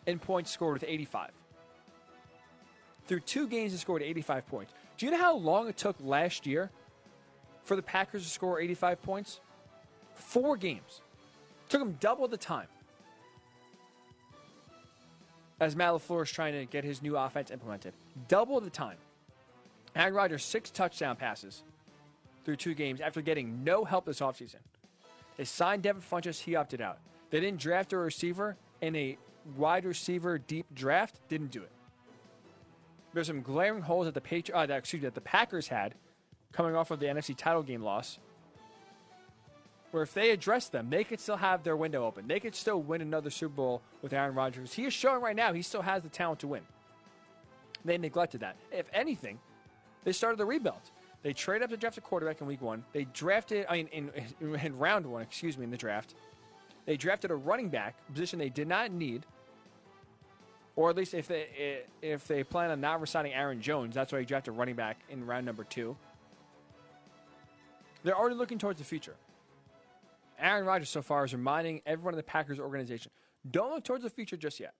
in 0.06 0.18
points 0.18 0.50
scored 0.50 0.74
with 0.74 0.84
85. 0.86 1.30
Through 3.06 3.20
two 3.20 3.48
games, 3.48 3.72
he 3.72 3.78
scored 3.78 4.02
85 4.02 4.46
points. 4.46 4.72
Do 4.96 5.06
you 5.06 5.12
know 5.12 5.18
how 5.18 5.34
long 5.34 5.68
it 5.68 5.76
took 5.76 5.96
last 6.00 6.46
year 6.46 6.70
for 7.64 7.76
the 7.76 7.82
Packers 7.82 8.22
to 8.22 8.30
score 8.30 8.60
85 8.60 9.02
points? 9.02 9.40
Four 10.14 10.56
games. 10.56 11.00
Took 11.68 11.80
them 11.80 11.96
double 12.00 12.28
the 12.28 12.36
time. 12.36 12.68
As 15.60 15.74
Matt 15.76 15.92
LaFleur 15.92 16.22
is 16.22 16.30
trying 16.30 16.52
to 16.52 16.64
get 16.66 16.84
his 16.84 17.02
new 17.02 17.16
offense 17.16 17.50
implemented. 17.50 17.94
Double 18.28 18.60
the 18.60 18.70
time. 18.70 18.96
Aaron 19.94 20.14
Rodgers, 20.14 20.44
six 20.44 20.70
touchdown 20.70 21.16
passes 21.16 21.62
through 22.44 22.56
two 22.56 22.74
games 22.74 23.00
after 23.00 23.22
getting 23.22 23.64
no 23.64 23.84
help 23.84 24.04
this 24.04 24.20
offseason. 24.20 24.56
They 25.36 25.44
signed 25.44 25.82
Devin 25.82 26.02
Funchess, 26.02 26.40
he 26.40 26.56
opted 26.56 26.80
out. 26.80 26.98
They 27.30 27.40
didn't 27.40 27.60
draft 27.60 27.92
a 27.92 27.98
receiver 27.98 28.56
in 28.80 28.94
a 28.94 29.18
wide 29.56 29.84
receiver 29.84 30.38
deep 30.38 30.66
draft, 30.74 31.20
didn't 31.28 31.50
do 31.50 31.62
it. 31.62 31.70
There's 33.12 33.28
some 33.28 33.42
glaring 33.42 33.82
holes 33.82 34.06
that 34.06 34.14
the 34.14 34.20
Patri- 34.20 34.54
uh, 34.54 34.66
that, 34.66 34.78
excuse 34.78 35.02
me, 35.02 35.06
that 35.06 35.14
the 35.14 35.20
Packers 35.20 35.68
had 35.68 35.94
coming 36.52 36.74
off 36.74 36.90
of 36.90 37.00
the 37.00 37.06
NFC 37.06 37.36
title 37.36 37.62
game 37.62 37.82
loss. 37.82 38.18
Where 39.92 40.02
if 40.02 40.12
they 40.12 40.30
address 40.30 40.68
them, 40.68 40.90
they 40.90 41.04
could 41.04 41.20
still 41.20 41.36
have 41.36 41.62
their 41.62 41.76
window 41.76 42.04
open. 42.04 42.26
They 42.26 42.40
could 42.40 42.56
still 42.56 42.82
win 42.82 43.00
another 43.00 43.30
Super 43.30 43.54
Bowl 43.54 43.82
with 44.02 44.12
Aaron 44.12 44.34
Rodgers. 44.34 44.72
He 44.72 44.84
is 44.84 44.92
showing 44.92 45.22
right 45.22 45.36
now 45.36 45.52
he 45.52 45.62
still 45.62 45.82
has 45.82 46.02
the 46.02 46.08
talent 46.08 46.40
to 46.40 46.48
win. 46.48 46.62
They 47.84 47.96
neglected 47.98 48.40
that. 48.40 48.56
If 48.72 48.86
anything, 48.92 49.38
they 50.04 50.12
started 50.12 50.38
the 50.38 50.46
rebuild. 50.46 50.90
They 51.22 51.32
traded 51.32 51.64
up 51.64 51.70
to 51.70 51.76
draft 51.76 51.96
a 51.96 52.02
quarterback 52.02 52.40
in 52.40 52.46
week 52.46 52.60
one. 52.60 52.84
They 52.92 53.04
drafted, 53.04 53.66
I 53.68 53.76
mean, 53.76 53.88
in, 53.88 54.10
in 54.40 54.78
round 54.78 55.06
one, 55.06 55.22
excuse 55.22 55.56
me, 55.56 55.64
in 55.64 55.70
the 55.70 55.76
draft. 55.76 56.14
They 56.84 56.96
drafted 56.96 57.30
a 57.30 57.34
running 57.34 57.70
back, 57.70 57.94
position 58.12 58.38
they 58.38 58.50
did 58.50 58.68
not 58.68 58.92
need 58.92 59.24
or 60.76 60.90
at 60.90 60.96
least 60.96 61.14
if 61.14 61.28
they 61.28 61.82
if 62.02 62.26
they 62.26 62.42
plan 62.42 62.70
on 62.70 62.80
not 62.80 63.00
resigning 63.00 63.32
Aaron 63.32 63.60
Jones, 63.60 63.94
that's 63.94 64.12
why 64.12 64.20
he 64.20 64.24
drafted 64.24 64.54
a 64.54 64.56
running 64.56 64.74
back 64.74 64.98
in 65.08 65.24
round 65.24 65.46
number 65.46 65.64
two. 65.64 65.96
They're 68.02 68.16
already 68.16 68.34
looking 68.34 68.58
towards 68.58 68.78
the 68.78 68.84
future. 68.84 69.14
Aaron 70.38 70.66
Rodgers 70.66 70.90
so 70.90 71.00
far 71.00 71.24
is 71.24 71.32
reminding 71.32 71.80
everyone 71.86 72.14
in 72.14 72.16
the 72.16 72.24
Packers 72.24 72.58
organization, 72.58 73.12
don't 73.48 73.70
look 73.70 73.84
towards 73.84 74.02
the 74.02 74.10
future 74.10 74.36
just 74.36 74.58
yet. 74.58 74.74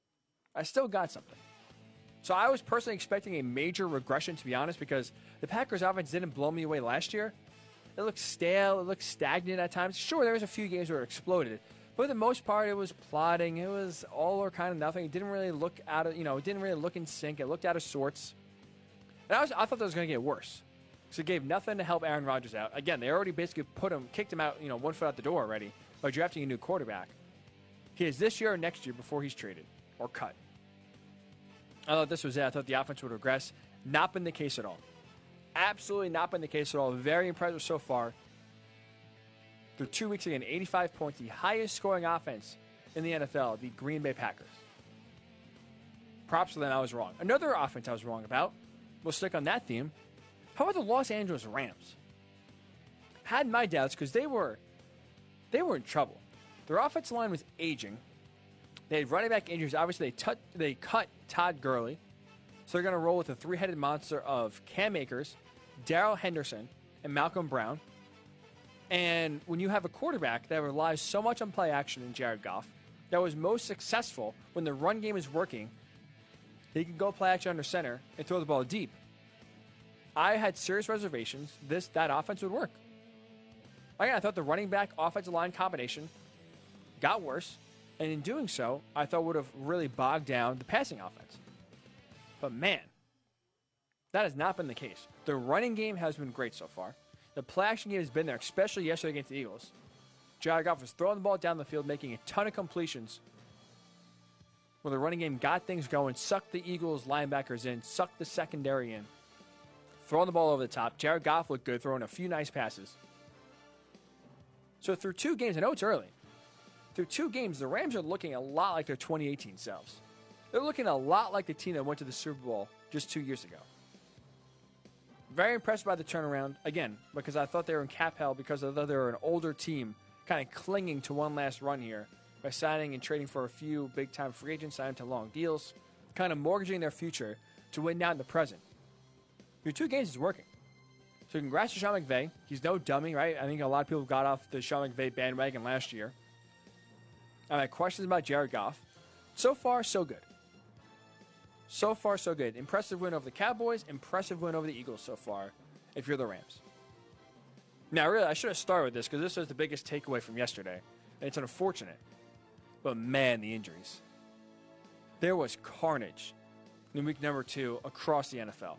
I 0.54 0.64
still 0.64 0.88
got 0.88 1.12
something. 1.12 1.38
So 2.24 2.32
I 2.32 2.48
was 2.48 2.62
personally 2.62 2.94
expecting 2.94 3.36
a 3.36 3.42
major 3.42 3.86
regression, 3.86 4.34
to 4.34 4.44
be 4.46 4.54
honest, 4.54 4.78
because 4.78 5.12
the 5.42 5.46
Packers 5.46 5.82
offense 5.82 6.10
didn't 6.10 6.30
blow 6.34 6.50
me 6.50 6.62
away 6.62 6.80
last 6.80 7.12
year. 7.12 7.34
It 7.98 8.02
looked 8.02 8.18
stale. 8.18 8.80
It 8.80 8.84
looked 8.84 9.02
stagnant 9.02 9.60
at 9.60 9.70
times. 9.70 9.94
Sure, 9.94 10.24
there 10.24 10.32
was 10.32 10.42
a 10.42 10.46
few 10.46 10.66
games 10.66 10.88
where 10.88 11.00
it 11.00 11.04
exploded, 11.04 11.60
but 11.98 12.04
for 12.04 12.08
the 12.08 12.14
most 12.14 12.46
part, 12.46 12.70
it 12.70 12.72
was 12.72 12.92
plotting. 12.92 13.58
It 13.58 13.68
was 13.68 14.06
all 14.10 14.38
or 14.38 14.50
kind 14.50 14.72
of 14.72 14.78
nothing. 14.78 15.04
It 15.04 15.12
didn't 15.12 15.28
really 15.28 15.52
look 15.52 15.78
out 15.86 16.06
of, 16.06 16.16
you 16.16 16.24
know, 16.24 16.38
it 16.38 16.44
didn't 16.44 16.62
really 16.62 16.80
look 16.80 16.96
in 16.96 17.06
sync. 17.06 17.40
It 17.40 17.46
looked 17.46 17.66
out 17.66 17.76
of 17.76 17.82
sorts. 17.82 18.34
And 19.28 19.36
I, 19.36 19.42
was, 19.42 19.52
I 19.52 19.66
thought 19.66 19.78
that 19.78 19.84
was 19.84 19.94
going 19.94 20.08
to 20.08 20.12
get 20.12 20.22
worse. 20.22 20.62
So 21.10 21.20
it 21.20 21.26
gave 21.26 21.44
nothing 21.44 21.76
to 21.76 21.84
help 21.84 22.04
Aaron 22.04 22.24
Rodgers 22.24 22.54
out. 22.54 22.70
Again, 22.74 23.00
they 23.00 23.10
already 23.10 23.32
basically 23.32 23.64
put 23.74 23.92
him, 23.92 24.08
kicked 24.12 24.32
him 24.32 24.40
out, 24.40 24.56
you 24.62 24.70
know, 24.70 24.76
one 24.76 24.94
foot 24.94 25.08
out 25.08 25.16
the 25.16 25.22
door 25.22 25.42
already 25.42 25.72
by 26.00 26.10
drafting 26.10 26.42
a 26.42 26.46
new 26.46 26.56
quarterback. 26.56 27.08
He 27.94 28.06
is 28.06 28.16
this 28.16 28.40
year 28.40 28.54
or 28.54 28.56
next 28.56 28.86
year 28.86 28.94
before 28.94 29.22
he's 29.22 29.34
traded 29.34 29.66
or 29.98 30.08
cut. 30.08 30.34
I 31.86 31.92
thought 31.92 32.08
this 32.08 32.24
was 32.24 32.36
it. 32.36 32.42
I 32.42 32.50
thought 32.50 32.66
the 32.66 32.74
offense 32.74 33.02
would 33.02 33.12
regress. 33.12 33.52
Not 33.84 34.12
been 34.12 34.24
the 34.24 34.32
case 34.32 34.58
at 34.58 34.64
all. 34.64 34.78
Absolutely 35.54 36.08
not 36.08 36.30
been 36.30 36.40
the 36.40 36.48
case 36.48 36.74
at 36.74 36.78
all. 36.78 36.92
Very 36.92 37.28
impressive 37.28 37.62
so 37.62 37.78
far 37.78 38.14
through 39.76 39.86
two 39.86 40.08
weeks 40.08 40.26
again, 40.26 40.42
85 40.46 40.94
points, 40.94 41.18
the 41.18 41.28
highest 41.28 41.74
scoring 41.74 42.04
offense 42.04 42.56
in 42.94 43.02
the 43.02 43.12
NFL, 43.12 43.60
the 43.60 43.68
Green 43.70 44.02
Bay 44.02 44.12
Packers. 44.12 44.46
Props 46.28 46.54
to 46.54 46.60
them, 46.60 46.72
I 46.72 46.80
was 46.80 46.94
wrong. 46.94 47.12
Another 47.20 47.52
offense 47.52 47.88
I 47.88 47.92
was 47.92 48.04
wrong 48.04 48.24
about, 48.24 48.52
we'll 49.02 49.12
stick 49.12 49.34
on 49.34 49.44
that 49.44 49.66
theme. 49.66 49.90
How 50.54 50.64
about 50.64 50.74
the 50.74 50.80
Los 50.80 51.10
Angeles 51.10 51.44
Rams? 51.44 51.96
Had 53.24 53.48
my 53.48 53.66
doubts 53.66 53.94
because 53.94 54.12
they 54.12 54.26
were 54.26 54.58
they 55.50 55.62
were 55.62 55.76
in 55.76 55.82
trouble. 55.82 56.18
Their 56.66 56.78
offensive 56.78 57.16
line 57.16 57.30
was 57.30 57.44
aging. 57.58 57.96
They 58.88 58.98
had 58.98 59.10
running 59.10 59.30
back 59.30 59.48
injuries. 59.48 59.74
Obviously, 59.74 60.10
they, 60.10 60.34
they 60.56 60.74
cut 60.74 61.08
Todd 61.34 61.60
Gurley. 61.60 61.98
So 62.66 62.78
they're 62.78 62.82
going 62.82 62.92
to 62.92 62.98
roll 62.98 63.18
with 63.18 63.28
a 63.28 63.34
three 63.34 63.56
headed 63.56 63.76
monster 63.76 64.20
of 64.20 64.64
Cam 64.66 64.94
Akers, 64.94 65.34
Darrell 65.84 66.14
Henderson, 66.14 66.68
and 67.02 67.12
Malcolm 67.12 67.48
Brown. 67.48 67.80
And 68.88 69.40
when 69.46 69.58
you 69.58 69.68
have 69.68 69.84
a 69.84 69.88
quarterback 69.88 70.48
that 70.48 70.62
relies 70.62 71.00
so 71.00 71.20
much 71.20 71.42
on 71.42 71.50
play 71.50 71.72
action 71.72 72.04
in 72.04 72.12
Jared 72.12 72.40
Goff, 72.40 72.68
that 73.10 73.20
was 73.20 73.34
most 73.34 73.66
successful 73.66 74.32
when 74.52 74.64
the 74.64 74.72
run 74.72 75.00
game 75.00 75.16
is 75.16 75.32
working, 75.32 75.70
he 76.72 76.84
can 76.84 76.96
go 76.96 77.10
play 77.10 77.30
action 77.30 77.50
under 77.50 77.64
center 77.64 78.00
and 78.16 78.24
throw 78.26 78.38
the 78.38 78.46
ball 78.46 78.62
deep. 78.62 78.90
I 80.14 80.36
had 80.36 80.56
serious 80.56 80.88
reservations 80.88 81.52
this 81.68 81.88
that 81.88 82.10
offense 82.12 82.42
would 82.42 82.52
work. 82.52 82.70
Again, 83.98 84.14
I 84.14 84.20
thought 84.20 84.36
the 84.36 84.42
running 84.42 84.68
back 84.68 84.90
offensive 84.96 85.32
line 85.32 85.50
combination 85.50 86.08
got 87.00 87.22
worse, 87.22 87.58
and 87.98 88.10
in 88.10 88.20
doing 88.20 88.48
so, 88.48 88.82
I 88.94 89.06
thought 89.06 89.24
would 89.24 89.36
have 89.36 89.50
really 89.56 89.88
bogged 89.88 90.26
down 90.26 90.58
the 90.58 90.64
passing 90.64 91.00
offense. 91.00 91.38
But 92.40 92.52
man, 92.52 92.80
that 94.12 94.24
has 94.24 94.36
not 94.36 94.56
been 94.56 94.68
the 94.68 94.74
case. 94.74 95.06
The 95.24 95.34
running 95.34 95.74
game 95.74 95.96
has 95.96 96.16
been 96.16 96.30
great 96.30 96.54
so 96.54 96.66
far. 96.66 96.94
The 97.34 97.42
play 97.42 97.66
action 97.66 97.90
game 97.90 98.00
has 98.00 98.10
been 98.10 98.26
there, 98.26 98.36
especially 98.36 98.84
yesterday 98.84 99.10
against 99.10 99.30
the 99.30 99.36
Eagles. 99.36 99.70
Jared 100.40 100.66
Goff 100.66 100.80
was 100.80 100.92
throwing 100.92 101.16
the 101.16 101.22
ball 101.22 101.36
down 101.36 101.58
the 101.58 101.64
field, 101.64 101.86
making 101.86 102.12
a 102.12 102.18
ton 102.26 102.46
of 102.46 102.52
completions. 102.52 103.20
Where 104.82 104.90
the 104.90 104.98
running 104.98 105.20
game 105.20 105.38
got 105.38 105.66
things 105.66 105.88
going, 105.88 106.14
sucked 106.14 106.52
the 106.52 106.62
Eagles 106.70 107.04
linebackers 107.04 107.64
in, 107.64 107.82
sucked 107.82 108.18
the 108.18 108.24
secondary 108.24 108.92
in, 108.92 109.04
throwing 110.06 110.26
the 110.26 110.32
ball 110.32 110.50
over 110.50 110.62
the 110.62 110.68
top. 110.68 110.98
Jared 110.98 111.22
Goff 111.22 111.48
looked 111.48 111.64
good, 111.64 111.80
throwing 111.80 112.02
a 112.02 112.06
few 112.06 112.28
nice 112.28 112.50
passes. 112.50 112.92
So 114.80 114.94
through 114.94 115.14
two 115.14 115.34
games, 115.34 115.56
I 115.56 115.60
know 115.60 115.72
it's 115.72 115.82
early. 115.82 116.08
Through 116.94 117.06
two 117.06 117.28
games, 117.28 117.58
the 117.58 117.66
Rams 117.66 117.96
are 117.96 118.02
looking 118.02 118.34
a 118.34 118.40
lot 118.40 118.72
like 118.72 118.86
their 118.86 118.96
2018 118.96 119.56
selves. 119.56 120.00
They're 120.52 120.62
looking 120.62 120.86
a 120.86 120.96
lot 120.96 121.32
like 121.32 121.46
the 121.46 121.54
team 121.54 121.74
that 121.74 121.84
went 121.84 121.98
to 121.98 122.04
the 122.04 122.12
Super 122.12 122.38
Bowl 122.44 122.68
just 122.90 123.10
two 123.10 123.20
years 123.20 123.44
ago. 123.44 123.56
Very 125.34 125.54
impressed 125.54 125.84
by 125.84 125.96
the 125.96 126.04
turnaround 126.04 126.54
again 126.64 126.96
because 127.12 127.36
I 127.36 127.44
thought 127.44 127.66
they 127.66 127.74
were 127.74 127.82
in 127.82 127.88
cap 127.88 128.16
hell 128.16 128.34
because 128.34 128.62
I 128.62 128.70
thought 128.70 128.86
they 128.86 128.94
were 128.94 129.08
an 129.08 129.16
older 129.20 129.52
team, 129.52 129.96
kind 130.26 130.46
of 130.46 130.54
clinging 130.54 131.00
to 131.02 131.14
one 131.14 131.34
last 131.34 131.60
run 131.60 131.80
here 131.80 132.06
by 132.40 132.50
signing 132.50 132.94
and 132.94 133.02
trading 133.02 133.26
for 133.26 133.44
a 133.44 133.48
few 133.48 133.90
big 133.96 134.12
time 134.12 134.30
free 134.30 134.54
agents, 134.54 134.76
signing 134.76 134.94
to 134.94 135.04
long 135.04 135.30
deals, 135.34 135.74
kind 136.14 136.32
of 136.32 136.38
mortgaging 136.38 136.78
their 136.78 136.92
future 136.92 137.36
to 137.72 137.82
win 137.82 137.98
now 137.98 138.12
in 138.12 138.18
the 138.18 138.22
present. 138.22 138.60
Your 139.64 139.72
two 139.72 139.88
games 139.88 140.10
is 140.10 140.18
working. 140.18 140.44
So 141.32 141.40
congrats 141.40 141.72
to 141.72 141.80
Sean 141.80 142.00
McVay. 142.00 142.30
He's 142.48 142.62
no 142.62 142.78
dummy, 142.78 143.16
right? 143.16 143.36
I 143.40 143.46
think 143.46 143.60
a 143.60 143.66
lot 143.66 143.80
of 143.80 143.88
people 143.88 144.04
got 144.04 144.26
off 144.26 144.48
the 144.52 144.60
Sean 144.60 144.88
McVay 144.88 145.12
bandwagon 145.12 145.64
last 145.64 145.92
year. 145.92 146.12
Had 147.50 147.70
questions 147.70 148.06
about 148.06 148.24
Jared 148.24 148.50
Goff. 148.50 148.80
So 149.34 149.54
far, 149.54 149.82
so 149.82 150.04
good. 150.04 150.18
So 151.68 151.94
far, 151.94 152.16
so 152.18 152.34
good. 152.34 152.56
Impressive 152.56 153.00
win 153.00 153.14
over 153.14 153.24
the 153.24 153.30
Cowboys. 153.30 153.84
Impressive 153.88 154.40
win 154.40 154.54
over 154.54 154.66
the 154.66 154.76
Eagles 154.76 155.00
so 155.00 155.16
far. 155.16 155.52
If 155.94 156.08
you're 156.08 156.16
the 156.16 156.26
Rams. 156.26 156.60
Now, 157.92 158.08
really, 158.08 158.26
I 158.26 158.32
should 158.32 158.48
have 158.48 158.56
started 158.56 158.86
with 158.86 158.94
this 158.94 159.06
because 159.06 159.20
this 159.20 159.36
was 159.36 159.46
the 159.46 159.54
biggest 159.54 159.86
takeaway 159.86 160.20
from 160.20 160.36
yesterday, 160.36 160.80
and 161.20 161.28
it's 161.28 161.36
unfortunate. 161.36 161.98
But 162.82 162.96
man, 162.96 163.40
the 163.40 163.54
injuries. 163.54 164.00
There 165.20 165.36
was 165.36 165.56
carnage 165.62 166.34
in 166.92 167.04
week 167.04 167.22
number 167.22 167.42
two 167.42 167.78
across 167.84 168.30
the 168.30 168.38
NFL. 168.38 168.76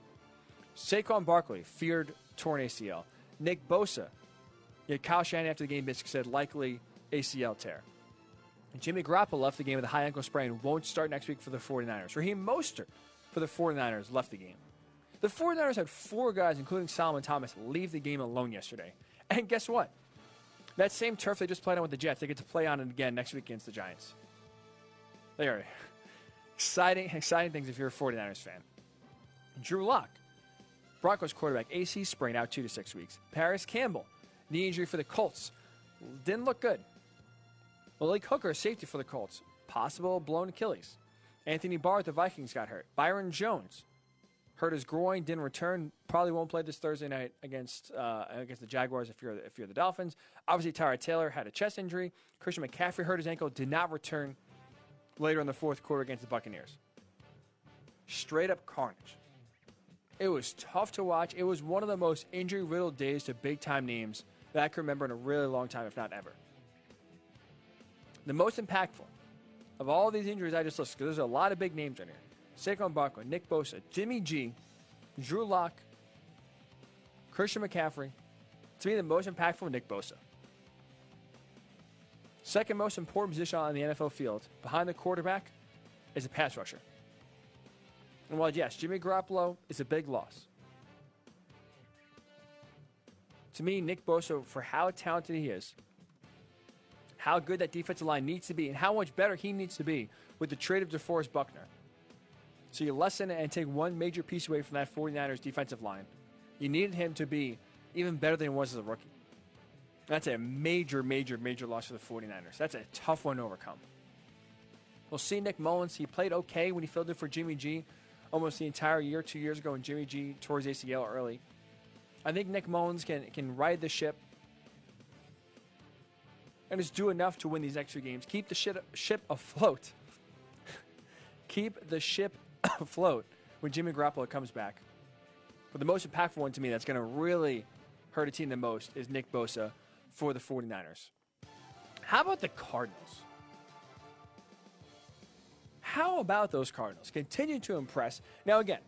Saquon 0.76 1.24
Barkley 1.24 1.64
feared 1.64 2.14
torn 2.36 2.62
ACL. 2.62 3.04
Nick 3.40 3.68
Bosa, 3.68 4.08
yeah, 4.88 4.98
Kyle 4.98 5.24
Shanahan 5.24 5.52
after 5.52 5.64
the 5.64 5.68
game 5.68 5.86
basically 5.86 6.10
said 6.10 6.28
likely 6.28 6.80
ACL 7.12 7.58
tear. 7.58 7.82
Jimmy 8.80 9.04
Garoppolo 9.04 9.40
left 9.40 9.58
the 9.58 9.64
game 9.64 9.76
with 9.76 9.86
a 9.86 9.90
high 9.90 10.04
ankle 10.04 10.24
sprain, 10.24 10.52
and 10.52 10.64
won't 10.64 10.86
start 10.86 11.10
next 11.10 11.28
week 11.28 11.42
for 11.42 11.50
the 11.50 11.58
49ers. 11.58 12.16
Raheem 12.16 12.46
Mostert 12.46 12.88
for 13.32 13.40
the 13.40 13.48
49ers 13.48 14.12
left 14.12 14.32
the 14.32 14.38
game. 14.38 14.56
The 15.22 15.28
49ers 15.28 15.76
had 15.76 15.90
four 15.90 16.34
guys, 16.34 16.60
including 16.60 16.88
Solomon 16.88 17.24
Thomas, 17.24 17.56
leave 17.66 17.92
the 17.92 18.00
game 18.00 18.22
alone 18.22 18.52
yesterday. 18.52 18.94
And 19.30 19.48
guess 19.48 19.68
what? 19.68 19.90
That 20.78 20.92
same 20.92 21.16
turf 21.16 21.40
they 21.40 21.48
just 21.48 21.64
played 21.64 21.78
on 21.78 21.82
with 21.82 21.92
the 21.92 21.98
Jets, 21.98 22.20
they 22.20 22.28
get 22.28 22.38
to 22.38 22.44
play 22.44 22.68
on 22.68 22.80
it 22.80 22.90
again 22.90 23.16
next 23.16 23.34
week 23.34 23.46
against 23.46 23.66
the 23.66 23.72
Giants. 23.72 24.14
They 25.38 25.48
are 25.48 25.66
exciting, 26.56 27.10
exciting 27.12 27.52
things 27.52 27.70
if 27.70 27.78
you're 27.78 27.88
a 27.88 27.92
49ers 27.92 28.38
fan. 28.38 28.62
Drew 29.62 29.86
Lock, 29.86 30.10
Broncos 31.02 31.34
quarterback, 31.34 31.68
AC 31.72 32.04
sprain 32.04 32.36
out 32.36 32.52
two 32.52 32.62
to 32.62 32.70
six 32.70 32.94
weeks. 32.94 33.20
Parris 33.32 33.66
Campbell, 33.66 34.06
knee 34.50 34.68
injury 34.68 34.86
for 34.86 34.98
the 34.98 35.04
Colts, 35.04 35.52
didn't 36.24 36.46
look 36.46 36.60
good. 36.60 36.80
Malik 38.00 38.26
Hooker, 38.26 38.54
safety 38.54 38.86
for 38.86 38.98
the 38.98 39.04
Colts, 39.04 39.42
possible 39.68 40.20
blown 40.20 40.50
Achilles. 40.50 40.98
Anthony 41.46 41.78
Barr, 41.78 42.04
the 42.04 42.12
Vikings 42.12 42.54
got 42.54 42.68
hurt. 42.68 42.86
Byron 42.96 43.32
Jones, 43.32 43.86
hurt 44.56 44.74
his 44.74 44.84
groin, 44.84 45.24
didn't 45.24 45.44
return. 45.44 45.92
Probably 46.08 46.32
won't 46.32 46.50
play 46.50 46.62
this 46.62 46.78
Thursday 46.78 47.08
night 47.08 47.34
against 47.44 47.92
uh, 47.94 48.26
against 48.30 48.62
the 48.62 48.68
Jaguars 48.68 49.10
if 49.10 49.22
you're 49.22 49.38
if 49.38 49.58
you're 49.58 49.68
the 49.68 49.74
Dolphins. 49.74 50.16
Obviously, 50.48 50.72
Tyrod 50.72 51.00
Taylor 51.00 51.30
had 51.30 51.48
a 51.48 51.52
chest 51.52 51.78
injury. 51.78 52.12
Christian 52.40 52.66
McCaffrey 52.68 53.06
hurt 53.06 53.18
his 53.18 53.28
ankle, 53.28 53.50
did 53.50 53.70
not 53.70 53.92
return 53.92 54.36
later 55.20 55.40
in 55.40 55.48
the 55.48 55.54
fourth 55.54 55.82
quarter 55.84 56.02
against 56.02 56.22
the 56.22 56.28
Buccaneers. 56.28 56.78
Straight 58.08 58.50
up 58.50 58.66
carnage. 58.66 59.18
It 60.20 60.30
was 60.30 60.54
tough 60.54 60.92
to 60.94 61.04
watch. 61.04 61.34
It 61.36 61.44
was 61.44 61.62
one 61.62 61.84
of 61.84 61.90
the 61.90 61.98
most 61.98 62.26
injury 62.32 62.64
riddled 62.64 62.98
days 62.98 63.24
to 63.24 63.34
big 63.34 63.60
time 63.60 63.86
names 63.86 64.24
that 64.54 64.64
I 64.64 64.68
can 64.68 64.82
remember 64.82 65.06
in 65.06 65.12
a 65.12 65.16
really 65.16 65.48
long 65.48 65.68
time, 65.68 65.88
if 65.88 65.98
not 65.98 66.14
ever. 66.14 66.34
The 68.26 68.34
most 68.34 68.58
impactful 68.60 69.06
of 69.80 69.90
all 69.90 70.10
these 70.12 70.28
injuries 70.28 70.54
I 70.54 70.64
just 70.64 70.80
listed, 70.80 70.98
because 70.98 71.16
there's 71.16 71.24
a 71.24 71.32
lot 71.32 71.52
of 71.52 71.60
big 71.60 71.76
names 71.76 72.00
on 72.00 72.08
here 72.08 72.16
Saquon 72.58 72.94
Barkley, 72.94 73.26
Nick 73.26 73.50
Bosa, 73.50 73.82
Jimmy 73.92 74.20
G, 74.22 74.54
Drew 75.20 75.46
Lock, 75.46 75.74
Christian 77.32 77.62
McCaffrey. 77.62 78.12
To 78.80 78.88
me, 78.88 78.96
the 78.96 79.04
most 79.04 79.28
impactful, 79.28 79.70
Nick 79.72 79.88
Bosa. 79.88 80.14
Second 82.44 82.78
most 82.78 82.98
important 82.98 83.34
position 83.34 83.60
on 83.60 83.74
the 83.74 83.82
NFL 83.82 84.12
field, 84.12 84.48
behind 84.62 84.88
the 84.88 84.94
quarterback, 84.94 85.52
is 86.14 86.26
a 86.26 86.30
pass 86.30 86.56
rusher. 86.56 86.80
And 88.30 88.40
while, 88.40 88.52
yes, 88.52 88.76
Jimmy 88.76 89.00
Garoppolo 89.00 89.58
is 89.70 89.80
a 89.80 89.86
big 89.86 90.08
loss, 90.08 90.42
to 93.56 93.64
me, 93.64 93.80
Nick 93.80 94.06
Bosa, 94.06 94.46
for 94.46 94.62
how 94.62 94.92
talented 94.92 95.36
he 95.36 95.50
is, 95.50 95.74
how 97.26 97.40
good 97.40 97.58
that 97.58 97.72
defensive 97.72 98.06
line 98.06 98.24
needs 98.24 98.46
to 98.46 98.54
be, 98.54 98.68
and 98.68 98.78
how 98.78 98.94
much 98.94 99.16
better 99.16 99.34
he 99.34 99.52
needs 99.52 99.76
to 99.78 99.84
be 99.84 100.08
with 100.38 100.52
the 100.52 100.56
trade 100.56 100.84
of 100.84 100.90
DeForest 100.90 101.32
Buckner. 101.32 101.66
So 102.70 102.84
you 102.84 102.94
lessen 102.94 103.32
it 103.32 103.42
and 103.42 103.52
take 103.52 103.68
one 103.68 103.98
major 103.98 104.22
piece 104.22 104.48
away 104.48 104.62
from 104.62 104.76
that 104.76 104.94
49ers 104.96 105.42
defensive 105.42 105.82
line. 105.82 106.06
You 106.60 106.70
needed 106.70 106.94
him 106.94 107.16
to 107.16 107.26
be 107.26 107.58
even 107.96 108.18
better 108.18 108.38
than 108.38 108.46
he 108.46 108.50
was 108.50 108.74
as 108.74 108.78
a 108.78 108.84
rookie. 108.84 109.10
That's 110.06 110.28
a 110.28 110.38
major, 110.38 111.02
major, 111.02 111.40
major 111.40 111.66
loss 111.66 111.88
for 111.88 111.94
the 111.94 112.00
49ers. 112.00 112.58
That's 112.60 112.76
a 112.76 112.84
tough 112.94 113.26
one 113.26 113.38
to 113.38 113.44
overcome. 113.44 113.80
We'll 115.10 115.18
see 115.18 115.40
Nick 115.40 115.60
Mullens. 115.60 115.96
He 115.96 116.06
played 116.06 116.32
okay 116.32 116.72
when 116.72 116.84
he 116.84 116.88
filled 116.88 117.10
in 117.10 117.16
for 117.16 117.28
Jimmy 117.28 117.56
G 117.56 117.86
almost 118.32 118.60
the 118.60 118.68
entire 118.68 119.00
year, 119.00 119.24
two 119.24 119.40
years 119.40 119.58
ago, 119.58 119.72
when 119.72 119.82
Jimmy 119.82 120.06
G 120.06 120.36
tore 120.42 120.60
his 120.60 120.68
ACL 120.68 121.12
early. 121.12 121.40
I 122.24 122.32
think 122.34 122.50
Nick 122.50 122.68
Mullens 122.68 123.04
can, 123.04 123.24
can 123.34 123.58
ride 123.58 123.82
the 123.82 123.90
ship 123.90 124.16
and 126.70 126.80
just 126.80 126.94
do 126.94 127.10
enough 127.10 127.38
to 127.40 127.48
win 127.48 127.62
these 127.62 127.78
few 127.88 128.02
games. 128.02 128.26
Keep 128.28 128.50
the 128.50 128.56
ship, 128.56 128.84
ship 128.94 129.22
afloat. 129.30 129.92
Keep 131.48 131.90
the 131.90 132.00
ship 132.00 132.38
afloat 132.80 133.26
when 133.60 133.72
Jimmy 133.72 133.92
Garoppolo 133.92 134.30
comes 134.30 134.52
back. 134.52 134.82
But 135.72 135.80
the 135.80 135.86
most 135.86 136.10
impactful 136.10 136.38
one 136.38 136.52
to 136.54 136.62
me 136.62 136.70
that's 136.70 136.86
going 136.86 136.96
to 136.96 137.04
really 137.04 137.66
hurt 138.12 138.28
a 138.28 138.32
team 138.32 138.50
the 138.50 138.58
most 138.58 138.92
is 138.96 139.10
Nick 139.10 139.32
Bosa 139.32 139.72
for 140.12 140.34
the 140.34 140.40
49ers. 140.40 141.10
How 142.02 142.22
about 142.22 142.40
the 142.40 142.48
Cardinals? 142.50 143.22
How 145.82 146.20
about 146.20 146.52
those 146.52 146.72
Cardinals? 146.72 147.12
Continue 147.12 147.60
to 147.60 147.76
impress. 147.76 148.22
Now, 148.46 148.60
again, 148.60 148.80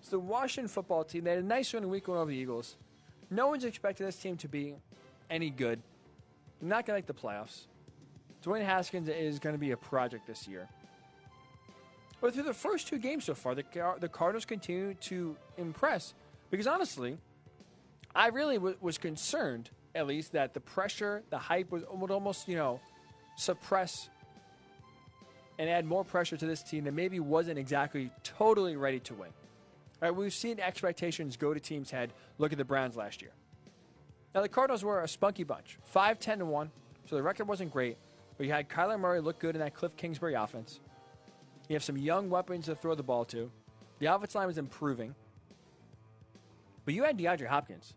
it's 0.00 0.10
the 0.10 0.18
Washington 0.18 0.68
football 0.68 1.04
team. 1.04 1.24
They 1.24 1.30
had 1.30 1.40
a 1.40 1.46
nice 1.46 1.72
win 1.72 1.88
week 1.88 2.08
one 2.08 2.18
over 2.18 2.30
the 2.30 2.36
Eagles. 2.36 2.76
No 3.30 3.48
one's 3.48 3.64
expecting 3.64 4.06
this 4.06 4.16
team 4.16 4.36
to 4.38 4.48
be 4.48 4.74
any 5.30 5.50
good. 5.50 5.80
Not 6.64 6.86
going 6.86 7.00
to 7.00 7.06
make 7.06 7.06
the 7.06 7.12
playoffs. 7.12 7.66
Dwayne 8.42 8.64
Haskins 8.64 9.08
is 9.08 9.38
going 9.38 9.54
to 9.54 9.60
be 9.60 9.72
a 9.72 9.76
project 9.76 10.26
this 10.26 10.48
year. 10.48 10.66
But 12.22 12.32
through 12.32 12.44
the 12.44 12.54
first 12.54 12.88
two 12.88 12.98
games 12.98 13.24
so 13.24 13.34
far, 13.34 13.54
the, 13.54 13.64
the 14.00 14.08
Cardinals 14.08 14.46
continue 14.46 14.94
to 14.94 15.36
impress. 15.58 16.14
Because 16.50 16.66
honestly, 16.66 17.18
I 18.14 18.28
really 18.28 18.56
w- 18.56 18.76
was 18.80 18.96
concerned, 18.96 19.68
at 19.94 20.06
least, 20.06 20.32
that 20.32 20.54
the 20.54 20.60
pressure, 20.60 21.22
the 21.28 21.36
hype 21.36 21.70
was, 21.70 21.82
would 21.92 22.10
almost, 22.10 22.48
you 22.48 22.56
know, 22.56 22.80
suppress 23.36 24.08
and 25.58 25.68
add 25.68 25.84
more 25.84 26.02
pressure 26.02 26.38
to 26.38 26.46
this 26.46 26.62
team 26.62 26.84
that 26.84 26.94
maybe 26.94 27.20
wasn't 27.20 27.58
exactly 27.58 28.10
totally 28.22 28.76
ready 28.76 29.00
to 29.00 29.14
win. 29.14 29.28
All 30.02 30.08
right, 30.08 30.16
we've 30.16 30.32
seen 30.32 30.60
expectations 30.60 31.36
go 31.36 31.52
to 31.52 31.60
teams' 31.60 31.90
head. 31.90 32.14
Look 32.38 32.52
at 32.52 32.58
the 32.58 32.64
Browns 32.64 32.96
last 32.96 33.20
year. 33.20 33.32
Now 34.34 34.42
the 34.42 34.48
Cardinals 34.48 34.82
were 34.82 35.02
a 35.02 35.08
spunky 35.08 35.44
bunch, 35.44 35.78
5 35.84 36.18
10 36.18 36.40
to 36.40 36.44
1, 36.44 36.70
so 37.08 37.16
the 37.16 37.22
record 37.22 37.46
wasn't 37.46 37.72
great, 37.72 37.96
but 38.36 38.46
you 38.46 38.52
had 38.52 38.68
Kyler 38.68 38.98
Murray 38.98 39.20
look 39.20 39.38
good 39.38 39.54
in 39.54 39.60
that 39.60 39.74
Kliff 39.74 39.96
Kingsbury 39.96 40.34
offense. 40.34 40.80
You 41.68 41.74
have 41.74 41.84
some 41.84 41.96
young 41.96 42.28
weapons 42.28 42.66
to 42.66 42.74
throw 42.74 42.94
the 42.94 43.02
ball 43.02 43.24
to. 43.26 43.50
The 44.00 44.06
offensive 44.06 44.34
line 44.34 44.46
was 44.48 44.58
improving. 44.58 45.14
But 46.84 46.94
you 46.94 47.04
had 47.04 47.16
DeAndre 47.16 47.46
Hopkins, 47.46 47.94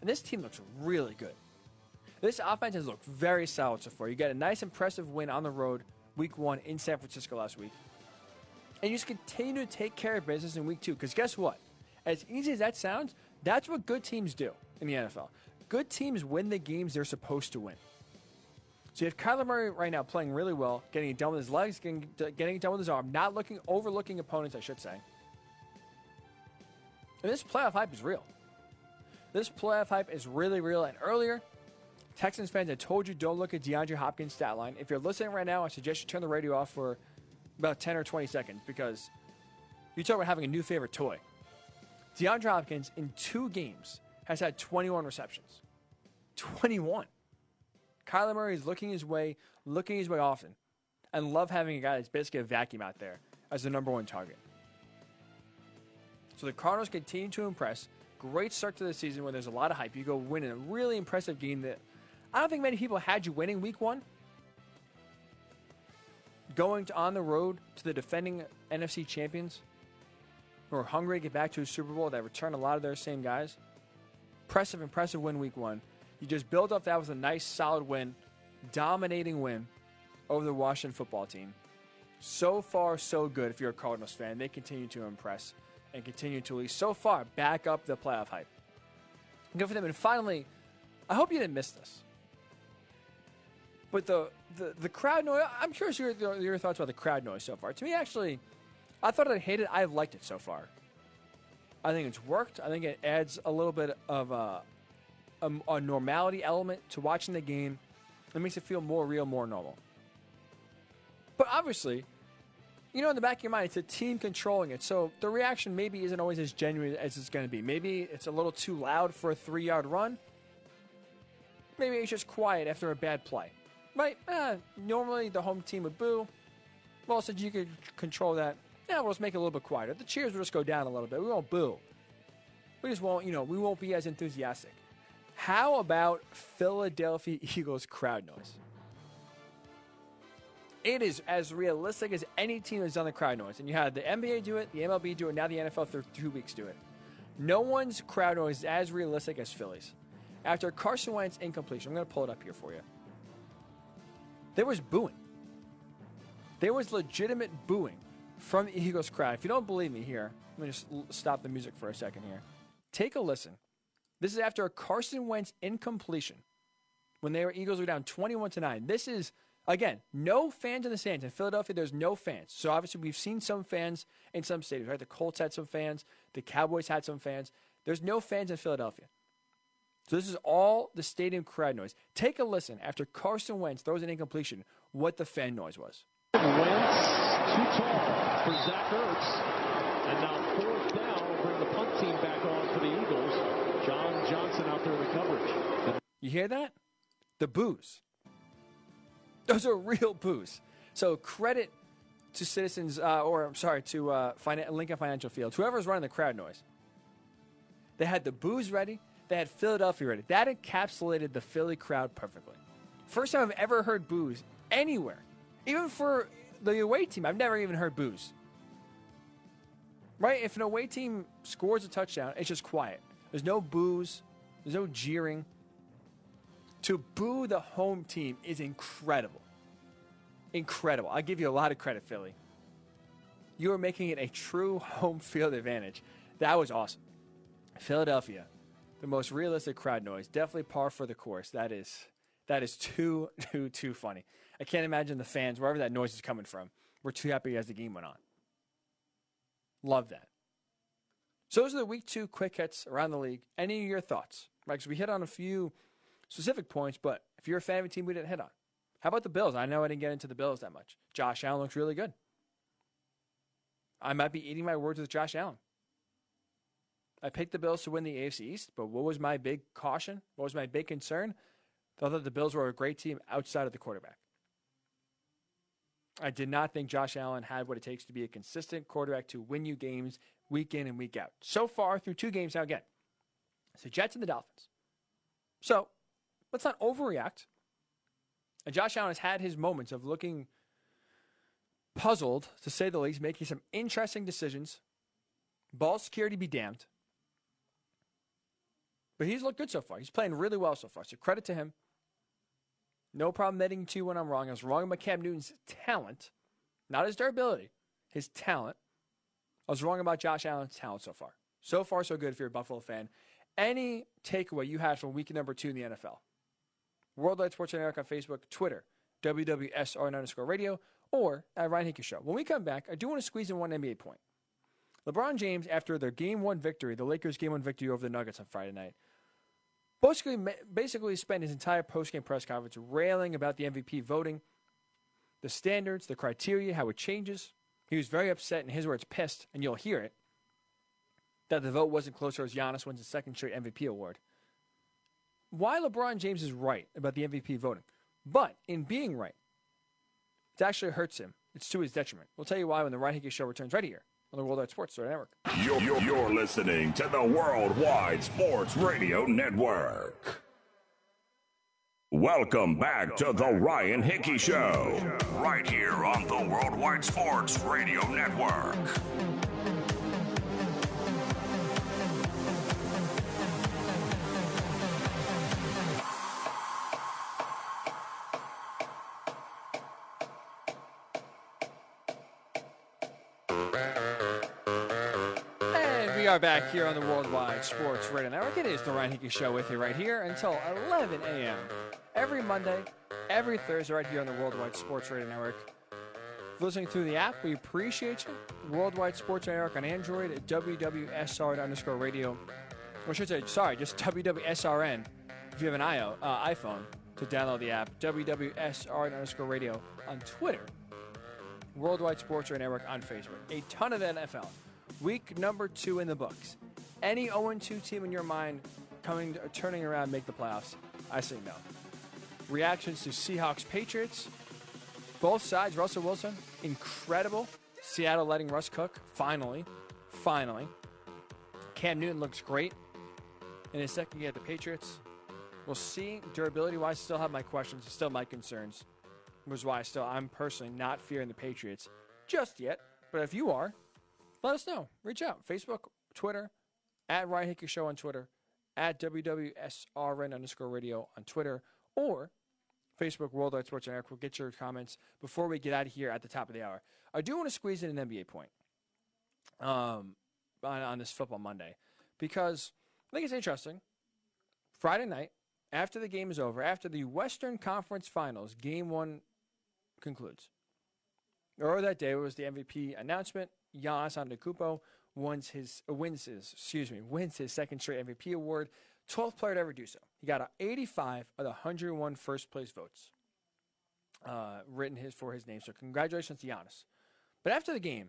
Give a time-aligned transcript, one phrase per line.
[0.00, 1.34] and this team looks really good.
[2.20, 4.08] This offense has looked very solid so far.
[4.08, 5.82] You got a nice, impressive win on the road
[6.16, 7.72] week one in San Francisco last week.
[8.82, 10.94] And you just continue to take care of business in week two.
[10.94, 11.58] Because guess what?
[12.06, 15.28] As easy as that sounds, that's what good teams do in the NFL.
[15.68, 17.74] Good teams win the games they're supposed to win.
[18.94, 21.50] So you have Kyler Murray right now playing really well, getting it done with his
[21.50, 25.00] legs, getting, getting it done with his arm, not looking overlooking opponents, I should say.
[27.22, 28.22] And this playoff hype is real.
[29.32, 30.84] This playoff hype is really real.
[30.84, 31.42] And earlier,
[32.14, 34.76] Texans fans, I told you don't look at DeAndre Hopkins' stat line.
[34.78, 36.98] If you're listening right now, I suggest you turn the radio off for
[37.58, 39.10] about 10 or 20 seconds because
[39.96, 41.18] you talk about having a new favorite toy.
[42.16, 45.60] DeAndre Hopkins in two games has had 21 receptions.
[46.36, 47.06] 21.
[48.06, 50.54] Kyler Murray is looking his way, looking his way often,
[51.12, 53.20] and love having a guy that's basically a vacuum out there
[53.50, 54.36] as the number one target.
[56.36, 57.88] So the Cardinals continue to impress.
[58.18, 59.94] Great start to the season where there's a lot of hype.
[59.94, 61.78] You go win in a really impressive game that
[62.32, 64.02] I don't think many people had you winning week one.
[66.56, 69.60] Going to, on the road to the defending NFC champions
[70.70, 72.82] who are hungry to get back to a Super Bowl that return a lot of
[72.82, 73.56] their same guys.
[74.48, 75.80] Impressive, impressive win week one.
[76.20, 78.14] You just built up that with a nice, solid win,
[78.72, 79.66] dominating win
[80.30, 81.54] over the Washington football team.
[82.20, 84.38] So far, so good if you're a Cardinals fan.
[84.38, 85.54] They continue to impress
[85.92, 88.46] and continue to, at least so far, back up the playoff hype.
[89.56, 89.84] Good for them.
[89.84, 90.46] And finally,
[91.08, 92.02] I hope you didn't miss this.
[93.92, 97.44] But the, the, the crowd noise, I'm curious your, your thoughts about the crowd noise
[97.44, 97.72] so far.
[97.72, 98.40] To me, actually,
[99.02, 99.68] I thought I hated it.
[99.72, 100.68] I've liked it so far.
[101.84, 102.60] I think it's worked.
[102.60, 104.62] I think it adds a little bit of a,
[105.42, 107.78] a, a normality element to watching the game.
[108.34, 109.76] It makes it feel more real, more normal.
[111.36, 112.04] But obviously,
[112.94, 114.82] you know, in the back of your mind, it's a team controlling it.
[114.82, 117.60] So the reaction maybe isn't always as genuine as it's going to be.
[117.60, 120.16] Maybe it's a little too loud for a three yard run.
[121.76, 123.50] Maybe it's just quiet after a bad play.
[123.96, 124.16] Right?
[124.28, 126.26] Eh, normally the home team would boo.
[127.06, 128.56] Well, since you could control that,
[128.94, 129.92] yeah, we'll just make it a little bit quieter.
[129.92, 131.20] The cheers will just go down a little bit.
[131.20, 131.78] We won't boo.
[132.80, 134.72] We just won't, you know, we won't be as enthusiastic.
[135.34, 138.52] How about Philadelphia Eagles crowd noise?
[140.84, 143.58] It is as realistic as any team has done the crowd noise.
[143.58, 146.02] And you had the NBA do it, the MLB do it, now the NFL for
[146.14, 146.76] two weeks do it.
[147.38, 149.92] No one's crowd noise is as realistic as Phillies.
[150.44, 152.80] After Carson Wentz incompletion, I'm going to pull it up here for you.
[154.54, 155.16] There was booing.
[156.60, 157.96] There was legitimate booing
[158.44, 159.34] from Eagles crowd.
[159.34, 162.22] If you don't believe me here, let me just stop the music for a second
[162.22, 162.42] here.
[162.92, 163.52] Take a listen.
[164.20, 166.36] This is after a Carson Wentz incompletion
[167.20, 168.86] when they were Eagles were down 21 to 9.
[168.86, 169.32] This is
[169.66, 171.24] Again, no fans in the stands.
[171.24, 172.52] In Philadelphia, there's no fans.
[172.54, 174.04] So obviously, we've seen some fans
[174.34, 174.98] in some stadiums, right?
[174.98, 176.04] The Colts had some fans,
[176.34, 177.50] the Cowboys had some fans.
[177.86, 179.06] There's no fans in Philadelphia.
[180.08, 181.94] So this is all the stadium crowd noise.
[182.14, 186.04] Take a listen after Carson Wentz throws an incompletion, what the fan noise was.
[186.34, 187.13] Wentz
[187.54, 189.28] too tall for Zach Ertz.
[190.08, 193.86] And now fourth down will bring the punt team back on for the Eagles.
[193.86, 196.00] John Johnson out there in the coverage.
[196.20, 196.72] You hear that?
[197.38, 198.00] The boos.
[199.46, 200.60] Those are real boos.
[200.94, 201.70] So credit
[202.34, 204.32] to Citizens, uh, or I'm sorry, to uh,
[204.70, 206.62] Lincoln Financial Field, whoever's running the crowd noise.
[207.98, 209.00] They had the boos ready.
[209.28, 210.24] They had Philadelphia ready.
[210.28, 212.54] That encapsulated the Philly crowd perfectly.
[213.06, 215.22] First time I've ever heard boos anywhere,
[215.66, 216.28] even for
[216.64, 217.24] the away team.
[217.26, 218.32] I've never even heard boos.
[220.18, 220.42] Right?
[220.42, 223.00] If an away team scores a touchdown, it's just quiet.
[223.30, 224.22] There's no boos.
[224.64, 225.44] There's no jeering
[226.84, 229.40] to boo the home team is incredible.
[230.52, 231.08] Incredible.
[231.10, 232.34] I give you a lot of credit, Philly.
[233.56, 236.02] You are making it a true home field advantage.
[236.40, 237.00] That was awesome.
[237.78, 238.44] Philadelphia,
[239.00, 241.50] the most realistic crowd noise, definitely par for the course.
[241.50, 242.06] That is
[242.48, 244.26] that is too too too funny.
[244.60, 246.70] I can't imagine the fans wherever that noise is coming from.
[247.02, 248.16] We're too happy as the game went on.
[249.82, 250.28] Love that.
[251.48, 253.42] So those are the week two quick hits around the league.
[253.58, 254.48] Any of your thoughts?
[254.66, 255.72] Right, because we hit on a few
[256.28, 258.48] specific points, but if you're a fan of a team we didn't hit on,
[259.00, 259.54] how about the Bills?
[259.54, 260.96] I know I didn't get into the Bills that much.
[261.12, 262.14] Josh Allen looks really good.
[264.00, 265.56] I might be eating my words with Josh Allen.
[267.22, 270.22] I picked the Bills to win the AFC East, but what was my big caution?
[270.36, 271.34] What was my big concern?
[271.96, 274.18] I thought that the Bills were a great team outside of the quarterback.
[276.22, 279.26] I did not think Josh Allen had what it takes to be a consistent quarterback
[279.28, 280.18] to win you games
[280.48, 281.32] week in and week out.
[281.40, 282.82] So far, through two games now, again,
[283.74, 284.68] it's the Jets and the Dolphins.
[285.60, 285.88] So
[286.52, 287.46] let's not overreact.
[288.64, 290.46] And Josh Allen has had his moments of looking
[291.96, 294.80] puzzled, to say the least, making some interesting decisions.
[295.72, 296.86] Ball security be damned.
[299.18, 299.98] But he's looked good so far.
[299.98, 301.04] He's playing really well so far.
[301.04, 301.72] So credit to him.
[303.14, 304.48] No problem admitting to when I'm wrong.
[304.48, 306.32] I was wrong about Cam Newton's talent,
[306.90, 307.70] not his durability,
[308.10, 308.76] his talent.
[309.68, 311.30] I was wrong about Josh Allen's talent so far.
[311.60, 313.08] So far, so good if you're a Buffalo fan.
[313.56, 316.18] Any takeaway you had from week number two in the NFL?
[317.16, 318.84] Worldwide Sports Network on Facebook, Twitter,
[319.22, 320.80] WWSR underscore radio,
[321.12, 322.18] or at Ryan Hickey Show.
[322.22, 324.18] When we come back, I do want to squeeze in one NBA point.
[325.06, 328.40] LeBron James, after their game one victory, the Lakers' game one victory over the Nuggets
[328.40, 328.94] on Friday night,
[330.08, 330.38] basically,
[330.72, 334.40] basically spent his entire postgame press conference railing about the MVP voting,
[335.42, 337.52] the standards, the criteria, how it changes.
[337.86, 340.12] He was very upset, in his words, pissed, and you'll hear it,
[341.50, 344.18] that the vote wasn't closer as Giannis wins his second straight MVP award
[345.56, 347.84] why LeBron James is right about the MVP voting.
[348.26, 349.34] But in being right,
[350.58, 351.34] it actually hurts him.
[351.54, 352.28] It's to his detriment.
[352.36, 354.02] We'll tell you why when the Ryan Hickey Show returns right here
[354.34, 355.30] on the Worldwide Sports Network.
[355.62, 360.42] You're, you're, you're listening to the Worldwide Sports Radio Network.
[362.10, 365.00] Welcome back to the Ryan Hickey Show,
[365.36, 368.76] right here on the Worldwide Sports Radio Network.
[386.34, 388.58] Are back here on the Worldwide Sports Radio Network.
[388.58, 390.58] It is the Ryan Hickey Show with you right here until
[390.88, 391.56] 11 a.m.
[392.16, 392.82] every Monday,
[393.30, 395.70] every Thursday, right here on the Worldwide Sports Radio Network.
[396.58, 398.34] listening through the app, we appreciate you.
[398.76, 402.32] Worldwide Sports Radio Network on Android at WWSR underscore radio.
[402.32, 405.04] Or I should say, sorry, just WWSRN
[405.52, 406.80] if you have an IO, uh, iPhone
[407.14, 407.96] to download the app.
[408.00, 410.66] WWSR underscore radio on Twitter
[411.76, 413.38] Worldwide Sports Radio Network on Facebook.
[413.50, 414.48] A ton of NFL.
[415.04, 416.56] Week number two in the books.
[417.02, 418.62] Any 0 2 team in your mind
[419.02, 420.76] coming, uh, turning around, make the playoffs?
[421.10, 421.52] I say no.
[422.48, 424.28] Reactions to Seahawks Patriots.
[425.20, 427.46] Both sides, Russell Wilson, incredible.
[427.82, 429.66] Seattle letting Russ cook, finally.
[430.08, 430.66] Finally.
[431.74, 432.72] Cam Newton looks great
[433.74, 435.00] in his second year at the Patriots.
[435.66, 436.22] We'll see.
[436.32, 438.84] Durability wise, still have my questions, still my concerns.
[439.52, 441.90] Is why I still I'm personally not fearing the Patriots
[442.26, 442.80] just yet.
[443.12, 443.74] But if you are,
[444.44, 444.88] let us know.
[445.02, 445.46] Reach out.
[445.46, 446.50] Facebook, Twitter,
[447.08, 448.28] at Ryan Hickey Show on Twitter,
[448.76, 451.62] at WWSRN underscore radio on Twitter,
[451.96, 452.30] or
[453.00, 454.10] Facebook Worldwide Sports Network.
[454.10, 456.62] We'll get your comments before we get out of here at the top of the
[456.62, 456.82] hour.
[457.12, 458.50] I do want to squeeze in an NBA point
[459.60, 460.14] um,
[460.62, 461.76] on, on this football Monday
[462.18, 462.72] because
[463.12, 463.80] I think it's interesting.
[464.78, 465.30] Friday night,
[465.72, 469.22] after the game is over, after the Western Conference Finals, game one
[470.00, 470.48] concludes.
[471.58, 473.50] Earlier that day was the MVP announcement.
[473.80, 474.80] Giannis Antetokounmpo
[475.14, 478.68] wins his uh, wins his excuse me wins his second straight MVP award,
[479.10, 479.98] 12th player to ever do so.
[480.20, 483.10] He got 85 of the 101 first place votes
[484.24, 485.60] uh, written his for his name.
[485.60, 486.84] So congratulations to Giannis.
[487.42, 488.08] But after the game,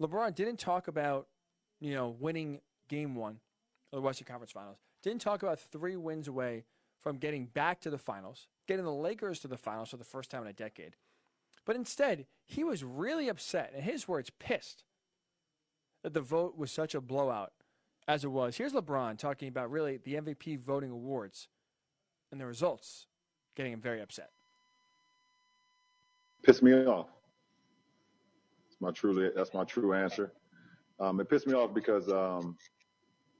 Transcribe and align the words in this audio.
LeBron 0.00 0.34
didn't 0.34 0.58
talk 0.58 0.88
about 0.88 1.28
you 1.80 1.94
know 1.94 2.16
winning 2.18 2.60
game 2.88 3.14
one 3.14 3.40
of 3.92 3.96
the 3.96 4.02
Western 4.02 4.26
Conference 4.26 4.52
Finals. 4.52 4.78
Didn't 5.02 5.20
talk 5.20 5.42
about 5.42 5.60
three 5.60 5.96
wins 5.96 6.28
away 6.28 6.64
from 7.00 7.18
getting 7.18 7.46
back 7.46 7.80
to 7.80 7.90
the 7.90 7.98
finals, 7.98 8.46
getting 8.68 8.84
the 8.84 8.92
Lakers 8.92 9.40
to 9.40 9.48
the 9.48 9.56
finals 9.56 9.90
for 9.90 9.96
the 9.96 10.04
first 10.04 10.30
time 10.30 10.42
in 10.42 10.48
a 10.48 10.52
decade. 10.52 10.96
But 11.64 11.76
instead, 11.76 12.26
he 12.44 12.64
was 12.64 12.82
really 12.82 13.28
upset, 13.28 13.72
in 13.76 13.82
his 13.82 14.08
words, 14.08 14.30
pissed 14.38 14.84
that 16.02 16.14
the 16.14 16.20
vote 16.20 16.56
was 16.56 16.72
such 16.72 16.94
a 16.94 17.00
blowout 17.00 17.52
as 18.08 18.24
it 18.24 18.28
was. 18.28 18.56
Here's 18.56 18.72
LeBron 18.72 19.18
talking 19.18 19.48
about 19.48 19.70
really 19.70 19.98
the 19.98 20.14
MVP 20.14 20.58
voting 20.58 20.90
awards 20.90 21.48
and 22.30 22.40
the 22.40 22.46
results, 22.46 23.06
getting 23.56 23.72
him 23.72 23.80
very 23.80 24.00
upset. 24.00 24.30
Pissed 26.42 26.62
me 26.62 26.72
off. 26.72 27.06
That's 28.68 28.80
my 28.80 28.90
truly 28.90 29.30
that's 29.36 29.54
my 29.54 29.62
true 29.64 29.94
answer. 29.94 30.32
Um, 30.98 31.20
it 31.20 31.28
pissed 31.28 31.46
me 31.46 31.54
off 31.54 31.72
because 31.72 32.08
um, 32.08 32.56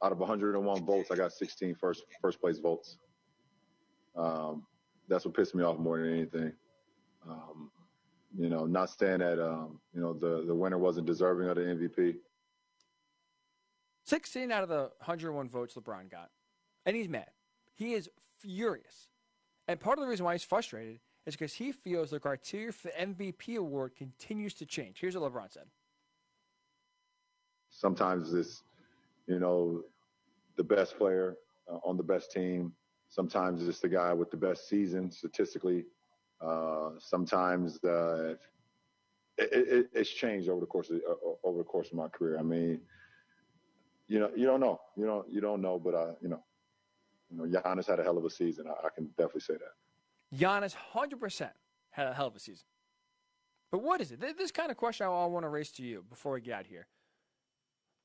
out 0.03 0.13
of 0.13 0.19
101 0.19 0.85
votes, 0.85 1.11
I 1.11 1.17
got 1.17 1.33
16 1.33 1.75
first 1.75 2.05
first 2.21 2.41
place 2.41 2.59
votes. 2.59 2.99
Um, 4.17 4.65
that's 5.09 5.25
what 5.25 5.35
pissed 5.35 5.55
me 5.55 5.65
off 5.65 5.79
more 5.79 5.99
than 5.99 6.13
anything. 6.13 6.53
Um, 7.29 7.71
you 8.37 8.49
know, 8.49 8.67
not 8.67 8.91
saying 8.91 9.19
that 9.19 9.43
um, 9.43 9.81
you 9.95 10.01
know 10.01 10.13
the 10.13 10.45
the 10.47 10.55
winner 10.55 10.79
wasn't 10.79 11.07
deserving 11.07 11.49
of 11.49 11.57
the 11.57 11.63
MVP. 11.63 12.17
16 14.05 14.51
out 14.51 14.65
of 14.65 14.69
the 14.69 14.91
101 14.99 15.49
votes 15.49 15.75
LeBron 15.75 16.11
got, 16.11 16.31
and 16.85 16.97
he's 16.97 17.09
mad. 17.09 17.31
He 17.75 17.95
is 17.95 18.11
furious, 18.39 19.09
and 19.69 19.79
part 19.79 19.99
of 19.99 20.05
the 20.05 20.09
reason 20.09 20.25
why 20.25 20.33
he's 20.33 20.45
frustrated 20.45 21.01
is 21.27 21.35
because 21.35 21.55
he 21.55 21.73
feels 21.73 22.11
the 22.11 22.19
criteria 22.19 22.73
for 22.73 22.89
the 22.89 23.07
MVP 23.07 23.57
award 23.57 23.95
continues 23.97 24.55
to 24.55 24.67
change. 24.67 24.99
Here's 25.01 25.17
what 25.17 25.33
LeBron 25.33 25.53
said. 25.53 25.65
Sometimes 27.71 28.35
it's, 28.35 28.63
you 29.27 29.39
know, 29.39 29.83
the 30.57 30.65
best 30.65 30.99
player 30.99 31.37
uh, 31.71 31.79
on 31.85 31.97
the 31.97 32.03
best 32.03 32.33
team. 32.33 32.73
Sometimes 33.09 33.67
it's 33.67 33.81
the 33.81 33.89
guy 33.89 34.13
with 34.13 34.31
the 34.31 34.37
best 34.37 34.69
season 34.69 35.11
statistically. 35.11 35.85
Uh, 36.43 36.91
sometimes 36.99 37.83
uh, 37.85 38.35
it, 39.39 39.49
it, 39.53 39.91
it's 39.93 40.11
changed 40.11 40.49
over 40.49 40.61
the 40.61 40.67
course 40.67 40.91
of 40.91 40.97
uh, 41.09 41.15
over 41.45 41.59
the 41.59 41.65
course 41.65 41.89
of 41.89 41.95
my 41.95 42.09
career. 42.09 42.39
I 42.39 42.43
mean, 42.43 42.81
you 44.09 44.19
know, 44.19 44.31
you 44.37 44.47
don't 44.47 44.61
know, 44.61 44.81
you 44.97 45.07
don't 45.07 45.31
you 45.31 45.41
don't 45.41 45.63
know, 45.63 45.79
but 45.79 45.95
uh, 45.95 46.13
you 46.21 46.29
know, 46.29 46.43
you 47.31 47.39
know, 47.39 47.61
Giannis 47.61 47.87
had 47.87 48.01
a 48.01 48.03
hell 48.03 48.19
of 48.19 48.25
a 48.25 48.31
season. 48.31 48.67
I, 48.67 48.87
I 48.87 48.91
can 48.95 49.07
definitely 49.17 49.43
say 49.43 49.55
that. 49.55 50.37
Giannis, 50.37 50.75
hundred 50.75 51.21
percent, 51.21 51.53
had 51.91 52.09
a 52.09 52.15
hell 52.15 52.27
of 52.27 52.37
a 52.37 52.41
season. 52.41 52.65
But 53.71 53.83
what 53.83 54.01
is 54.01 54.13
it? 54.13 54.21
This 54.21 54.51
kind 54.51 54.71
of 54.71 54.77
question 54.77 55.07
I 55.07 55.27
want 55.27 55.45
to 55.45 55.49
raise 55.49 55.71
to 55.73 55.83
you 55.83 56.05
before 56.09 56.33
we 56.33 56.41
get 56.41 56.59
out 56.59 56.67
here. 56.67 56.87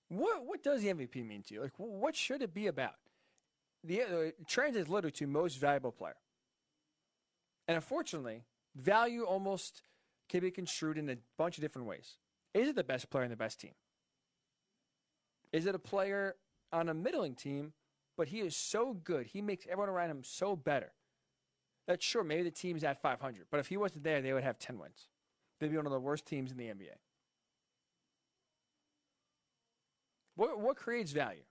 What 0.10 0.46
what 0.46 0.64
does 0.64 0.82
the 0.82 0.90
MVP 0.90 1.26
mean 1.26 1.44
to 1.48 1.54
you? 1.56 1.62
Like, 1.62 1.74
what 1.78 2.16
should 2.16 2.42
it 2.42 2.54
be 2.54 2.68
about? 2.68 2.96
The 3.84 4.02
uh, 4.02 4.32
translates 4.48 4.90
literally 4.90 5.12
to 5.14 5.28
most 5.28 5.56
valuable 5.56 5.92
player. 5.92 6.16
And 7.68 7.76
unfortunately, 7.76 8.44
value 8.76 9.24
almost 9.24 9.82
can 10.30 10.42
be 10.42 10.52
construed 10.52 10.98
in 10.98 11.10
a 11.10 11.18
bunch 11.38 11.58
of 11.58 11.62
different 11.62 11.88
ways. 11.88 12.18
Is 12.54 12.70
it 12.70 12.76
the 12.76 12.84
best 12.84 13.10
player 13.10 13.24
in 13.24 13.30
the 13.30 13.36
best 13.36 13.60
team? 13.60 13.74
Is 15.52 15.66
it 15.66 15.76
a 15.76 15.80
player 15.80 16.36
on 16.72 16.90
a 16.90 16.94
middling 16.94 17.36
team, 17.36 17.74
but 18.18 18.28
he 18.28 18.40
is 18.40 18.56
so 18.56 18.94
good, 18.94 19.28
he 19.28 19.42
makes 19.42 19.66
everyone 19.70 19.90
around 19.90 20.10
him 20.10 20.24
so 20.24 20.56
better 20.56 20.92
that 21.88 22.04
sure, 22.04 22.24
maybe 22.24 22.44
the 22.44 22.52
team's 22.52 22.84
at 22.84 23.02
500, 23.02 23.46
but 23.50 23.60
if 23.60 23.68
he 23.68 23.78
wasn't 23.78 24.04
there, 24.04 24.22
they 24.22 24.34
would 24.34 24.44
have 24.44 24.60
10 24.60 24.78
wins. 24.78 25.08
They'd 25.60 25.72
be 25.72 25.78
one 25.78 25.86
of 25.86 25.92
the 25.92 26.00
worst 26.00 26.26
teams 26.26 26.52
in 26.52 26.58
the 26.58 26.66
NBA. 26.66 26.98
What, 30.36 30.60
what 30.60 30.76
creates 30.76 31.12
value 31.12 31.44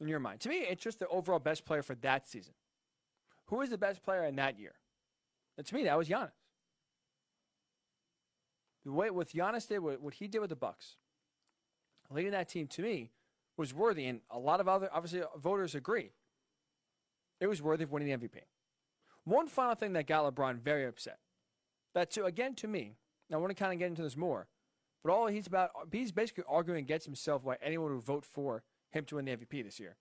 in 0.00 0.08
your 0.08 0.20
mind? 0.20 0.40
To 0.40 0.48
me, 0.48 0.58
it's 0.58 0.82
just 0.82 1.00
the 1.00 1.08
overall 1.08 1.40
best 1.40 1.64
player 1.64 1.82
for 1.82 1.96
that 1.96 2.28
season. 2.28 2.54
Who 3.48 3.60
is 3.62 3.70
the 3.70 3.78
best 3.78 4.02
player 4.02 4.24
in 4.24 4.36
that 4.36 4.58
year? 4.58 4.74
And 5.56 5.66
to 5.66 5.74
me, 5.74 5.84
that 5.84 5.98
was 5.98 6.08
Giannis. 6.08 6.30
The 8.84 8.92
way 8.92 9.10
what 9.10 9.28
Giannis 9.28 9.68
did, 9.68 9.80
what 9.80 10.14
he 10.14 10.28
did 10.28 10.40
with 10.40 10.50
the 10.50 10.56
Bucks, 10.56 10.96
leading 12.10 12.32
that 12.32 12.48
team, 12.48 12.66
to 12.68 12.82
me, 12.82 13.10
was 13.56 13.74
worthy, 13.74 14.06
and 14.06 14.20
a 14.30 14.38
lot 14.38 14.60
of 14.60 14.68
other 14.68 14.88
obviously 14.92 15.22
voters 15.36 15.74
agree. 15.74 16.12
It 17.40 17.46
was 17.46 17.60
worthy 17.60 17.84
of 17.84 17.92
winning 17.92 18.08
the 18.08 18.28
MVP. 18.28 18.40
One 19.24 19.48
final 19.48 19.74
thing 19.74 19.92
that 19.94 20.06
got 20.06 20.34
LeBron 20.34 20.60
very 20.60 20.86
upset. 20.86 21.18
That 21.94 22.10
to 22.12 22.24
again 22.24 22.54
to 22.56 22.68
me, 22.68 22.96
I 23.32 23.36
want 23.36 23.50
to 23.50 23.54
kind 23.54 23.72
of 23.72 23.78
get 23.78 23.88
into 23.88 24.02
this 24.02 24.16
more, 24.16 24.48
but 25.02 25.12
all 25.12 25.26
he's 25.26 25.46
about, 25.46 25.70
he's 25.92 26.12
basically 26.12 26.44
arguing 26.48 26.80
against 26.80 27.06
himself 27.06 27.44
why 27.44 27.56
anyone 27.62 27.94
would 27.94 28.04
vote 28.04 28.24
for 28.24 28.62
him 28.90 29.04
to 29.06 29.16
win 29.16 29.24
the 29.24 29.36
MVP 29.36 29.64
this 29.64 29.78
year. 29.80 29.96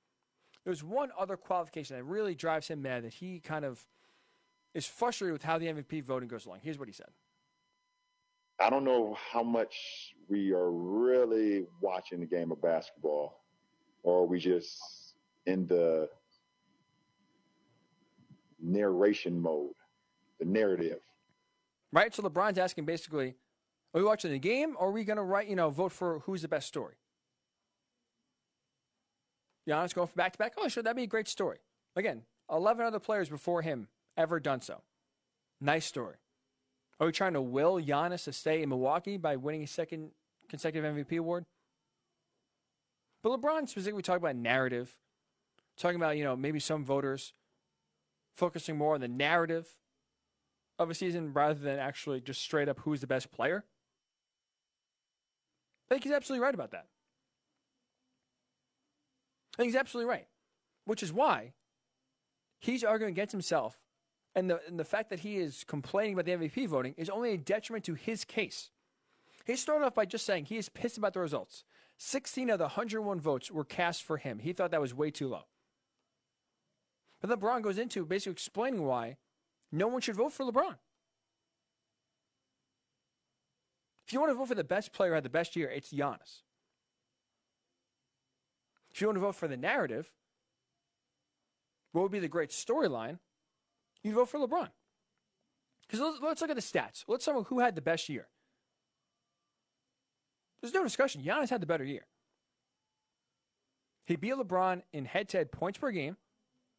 There's 0.67 0.83
one 0.83 1.11
other 1.17 1.37
qualification 1.37 1.95
that 1.95 2.03
really 2.03 2.35
drives 2.35 2.67
him 2.67 2.81
mad 2.81 3.05
that 3.05 3.13
he 3.13 3.39
kind 3.39 3.63
of 3.63 3.87
is 4.73 4.85
frustrated 4.85 5.31
with 5.31 5.43
how 5.43 5.57
the 5.57 5.67
MVP 5.67 6.03
voting 6.03 6.27
goes 6.27 6.45
along. 6.45 6.59
Here's 6.61 6.77
what 6.77 6.89
he 6.89 6.93
said. 6.93 7.07
I 8.59 8.69
don't 8.69 8.83
know 8.83 9.17
how 9.31 9.43
much 9.43 10.13
we 10.27 10.51
are 10.51 10.69
really 10.69 11.67
watching 11.79 12.19
the 12.19 12.25
game 12.25 12.51
of 12.51 12.61
basketball, 12.61 13.39
or 14.03 14.23
are 14.23 14.25
we 14.25 14.39
just 14.41 14.77
in 15.45 15.67
the 15.67 16.09
narration 18.61 19.39
mode, 19.39 19.71
the 20.37 20.45
narrative. 20.45 20.99
Right. 21.93 22.13
So 22.13 22.23
LeBron's 22.23 22.57
asking 22.57 22.83
basically, 22.83 23.35
are 23.93 24.01
we 24.01 24.03
watching 24.03 24.31
the 24.31 24.39
game, 24.39 24.75
or 24.77 24.89
are 24.89 24.91
we 24.91 25.05
going 25.05 25.15
to 25.15 25.23
write, 25.23 25.47
you 25.47 25.55
know, 25.55 25.69
vote 25.69 25.93
for 25.93 26.19
who's 26.25 26.41
the 26.41 26.49
best 26.49 26.67
story? 26.67 26.95
Giannis 29.67 29.93
going 29.93 30.07
for 30.07 30.15
back 30.15 30.33
to 30.33 30.37
back. 30.37 30.53
Oh, 30.57 30.67
sure, 30.67 30.83
that'd 30.83 30.95
be 30.95 31.03
a 31.03 31.07
great 31.07 31.27
story. 31.27 31.57
Again, 31.95 32.23
11 32.51 32.85
other 32.85 32.99
players 32.99 33.29
before 33.29 33.61
him 33.61 33.87
ever 34.15 34.39
done 34.39 34.61
so. 34.61 34.81
Nice 35.59 35.85
story. 35.85 36.15
Are 36.99 37.07
we 37.07 37.13
trying 37.13 37.33
to 37.33 37.41
will 37.41 37.79
Giannis 37.79 38.23
to 38.23 38.33
stay 38.33 38.61
in 38.61 38.69
Milwaukee 38.69 39.17
by 39.17 39.35
winning 39.35 39.61
his 39.61 39.71
second 39.71 40.11
consecutive 40.49 40.95
MVP 40.95 41.17
award? 41.17 41.45
But 43.23 43.39
LeBron 43.39 43.67
specifically 43.67 44.03
talking 44.03 44.23
about 44.23 44.35
narrative, 44.35 44.97
talking 45.77 45.97
about, 45.97 46.17
you 46.17 46.23
know, 46.23 46.35
maybe 46.35 46.59
some 46.59 46.85
voters 46.85 47.33
focusing 48.35 48.77
more 48.77 48.95
on 48.95 49.01
the 49.01 49.07
narrative 49.07 49.67
of 50.79 50.89
a 50.89 50.93
season 50.93 51.33
rather 51.33 51.59
than 51.59 51.79
actually 51.79 52.21
just 52.21 52.41
straight 52.41 52.69
up 52.69 52.79
who's 52.81 53.01
the 53.01 53.07
best 53.07 53.31
player. 53.31 53.65
I 55.89 55.93
think 55.93 56.03
he's 56.03 56.13
absolutely 56.13 56.43
right 56.43 56.53
about 56.53 56.71
that. 56.71 56.85
Think 59.57 59.67
he's 59.67 59.75
absolutely 59.75 60.09
right. 60.09 60.27
Which 60.85 61.03
is 61.03 61.11
why 61.11 61.53
he's 62.59 62.83
arguing 62.83 63.11
against 63.11 63.31
himself 63.33 63.77
And 64.35 64.49
the, 64.49 64.61
and 64.67 64.79
the 64.79 64.85
fact 64.85 65.09
that 65.09 65.19
he 65.19 65.37
is 65.37 65.63
complaining 65.65 66.13
about 66.13 66.25
the 66.25 66.31
MVP 66.31 66.67
voting 66.67 66.93
is 66.95 67.09
only 67.09 67.31
a 67.31 67.37
detriment 67.37 67.83
to 67.85 67.95
his 67.95 68.23
case. 68.23 68.69
He 69.45 69.55
started 69.55 69.85
off 69.85 69.95
by 69.95 70.05
just 70.05 70.25
saying 70.25 70.45
he 70.45 70.57
is 70.57 70.69
pissed 70.69 70.97
about 70.97 71.13
the 71.13 71.19
results. 71.19 71.63
16 71.97 72.49
of 72.51 72.59
the 72.59 72.65
101 72.65 73.19
votes 73.19 73.49
were 73.49 73.63
cast 73.63 74.03
for 74.03 74.17
him. 74.17 74.39
He 74.39 74.53
thought 74.53 74.71
that 74.71 74.81
was 74.81 74.93
way 74.93 75.09
too 75.09 75.27
low. 75.27 75.45
But 77.19 77.29
then 77.29 77.39
LeBron 77.39 77.63
goes 77.63 77.79
into 77.79 78.05
basically 78.05 78.33
explaining 78.33 78.85
why 78.85 79.17
no 79.71 79.87
one 79.87 80.01
should 80.01 80.15
vote 80.15 80.33
for 80.33 80.45
LeBron. 80.45 80.75
If 84.05 84.13
you 84.13 84.19
want 84.19 84.31
to 84.31 84.35
vote 84.35 84.47
for 84.47 84.55
the 84.55 84.63
best 84.63 84.93
player 84.93 85.11
who 85.11 85.15
had 85.15 85.23
the 85.23 85.29
best 85.29 85.55
year, 85.55 85.69
it's 85.69 85.91
Giannis. 85.91 86.43
If 88.97 89.01
you 89.01 89.07
want 89.09 89.17
to 89.17 89.21
vote 89.21 89.35
for 89.35 89.47
the 89.47 89.57
narrative, 89.57 90.11
what 91.91 92.01
would 92.01 92.11
be 92.11 92.17
the 92.17 92.27
great 92.27 92.49
storyline? 92.49 93.19
You 94.01 94.15
vote 94.15 94.29
for 94.29 94.39
LeBron. 94.39 94.69
Because 95.85 95.99
let's, 95.99 96.17
let's, 96.19 96.41
look 96.41 96.49
at 96.49 96.55
the 96.55 96.63
stats. 96.63 97.03
Let's 97.07 97.27
about 97.27 97.45
who 97.45 97.59
had 97.59 97.75
the 97.75 97.81
best 97.81 98.09
year. 98.09 98.27
There's 100.59 100.73
no 100.73 100.81
discussion. 100.81 101.21
Giannis 101.21 101.51
had 101.51 101.61
the 101.61 101.67
better 101.67 101.83
year. 101.83 102.07
He 104.07 104.15
beat 104.15 104.33
LeBron 104.33 104.81
in 104.91 105.05
head 105.05 105.29
to 105.29 105.37
head 105.37 105.51
points 105.51 105.77
per 105.77 105.91
game. 105.91 106.17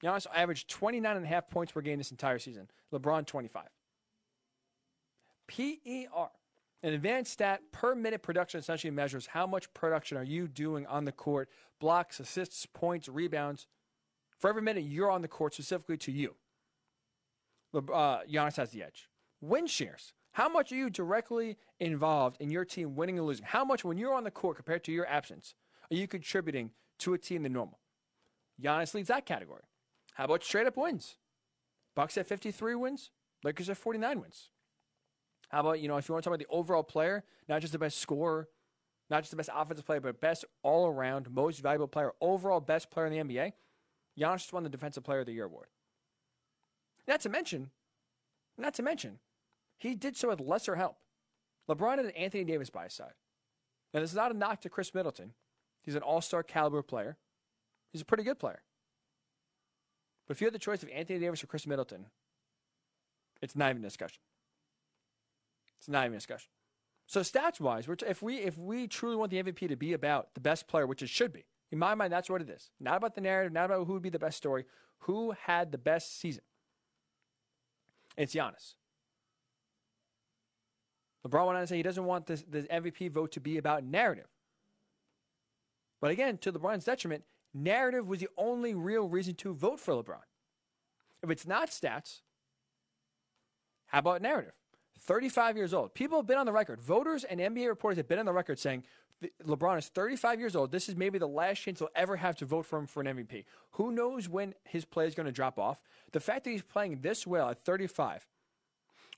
Giannis 0.03 0.27
averaged 0.35 0.69
29 0.71 1.17
and 1.17 1.25
a 1.25 1.29
half 1.29 1.49
points 1.49 1.71
per 1.71 1.83
game 1.83 1.99
this 1.99 2.11
entire 2.11 2.41
season. 2.41 2.69
LeBron 2.93 3.27
25. 3.27 3.63
PER, 5.47 6.31
an 6.83 6.93
advanced 6.93 7.33
stat 7.33 7.61
per 7.73 7.95
minute 7.95 8.23
production 8.23 8.61
essentially 8.61 8.91
measures 8.91 9.27
how 9.27 9.47
much 9.47 9.73
production 9.75 10.17
are 10.17 10.25
you 10.25 10.47
doing 10.47 10.87
on 10.87 11.05
the 11.05 11.13
court, 11.13 11.49
blocks, 11.81 12.21
assists, 12.21 12.67
points, 12.67 13.09
rebounds. 13.09 13.67
For 14.39 14.49
every 14.49 14.63
minute 14.63 14.85
you're 14.85 15.11
on 15.11 15.23
the 15.23 15.29
court, 15.29 15.55
specifically 15.55 15.97
to 15.99 16.13
you, 16.13 16.37
uh, 17.75 18.21
Giannis 18.31 18.57
has 18.57 18.71
the 18.71 18.83
edge. 18.83 19.09
Win 19.41 19.67
shares. 19.67 20.13
How 20.33 20.49
much 20.49 20.71
are 20.71 20.77
you 20.77 20.89
directly 20.89 21.57
involved 21.81 22.37
in 22.41 22.51
your 22.51 22.65
team 22.65 22.95
winning 22.95 23.19
or 23.19 23.23
losing? 23.23 23.45
How 23.45 23.65
much, 23.65 23.85
when 23.85 23.99
you're 23.99 24.15
on 24.15 24.23
the 24.23 24.31
court 24.31 24.57
compared 24.57 24.85
to 24.85 24.93
your 24.93 25.07
absence, 25.07 25.55
are 25.91 25.97
you 25.97 26.07
contributing 26.07 26.71
to 27.01 27.15
a 27.15 27.19
team 27.19 27.43
than 27.43 27.53
normal? 27.53 27.81
Giannis 28.63 28.95
leads 28.95 29.09
that 29.09 29.27
category. 29.27 29.63
How 30.15 30.25
about 30.25 30.45
straight 30.45 30.67
up 30.67 30.77
wins? 30.77 31.17
Bucks 31.97 32.17
at 32.17 32.29
53 32.29 32.77
wins, 32.77 33.11
Lakers 33.43 33.69
at 33.69 33.77
49 33.77 34.21
wins. 34.21 34.51
How 35.49 35.61
about, 35.61 35.81
you 35.81 35.89
know, 35.89 35.97
if 35.97 36.09
you 36.09 36.13
want 36.13 36.25
to 36.25 36.31
talk 36.31 36.35
about 36.37 36.47
the 36.47 36.55
overall 36.55 36.83
player, 36.83 37.25
not 37.49 37.61
just 37.61 37.73
the 37.73 37.79
best 37.79 37.99
scorer, 37.99 38.49
not 39.11 39.21
just 39.21 39.31
the 39.31 39.37
best 39.37 39.51
offensive 39.55 39.87
player, 39.87 40.01
but 40.01 40.21
best 40.21 40.45
all 40.63 40.87
around, 40.87 41.31
most 41.31 41.61
valuable 41.61 41.89
player, 41.89 42.13
overall 42.21 42.61
best 42.61 42.91
player 42.91 43.07
in 43.07 43.29
the 43.29 43.35
NBA, 43.35 43.53
Giannis 44.19 44.39
just 44.39 44.53
won 44.53 44.65
the 44.65 44.69
Defensive 44.69 45.05
Player 45.05 45.21
of 45.21 45.27
the 45.27 45.33
Year 45.33 45.45
award. 45.45 45.69
Not 47.07 47.21
to 47.23 47.29
mention, 47.29 47.71
not 48.59 48.75
to 48.75 48.83
mention, 48.83 49.21
he 49.79 49.95
did 49.95 50.17
so 50.17 50.29
with 50.29 50.41
lesser 50.41 50.75
help. 50.75 50.97
LeBron 51.71 51.99
had 51.99 52.13
Anthony 52.13 52.45
Davis 52.45 52.69
by 52.69 52.85
his 52.85 52.95
side. 52.95 53.13
Now, 53.95 54.01
this 54.01 54.11
is 54.11 54.17
not 54.17 54.33
a 54.33 54.37
knock 54.37 54.61
to 54.63 54.69
Khris 54.69 54.95
Middleton. 54.95 55.33
He's 55.83 55.95
an 55.95 56.03
all 56.03 56.21
star 56.21 56.43
caliber 56.43 56.83
player. 56.83 57.17
He's 57.93 58.03
a 58.03 58.05
pretty 58.05 58.25
good 58.25 58.39
player. 58.39 58.63
But 60.27 60.37
if 60.37 60.41
you 60.41 60.47
had 60.47 60.55
the 60.55 60.59
choice 60.59 60.83
of 60.83 60.91
Anthony 60.91 61.19
Davis 61.19 61.43
or 61.43 61.47
Khris 61.47 61.67
Middleton, 61.67 62.07
it's 63.41 63.57
not 63.57 63.71
even 63.71 63.83
a 63.83 63.87
discussion. 63.87 64.21
It's 65.89 65.93
not 65.95 66.05
even 66.05 66.13
a 66.13 66.19
discussion. 66.19 66.51
So 67.07 67.23
stats 67.23 67.59
wise, 67.59 67.89
if 68.07 68.23
we 68.23 68.37
if 68.37 68.59
we 68.59 68.87
truly 68.87 69.17
want 69.17 69.31
the 69.31 69.43
MVP 69.43 69.69
to 69.69 69.77
be 69.77 69.95
about 69.95 70.35
the 70.35 70.41
best 70.43 70.69
player, 70.69 70.87
which 70.87 71.03
it 71.03 71.09
should 71.09 71.33
be, 71.33 71.47
in 71.73 71.79
my 71.79 71.95
mind, 71.95 72.13
that's 72.13 72.29
what 72.29 72.43
it 72.43 72.51
is. 72.51 72.71
Not 72.79 72.99
about 72.99 73.15
the 73.15 73.23
narrative, 73.23 73.55
not 73.55 73.65
about 73.65 73.87
who 73.87 73.95
would 73.95 74.03
be 74.03 74.11
the 74.11 74.19
best 74.19 74.37
story, 74.37 74.67
who 74.99 75.35
had 75.47 75.73
the 75.73 75.79
best 75.79 76.21
season. 76.21 76.43
It's 78.19 78.35
Giannis. 78.35 78.75
LeBron 81.27 81.47
went 81.47 81.57
on 81.57 81.63
to 81.63 81.67
say 81.67 81.77
he 81.79 81.83
doesn't 81.83 82.05
want 82.05 82.27
this, 82.27 82.45
the 82.47 82.65
MVP 82.65 83.11
vote 83.11 83.33
to 83.33 83.41
be 83.41 83.57
about 83.57 83.85
narrative. 83.85 84.29
But 86.03 86.11
again, 86.11 86.37
to 86.39 86.53
LeBron's 86.53 86.85
detriment, 86.85 87.25
narrative 87.55 88.07
was 88.07 88.21
the 88.21 88.29
only 88.37 88.75
real 88.75 89.09
reason 89.09 89.35
to 89.37 89.55
vote 89.55 89.81
for 89.81 89.95
LeBron. 89.95 90.21
If 91.23 91.31
it's 91.31 91.47
not 91.47 91.71
stats, 91.71 92.21
how 93.87 94.01
about 94.01 94.21
narrative? 94.21 94.53
35 94.99 95.57
years 95.57 95.75
old. 95.75 95.95
People 95.95 96.19
have 96.19 96.27
been 96.27 96.39
on 96.39 96.47
the 96.47 96.53
record. 96.53 96.81
Voters 96.81 97.25
and 97.25 97.41
NBA 97.41 97.69
reporters 97.69 97.97
have 97.97 98.09
been 98.09 98.19
on 98.19 98.27
the 98.27 98.33
record 98.33 98.59
saying 98.59 98.85
LeBron 99.45 99.79
is 99.79 99.89
35 99.89 100.39
years 100.39 100.55
old. 100.55 100.71
This 100.71 100.89
is 100.89 100.97
maybe 100.97 101.19
the 101.19 101.29
last 101.29 101.59
chance 101.59 101.81
he'll 101.81 101.89
ever 101.95 102.17
have 102.17 102.37
to 102.37 102.45
vote 102.45 102.67
for 102.67 102.79
him 102.79 102.87
for 102.87 103.01
an 103.01 103.07
MVP. 103.07 103.45
Who 103.73 103.91
knows 103.91 104.29
when 104.29 104.55
his 104.65 104.85
play 104.85 105.07
is 105.07 105.15
going 105.15 105.27
to 105.27 105.33
drop 105.33 105.59
off? 105.59 105.81
The 106.13 106.21
fact 106.21 106.45
that 106.45 106.51
he's 106.51 106.63
playing 106.63 107.01
this 107.01 107.27
well 107.27 107.51
at 107.51 107.59
35 107.59 108.27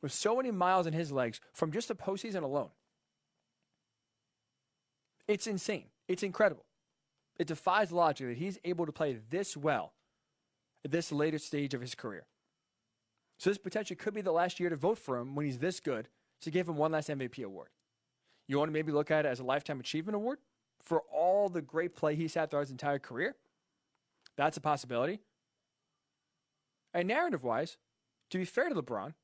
with 0.02 0.12
so 0.12 0.36
many 0.36 0.50
miles 0.50 0.86
in 0.86 0.94
his 0.94 1.12
legs 1.12 1.40
from 1.52 1.72
just 1.72 1.88
the 1.88 1.94
postseason 1.94 2.42
alone. 2.42 2.70
It's 5.28 5.46
insane. 5.46 5.86
It's 6.08 6.22
incredible. 6.22 6.64
It 7.38 7.46
defies 7.46 7.92
logic 7.92 8.28
that 8.28 8.36
he's 8.38 8.58
able 8.64 8.86
to 8.86 8.92
play 8.92 9.18
this 9.30 9.56
well 9.56 9.92
at 10.84 10.90
this 10.90 11.12
later 11.12 11.38
stage 11.38 11.74
of 11.74 11.80
his 11.80 11.94
career. 11.94 12.26
So 13.40 13.48
this 13.48 13.56
potentially 13.56 13.96
could 13.96 14.12
be 14.12 14.20
the 14.20 14.32
last 14.32 14.60
year 14.60 14.68
to 14.68 14.76
vote 14.76 14.98
for 14.98 15.16
him 15.16 15.34
when 15.34 15.46
he's 15.46 15.58
this 15.58 15.80
good 15.80 16.08
to 16.42 16.50
give 16.50 16.68
him 16.68 16.76
one 16.76 16.92
last 16.92 17.08
MVP 17.08 17.42
award. 17.42 17.70
You 18.46 18.58
want 18.58 18.68
to 18.68 18.72
maybe 18.72 18.92
look 18.92 19.10
at 19.10 19.24
it 19.24 19.30
as 19.30 19.40
a 19.40 19.44
lifetime 19.44 19.80
achievement 19.80 20.14
award 20.14 20.40
for 20.82 21.00
all 21.10 21.48
the 21.48 21.62
great 21.62 21.96
play 21.96 22.14
he's 22.14 22.34
had 22.34 22.50
throughout 22.50 22.64
his 22.64 22.70
entire 22.70 22.98
career. 22.98 23.36
That's 24.36 24.58
a 24.58 24.60
possibility. 24.60 25.20
And 26.92 27.08
narrative 27.08 27.42
wise, 27.42 27.78
to 28.28 28.36
be 28.36 28.44
fair 28.44 28.68
to 28.68 28.74
LeBron, 28.74 29.14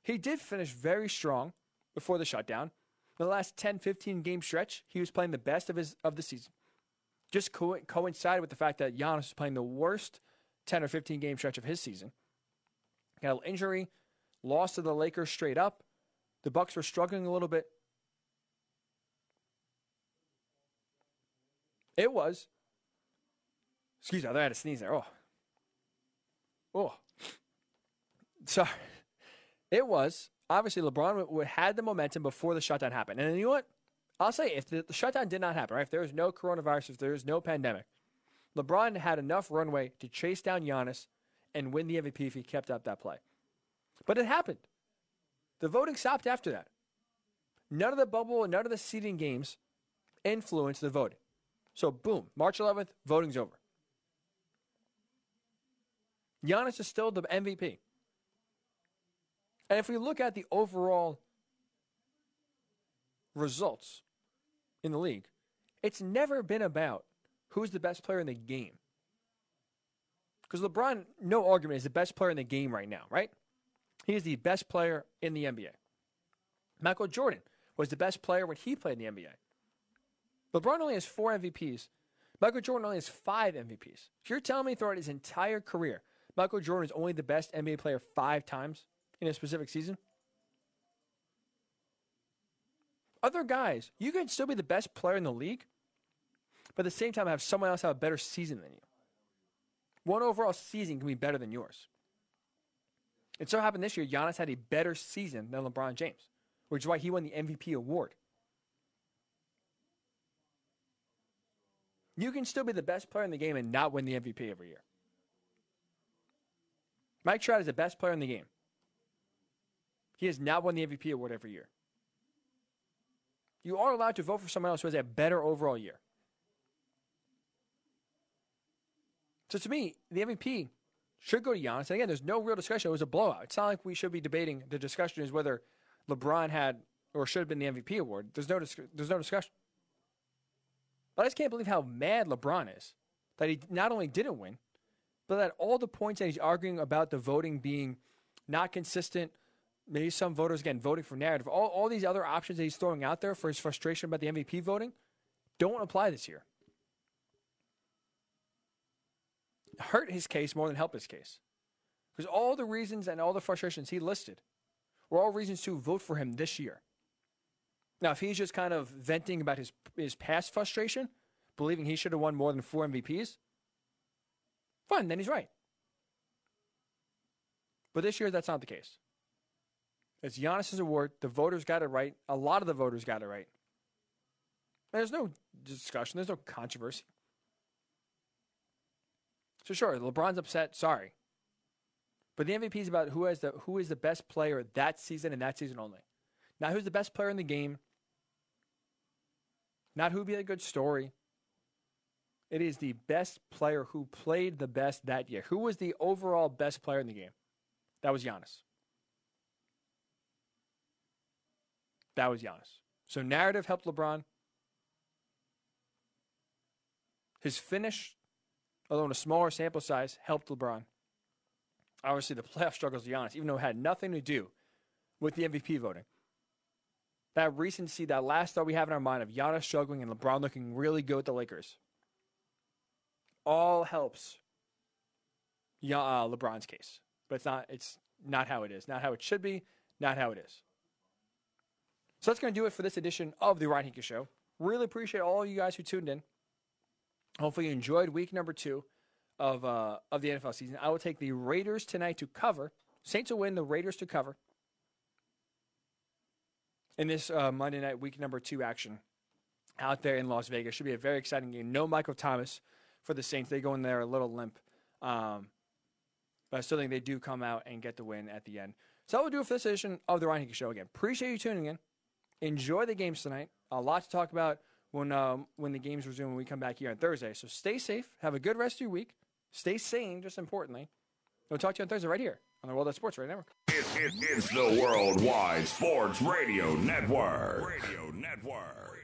he 0.00 0.16
did 0.16 0.38
finish 0.38 0.70
very 0.70 1.08
strong 1.08 1.52
before 1.92 2.18
the 2.18 2.24
shutdown. 2.24 2.70
In 3.18 3.26
the 3.26 3.32
last 3.32 3.56
10, 3.56 3.80
15 3.80 4.22
game 4.22 4.42
stretch, 4.42 4.84
he 4.86 5.00
was 5.00 5.10
playing 5.10 5.32
the 5.32 5.38
best 5.38 5.68
of 5.70 5.74
his 5.74 5.96
of 6.04 6.14
the 6.14 6.22
season. 6.22 6.52
Just 7.32 7.52
co- 7.52 7.80
coincided 7.88 8.42
with 8.42 8.50
the 8.50 8.56
fact 8.56 8.78
that 8.78 8.96
Giannis 8.96 9.16
was 9.16 9.32
playing 9.32 9.54
the 9.54 9.62
worst 9.64 10.20
10 10.66 10.84
or 10.84 10.88
15 10.88 11.18
game 11.18 11.36
stretch 11.36 11.58
of 11.58 11.64
his 11.64 11.80
season. 11.80 12.12
Got 13.22 13.32
an 13.32 13.38
injury, 13.46 13.88
lost 14.42 14.76
to 14.76 14.82
the 14.82 14.94
Lakers 14.94 15.30
straight 15.30 15.58
up. 15.58 15.82
The 16.44 16.50
Bucks 16.50 16.76
were 16.76 16.82
struggling 16.82 17.26
a 17.26 17.32
little 17.32 17.48
bit. 17.48 17.66
It 21.96 22.12
was. 22.12 22.46
Excuse 24.00 24.22
me, 24.22 24.28
I 24.28 24.42
had 24.42 24.48
to 24.50 24.54
sneeze 24.54 24.80
there. 24.80 24.94
Oh. 24.94 25.04
Oh. 26.74 26.94
Sorry. 28.46 28.68
It 29.70 29.86
was 29.86 30.30
obviously 30.48 30.82
LeBron 30.82 31.44
had 31.44 31.76
the 31.76 31.82
momentum 31.82 32.22
before 32.22 32.54
the 32.54 32.60
shutdown 32.60 32.92
happened. 32.92 33.20
And 33.20 33.36
you 33.36 33.46
know 33.46 33.50
what? 33.50 33.66
I'll 34.18 34.32
say 34.32 34.52
if 34.54 34.68
the, 34.68 34.84
the 34.86 34.94
shutdown 34.94 35.28
did 35.28 35.40
not 35.40 35.54
happen, 35.54 35.76
right? 35.76 35.82
If 35.82 35.90
there 35.90 36.00
was 36.00 36.12
no 36.12 36.32
coronavirus, 36.32 36.90
if 36.90 36.98
there 36.98 37.12
was 37.12 37.26
no 37.26 37.40
pandemic, 37.40 37.84
LeBron 38.56 38.96
had 38.96 39.18
enough 39.18 39.48
runway 39.50 39.92
to 40.00 40.08
chase 40.08 40.40
down 40.40 40.62
Giannis 40.62 41.06
and 41.56 41.72
win 41.72 41.86
the 41.86 41.96
MVP 41.96 42.20
if 42.26 42.34
he 42.34 42.42
kept 42.42 42.70
up 42.70 42.84
that 42.84 43.00
play. 43.00 43.16
But 44.04 44.18
it 44.18 44.26
happened. 44.26 44.58
The 45.60 45.68
voting 45.68 45.96
stopped 45.96 46.26
after 46.26 46.52
that. 46.52 46.68
None 47.70 47.92
of 47.92 47.98
the 47.98 48.06
bubble, 48.06 48.44
and 48.44 48.52
none 48.52 48.66
of 48.66 48.70
the 48.70 48.78
seeding 48.78 49.16
games 49.16 49.56
influenced 50.22 50.82
the 50.82 50.90
voting. 50.90 51.18
So 51.74 51.90
boom, 51.90 52.26
March 52.36 52.58
11th, 52.58 52.88
voting's 53.06 53.36
over. 53.36 53.58
Giannis 56.44 56.78
is 56.78 56.86
still 56.86 57.10
the 57.10 57.22
MVP. 57.22 57.78
And 59.68 59.78
if 59.78 59.88
we 59.88 59.96
look 59.96 60.20
at 60.20 60.34
the 60.34 60.46
overall 60.52 61.20
results 63.34 64.02
in 64.84 64.92
the 64.92 64.98
league, 64.98 65.26
it's 65.82 66.00
never 66.00 66.42
been 66.42 66.62
about 66.62 67.04
who's 67.50 67.70
the 67.70 67.80
best 67.80 68.02
player 68.02 68.20
in 68.20 68.26
the 68.26 68.34
game. 68.34 68.78
Because 70.48 70.66
LeBron, 70.66 71.04
no 71.20 71.48
argument, 71.48 71.78
is 71.78 71.84
the 71.84 71.90
best 71.90 72.14
player 72.14 72.30
in 72.30 72.36
the 72.36 72.44
game 72.44 72.74
right 72.74 72.88
now, 72.88 73.02
right? 73.10 73.30
He 74.06 74.14
is 74.14 74.22
the 74.22 74.36
best 74.36 74.68
player 74.68 75.04
in 75.20 75.34
the 75.34 75.44
NBA. 75.44 75.70
Michael 76.80 77.08
Jordan 77.08 77.40
was 77.76 77.88
the 77.88 77.96
best 77.96 78.22
player 78.22 78.46
when 78.46 78.56
he 78.56 78.76
played 78.76 79.00
in 79.00 79.14
the 79.14 79.22
NBA. 79.22 79.32
LeBron 80.54 80.80
only 80.80 80.94
has 80.94 81.04
four 81.04 81.36
MVPs. 81.36 81.88
Michael 82.40 82.60
Jordan 82.60 82.84
only 82.84 82.98
has 82.98 83.08
five 83.08 83.54
MVPs. 83.54 84.08
If 84.22 84.30
you're 84.30 84.40
telling 84.40 84.66
me 84.66 84.74
throughout 84.74 84.96
his 84.96 85.08
entire 85.08 85.60
career, 85.60 86.02
Michael 86.36 86.60
Jordan 86.60 86.84
is 86.84 86.92
only 86.92 87.12
the 87.12 87.22
best 87.22 87.52
NBA 87.52 87.78
player 87.78 87.98
five 87.98 88.44
times, 88.46 88.84
in 89.20 89.28
a 89.28 89.34
specific 89.34 89.68
season? 89.68 89.96
Other 93.22 93.44
guys, 93.44 93.90
you 93.98 94.12
can 94.12 94.28
still 94.28 94.46
be 94.46 94.54
the 94.54 94.62
best 94.62 94.94
player 94.94 95.16
in 95.16 95.24
the 95.24 95.32
league, 95.32 95.64
but 96.74 96.84
at 96.86 96.92
the 96.92 96.96
same 96.96 97.12
time 97.12 97.26
have 97.26 97.42
someone 97.42 97.70
else 97.70 97.82
have 97.82 97.90
a 97.90 97.94
better 97.94 98.18
season 98.18 98.60
than 98.60 98.70
you. 98.72 98.80
One 100.06 100.22
overall 100.22 100.52
season 100.52 101.00
can 101.00 101.08
be 101.08 101.14
better 101.14 101.36
than 101.36 101.50
yours. 101.50 101.88
It 103.40 103.50
so 103.50 103.60
happened 103.60 103.82
this 103.82 103.96
year, 103.96 104.06
Giannis 104.06 104.36
had 104.36 104.48
a 104.48 104.54
better 104.54 104.94
season 104.94 105.50
than 105.50 105.64
LeBron 105.64 105.96
James, 105.96 106.28
which 106.68 106.84
is 106.84 106.86
why 106.86 106.98
he 106.98 107.10
won 107.10 107.24
the 107.24 107.30
MVP 107.30 107.74
award. 107.74 108.14
You 112.16 112.30
can 112.30 112.44
still 112.44 112.62
be 112.62 112.72
the 112.72 112.84
best 112.84 113.10
player 113.10 113.24
in 113.24 113.32
the 113.32 113.36
game 113.36 113.56
and 113.56 113.72
not 113.72 113.92
win 113.92 114.04
the 114.04 114.20
MVP 114.20 114.48
every 114.48 114.68
year. 114.68 114.84
Mike 117.24 117.40
Trout 117.40 117.58
is 117.60 117.66
the 117.66 117.72
best 117.72 117.98
player 117.98 118.12
in 118.12 118.20
the 118.20 118.28
game. 118.28 118.44
He 120.14 120.26
has 120.26 120.38
not 120.38 120.62
won 120.62 120.76
the 120.76 120.86
MVP 120.86 121.12
award 121.12 121.32
every 121.32 121.50
year. 121.50 121.66
You 123.64 123.76
are 123.78 123.92
allowed 123.92 124.14
to 124.16 124.22
vote 124.22 124.40
for 124.40 124.48
someone 124.48 124.70
else 124.70 124.82
who 124.82 124.86
has 124.86 124.94
a 124.94 125.02
better 125.02 125.42
overall 125.42 125.76
year. 125.76 125.98
So 129.50 129.58
to 129.58 129.68
me, 129.68 129.94
the 130.10 130.22
MVP 130.22 130.68
should 131.18 131.42
go 131.42 131.52
to 131.54 131.60
Giannis. 131.60 131.90
And 131.90 131.92
again, 131.92 132.08
there's 132.08 132.22
no 132.22 132.40
real 132.40 132.56
discussion. 132.56 132.88
It 132.88 132.92
was 132.92 133.02
a 133.02 133.06
blowout. 133.06 133.44
It's 133.44 133.56
not 133.56 133.66
like 133.66 133.84
we 133.84 133.94
should 133.94 134.12
be 134.12 134.20
debating. 134.20 134.64
The 134.68 134.78
discussion 134.78 135.22
is 135.22 135.32
whether 135.32 135.62
LeBron 136.10 136.50
had 136.50 136.78
or 137.14 137.26
should 137.26 137.40
have 137.40 137.48
been 137.48 137.58
the 137.58 137.66
MVP 137.66 137.98
award. 137.98 138.28
There's 138.34 138.48
no 138.48 138.58
dis- 138.58 138.76
there's 138.94 139.10
no 139.10 139.18
discussion. 139.18 139.50
But 141.16 141.22
I 141.22 141.26
just 141.26 141.36
can't 141.36 141.50
believe 141.50 141.66
how 141.66 141.80
mad 141.82 142.28
LeBron 142.28 142.76
is 142.76 142.94
that 143.38 143.48
he 143.48 143.60
not 143.70 143.90
only 143.90 144.06
didn't 144.06 144.38
win, 144.38 144.58
but 145.28 145.36
that 145.36 145.54
all 145.58 145.78
the 145.78 145.88
points 145.88 146.18
that 146.18 146.26
he's 146.26 146.38
arguing 146.38 146.78
about 146.78 147.10
the 147.10 147.18
voting 147.18 147.58
being 147.58 147.96
not 148.46 148.70
consistent, 148.70 149.32
maybe 149.88 150.10
some 150.10 150.34
voters 150.34 150.60
again 150.60 150.78
voting 150.78 151.04
for 151.04 151.16
narrative, 151.16 151.48
all, 151.48 151.66
all 151.68 151.88
these 151.88 152.04
other 152.04 152.24
options 152.24 152.58
that 152.58 152.64
he's 152.64 152.76
throwing 152.76 153.02
out 153.02 153.20
there 153.20 153.34
for 153.34 153.48
his 153.48 153.58
frustration 153.58 154.08
about 154.08 154.20
the 154.20 154.26
MVP 154.28 154.62
voting 154.62 154.92
don't 155.58 155.82
apply 155.82 156.10
this 156.10 156.28
year. 156.28 156.44
Hurt 159.80 160.10
his 160.10 160.26
case 160.26 160.56
more 160.56 160.66
than 160.66 160.76
help 160.76 160.92
his 160.92 161.06
case. 161.06 161.38
Because 162.16 162.28
all 162.28 162.56
the 162.56 162.64
reasons 162.64 163.08
and 163.08 163.20
all 163.20 163.32
the 163.32 163.40
frustrations 163.40 163.90
he 163.90 163.98
listed 163.98 164.40
were 165.10 165.20
all 165.20 165.30
reasons 165.30 165.62
to 165.62 165.78
vote 165.78 166.02
for 166.02 166.16
him 166.16 166.32
this 166.34 166.58
year. 166.58 166.80
Now, 168.00 168.10
if 168.10 168.20
he's 168.20 168.38
just 168.38 168.54
kind 168.54 168.74
of 168.74 168.88
venting 168.88 169.40
about 169.40 169.58
his, 169.58 169.72
his 169.96 170.14
past 170.14 170.52
frustration, 170.52 171.08
believing 171.56 171.84
he 171.84 171.96
should 171.96 172.12
have 172.12 172.20
won 172.20 172.34
more 172.34 172.52
than 172.52 172.62
four 172.62 172.86
MVPs, 172.86 173.36
fine, 174.88 175.08
then 175.08 175.18
he's 175.18 175.28
right. 175.28 175.48
But 177.94 178.02
this 178.02 178.20
year, 178.20 178.30
that's 178.30 178.48
not 178.48 178.60
the 178.60 178.66
case. 178.66 178.98
It's 180.22 180.38
Giannis's 180.38 180.80
award. 180.80 181.12
The 181.20 181.28
voters 181.28 181.64
got 181.64 181.82
it 181.82 181.86
right. 181.86 182.14
A 182.28 182.36
lot 182.36 182.62
of 182.62 182.66
the 182.66 182.74
voters 182.74 183.04
got 183.04 183.22
it 183.22 183.26
right. 183.26 183.46
There's 184.92 185.12
no 185.12 185.30
discussion. 185.64 186.18
There's 186.18 186.28
no 186.28 186.36
controversy. 186.36 187.04
So 189.66 189.74
sure, 189.74 189.96
LeBron's 189.96 190.38
upset. 190.38 190.76
Sorry, 190.76 191.12
but 192.36 192.46
the 192.46 192.52
MVP 192.52 192.76
is 192.76 192.86
about 192.86 193.08
who 193.08 193.24
has 193.24 193.40
the 193.40 193.50
who 193.62 193.78
is 193.78 193.88
the 193.88 193.96
best 193.96 194.28
player 194.28 194.64
that 194.74 195.00
season 195.00 195.32
and 195.32 195.42
that 195.42 195.58
season 195.58 195.80
only. 195.80 195.98
Not 196.60 196.72
who's 196.72 196.84
the 196.84 196.90
best 196.92 197.14
player 197.14 197.30
in 197.30 197.36
the 197.36 197.42
game. 197.42 197.78
Not 199.96 200.12
who 200.12 200.18
would 200.18 200.26
be 200.28 200.34
a 200.34 200.44
good 200.44 200.62
story. 200.62 201.10
It 202.48 202.62
is 202.62 202.76
the 202.76 202.92
best 202.92 203.40
player 203.50 203.88
who 203.90 204.06
played 204.12 204.60
the 204.60 204.68
best 204.68 205.04
that 205.06 205.28
year. 205.30 205.44
Who 205.48 205.58
was 205.58 205.78
the 205.78 205.96
overall 205.98 206.48
best 206.48 206.80
player 206.80 207.00
in 207.00 207.08
the 207.08 207.14
game? 207.14 207.30
That 208.02 208.12
was 208.12 208.22
Giannis. 208.22 208.62
That 212.14 212.30
was 212.30 212.40
Giannis. 212.40 212.78
So 213.08 213.20
narrative 213.20 213.66
helped 213.66 213.84
LeBron. 213.84 214.22
His 217.40 217.58
finish, 217.58 218.15
although 218.90 219.04
in 219.04 219.10
a 219.10 219.14
smaller 219.14 219.50
sample 219.50 219.80
size, 219.80 220.18
helped 220.22 220.48
LeBron. 220.48 220.84
Obviously, 222.04 222.34
the 222.34 222.42
playoff 222.58 222.74
struggles 222.74 223.06
of 223.06 223.12
Giannis, 223.12 223.34
even 223.34 223.46
though 223.48 223.56
it 223.56 223.60
had 223.60 223.76
nothing 223.76 224.12
to 224.12 224.20
do 224.20 224.48
with 225.20 225.34
the 225.34 225.48
MVP 225.48 225.80
voting. 225.80 226.04
That 227.34 227.56
recency, 227.56 228.06
that 228.06 228.24
last 228.24 228.54
thought 228.54 228.66
we 228.66 228.74
have 228.74 228.88
in 228.88 228.94
our 228.94 229.00
mind 229.00 229.22
of 229.22 229.30
Giannis 229.30 229.64
struggling 229.64 230.02
and 230.02 230.10
LeBron 230.10 230.40
looking 230.40 230.74
really 230.74 231.02
good 231.02 231.16
with 231.16 231.26
the 231.26 231.32
Lakers, 231.32 231.76
all 233.44 233.84
helps 233.84 234.38
uh, 235.84 236.26
LeBron's 236.26 236.66
case. 236.66 237.00
But 237.28 237.36
it's 237.36 237.44
not. 237.44 237.66
It's 237.68 237.98
not 238.24 238.48
how 238.48 238.62
it 238.62 238.72
is. 238.72 238.88
Not 238.88 239.02
how 239.02 239.12
it 239.12 239.22
should 239.22 239.42
be. 239.42 239.62
Not 240.00 240.16
how 240.16 240.30
it 240.30 240.38
is. 240.38 240.62
So 242.20 242.30
that's 242.30 242.40
going 242.40 242.52
to 242.52 242.60
do 242.60 242.66
it 242.66 242.72
for 242.72 242.82
this 242.82 242.96
edition 242.96 243.34
of 243.40 243.58
the 243.58 243.68
Ryan 243.68 243.86
Hickey 243.86 244.00
Show. 244.00 244.28
Really 244.58 244.84
appreciate 244.84 245.20
all 245.20 245.44
you 245.44 245.56
guys 245.56 245.76
who 245.76 245.82
tuned 245.82 246.08
in. 246.08 246.22
Hopefully 247.38 247.66
you 247.66 247.72
enjoyed 247.72 248.08
week 248.10 248.32
number 248.32 248.52
two 248.52 248.84
of 249.38 249.64
uh, 249.64 249.98
of 250.10 250.22
the 250.22 250.30
NFL 250.30 250.54
season. 250.54 250.78
I 250.80 250.88
will 250.88 250.98
take 250.98 251.18
the 251.18 251.32
Raiders 251.32 251.84
tonight 251.84 252.18
to 252.18 252.26
cover. 252.26 252.72
Saints 253.02 253.30
will 253.30 253.38
win. 253.40 253.54
The 253.54 253.62
Raiders 253.62 253.96
to 253.96 254.06
cover 254.06 254.36
in 256.98 257.08
this 257.08 257.30
uh, 257.30 257.52
Monday 257.52 257.80
night 257.80 258.00
week 258.00 258.18
number 258.18 258.40
two 258.40 258.62
action 258.62 258.98
out 259.78 260.02
there 260.02 260.16
in 260.16 260.28
Las 260.28 260.48
Vegas. 260.48 260.74
Should 260.74 260.86
be 260.86 260.94
a 260.94 260.98
very 260.98 261.18
exciting 261.18 261.50
game. 261.50 261.70
No 261.70 261.86
Michael 261.86 262.14
Thomas 262.14 262.60
for 263.02 263.14
the 263.14 263.22
Saints. 263.22 263.50
They 263.50 263.60
go 263.60 263.74
in 263.74 263.82
there 263.82 264.00
a 264.00 264.06
little 264.06 264.32
limp. 264.32 264.58
Um, 265.02 265.48
but 266.50 266.58
I 266.58 266.60
still 266.60 266.78
think 266.78 266.90
they 266.90 267.00
do 267.00 267.18
come 267.18 267.42
out 267.42 267.62
and 267.66 267.82
get 267.82 267.96
the 267.96 268.04
win 268.04 268.28
at 268.28 268.44
the 268.44 268.58
end. 268.58 268.74
So 269.08 269.16
that 269.18 269.24
will 269.24 269.30
do 269.30 269.40
it 269.40 269.46
for 269.46 269.54
this 269.54 269.66
edition 269.66 270.00
of 270.08 270.20
the 270.20 270.26
Ryan 270.26 270.42
Hickey 270.42 270.54
Show 270.54 270.70
again. 270.70 270.86
Appreciate 270.94 271.30
you 271.30 271.38
tuning 271.38 271.66
in. 271.66 271.78
Enjoy 272.40 272.86
the 272.86 272.94
games 272.94 273.22
tonight. 273.22 273.50
A 273.70 273.80
lot 273.80 274.04
to 274.04 274.08
talk 274.08 274.32
about 274.32 274.58
when 274.96 275.12
um, 275.12 275.46
when 275.56 275.72
the 275.72 275.78
games 275.78 276.06
resume 276.06 276.28
when 276.28 276.36
we 276.36 276.44
come 276.44 276.58
back 276.58 276.78
here 276.78 276.90
on 276.90 276.96
Thursday. 276.96 277.34
So 277.34 277.46
stay 277.46 277.78
safe. 277.78 278.08
Have 278.20 278.34
a 278.34 278.38
good 278.38 278.56
rest 278.56 278.76
of 278.76 278.80
your 278.82 278.90
week. 278.90 279.14
Stay 279.52 279.78
sane, 279.78 280.22
just 280.22 280.38
importantly. 280.38 280.88
We'll 281.50 281.58
talk 281.58 281.74
to 281.76 281.80
you 281.80 281.84
on 281.84 281.88
Thursday 281.88 282.08
right 282.08 282.20
here 282.20 282.40
on 282.64 282.68
the 282.68 282.74
World 282.74 282.88
of 282.88 282.94
Sports 282.94 283.18
Radio 283.18 283.36
Network. 283.36 283.52
It, 283.68 283.84
it, 283.96 284.12
it's 284.20 284.48
the 284.48 284.80
Worldwide 284.80 285.68
Sports 285.68 286.20
Radio 286.22 286.74
Network. 286.76 287.68
Radio 287.68 288.10
Network. 288.10 288.95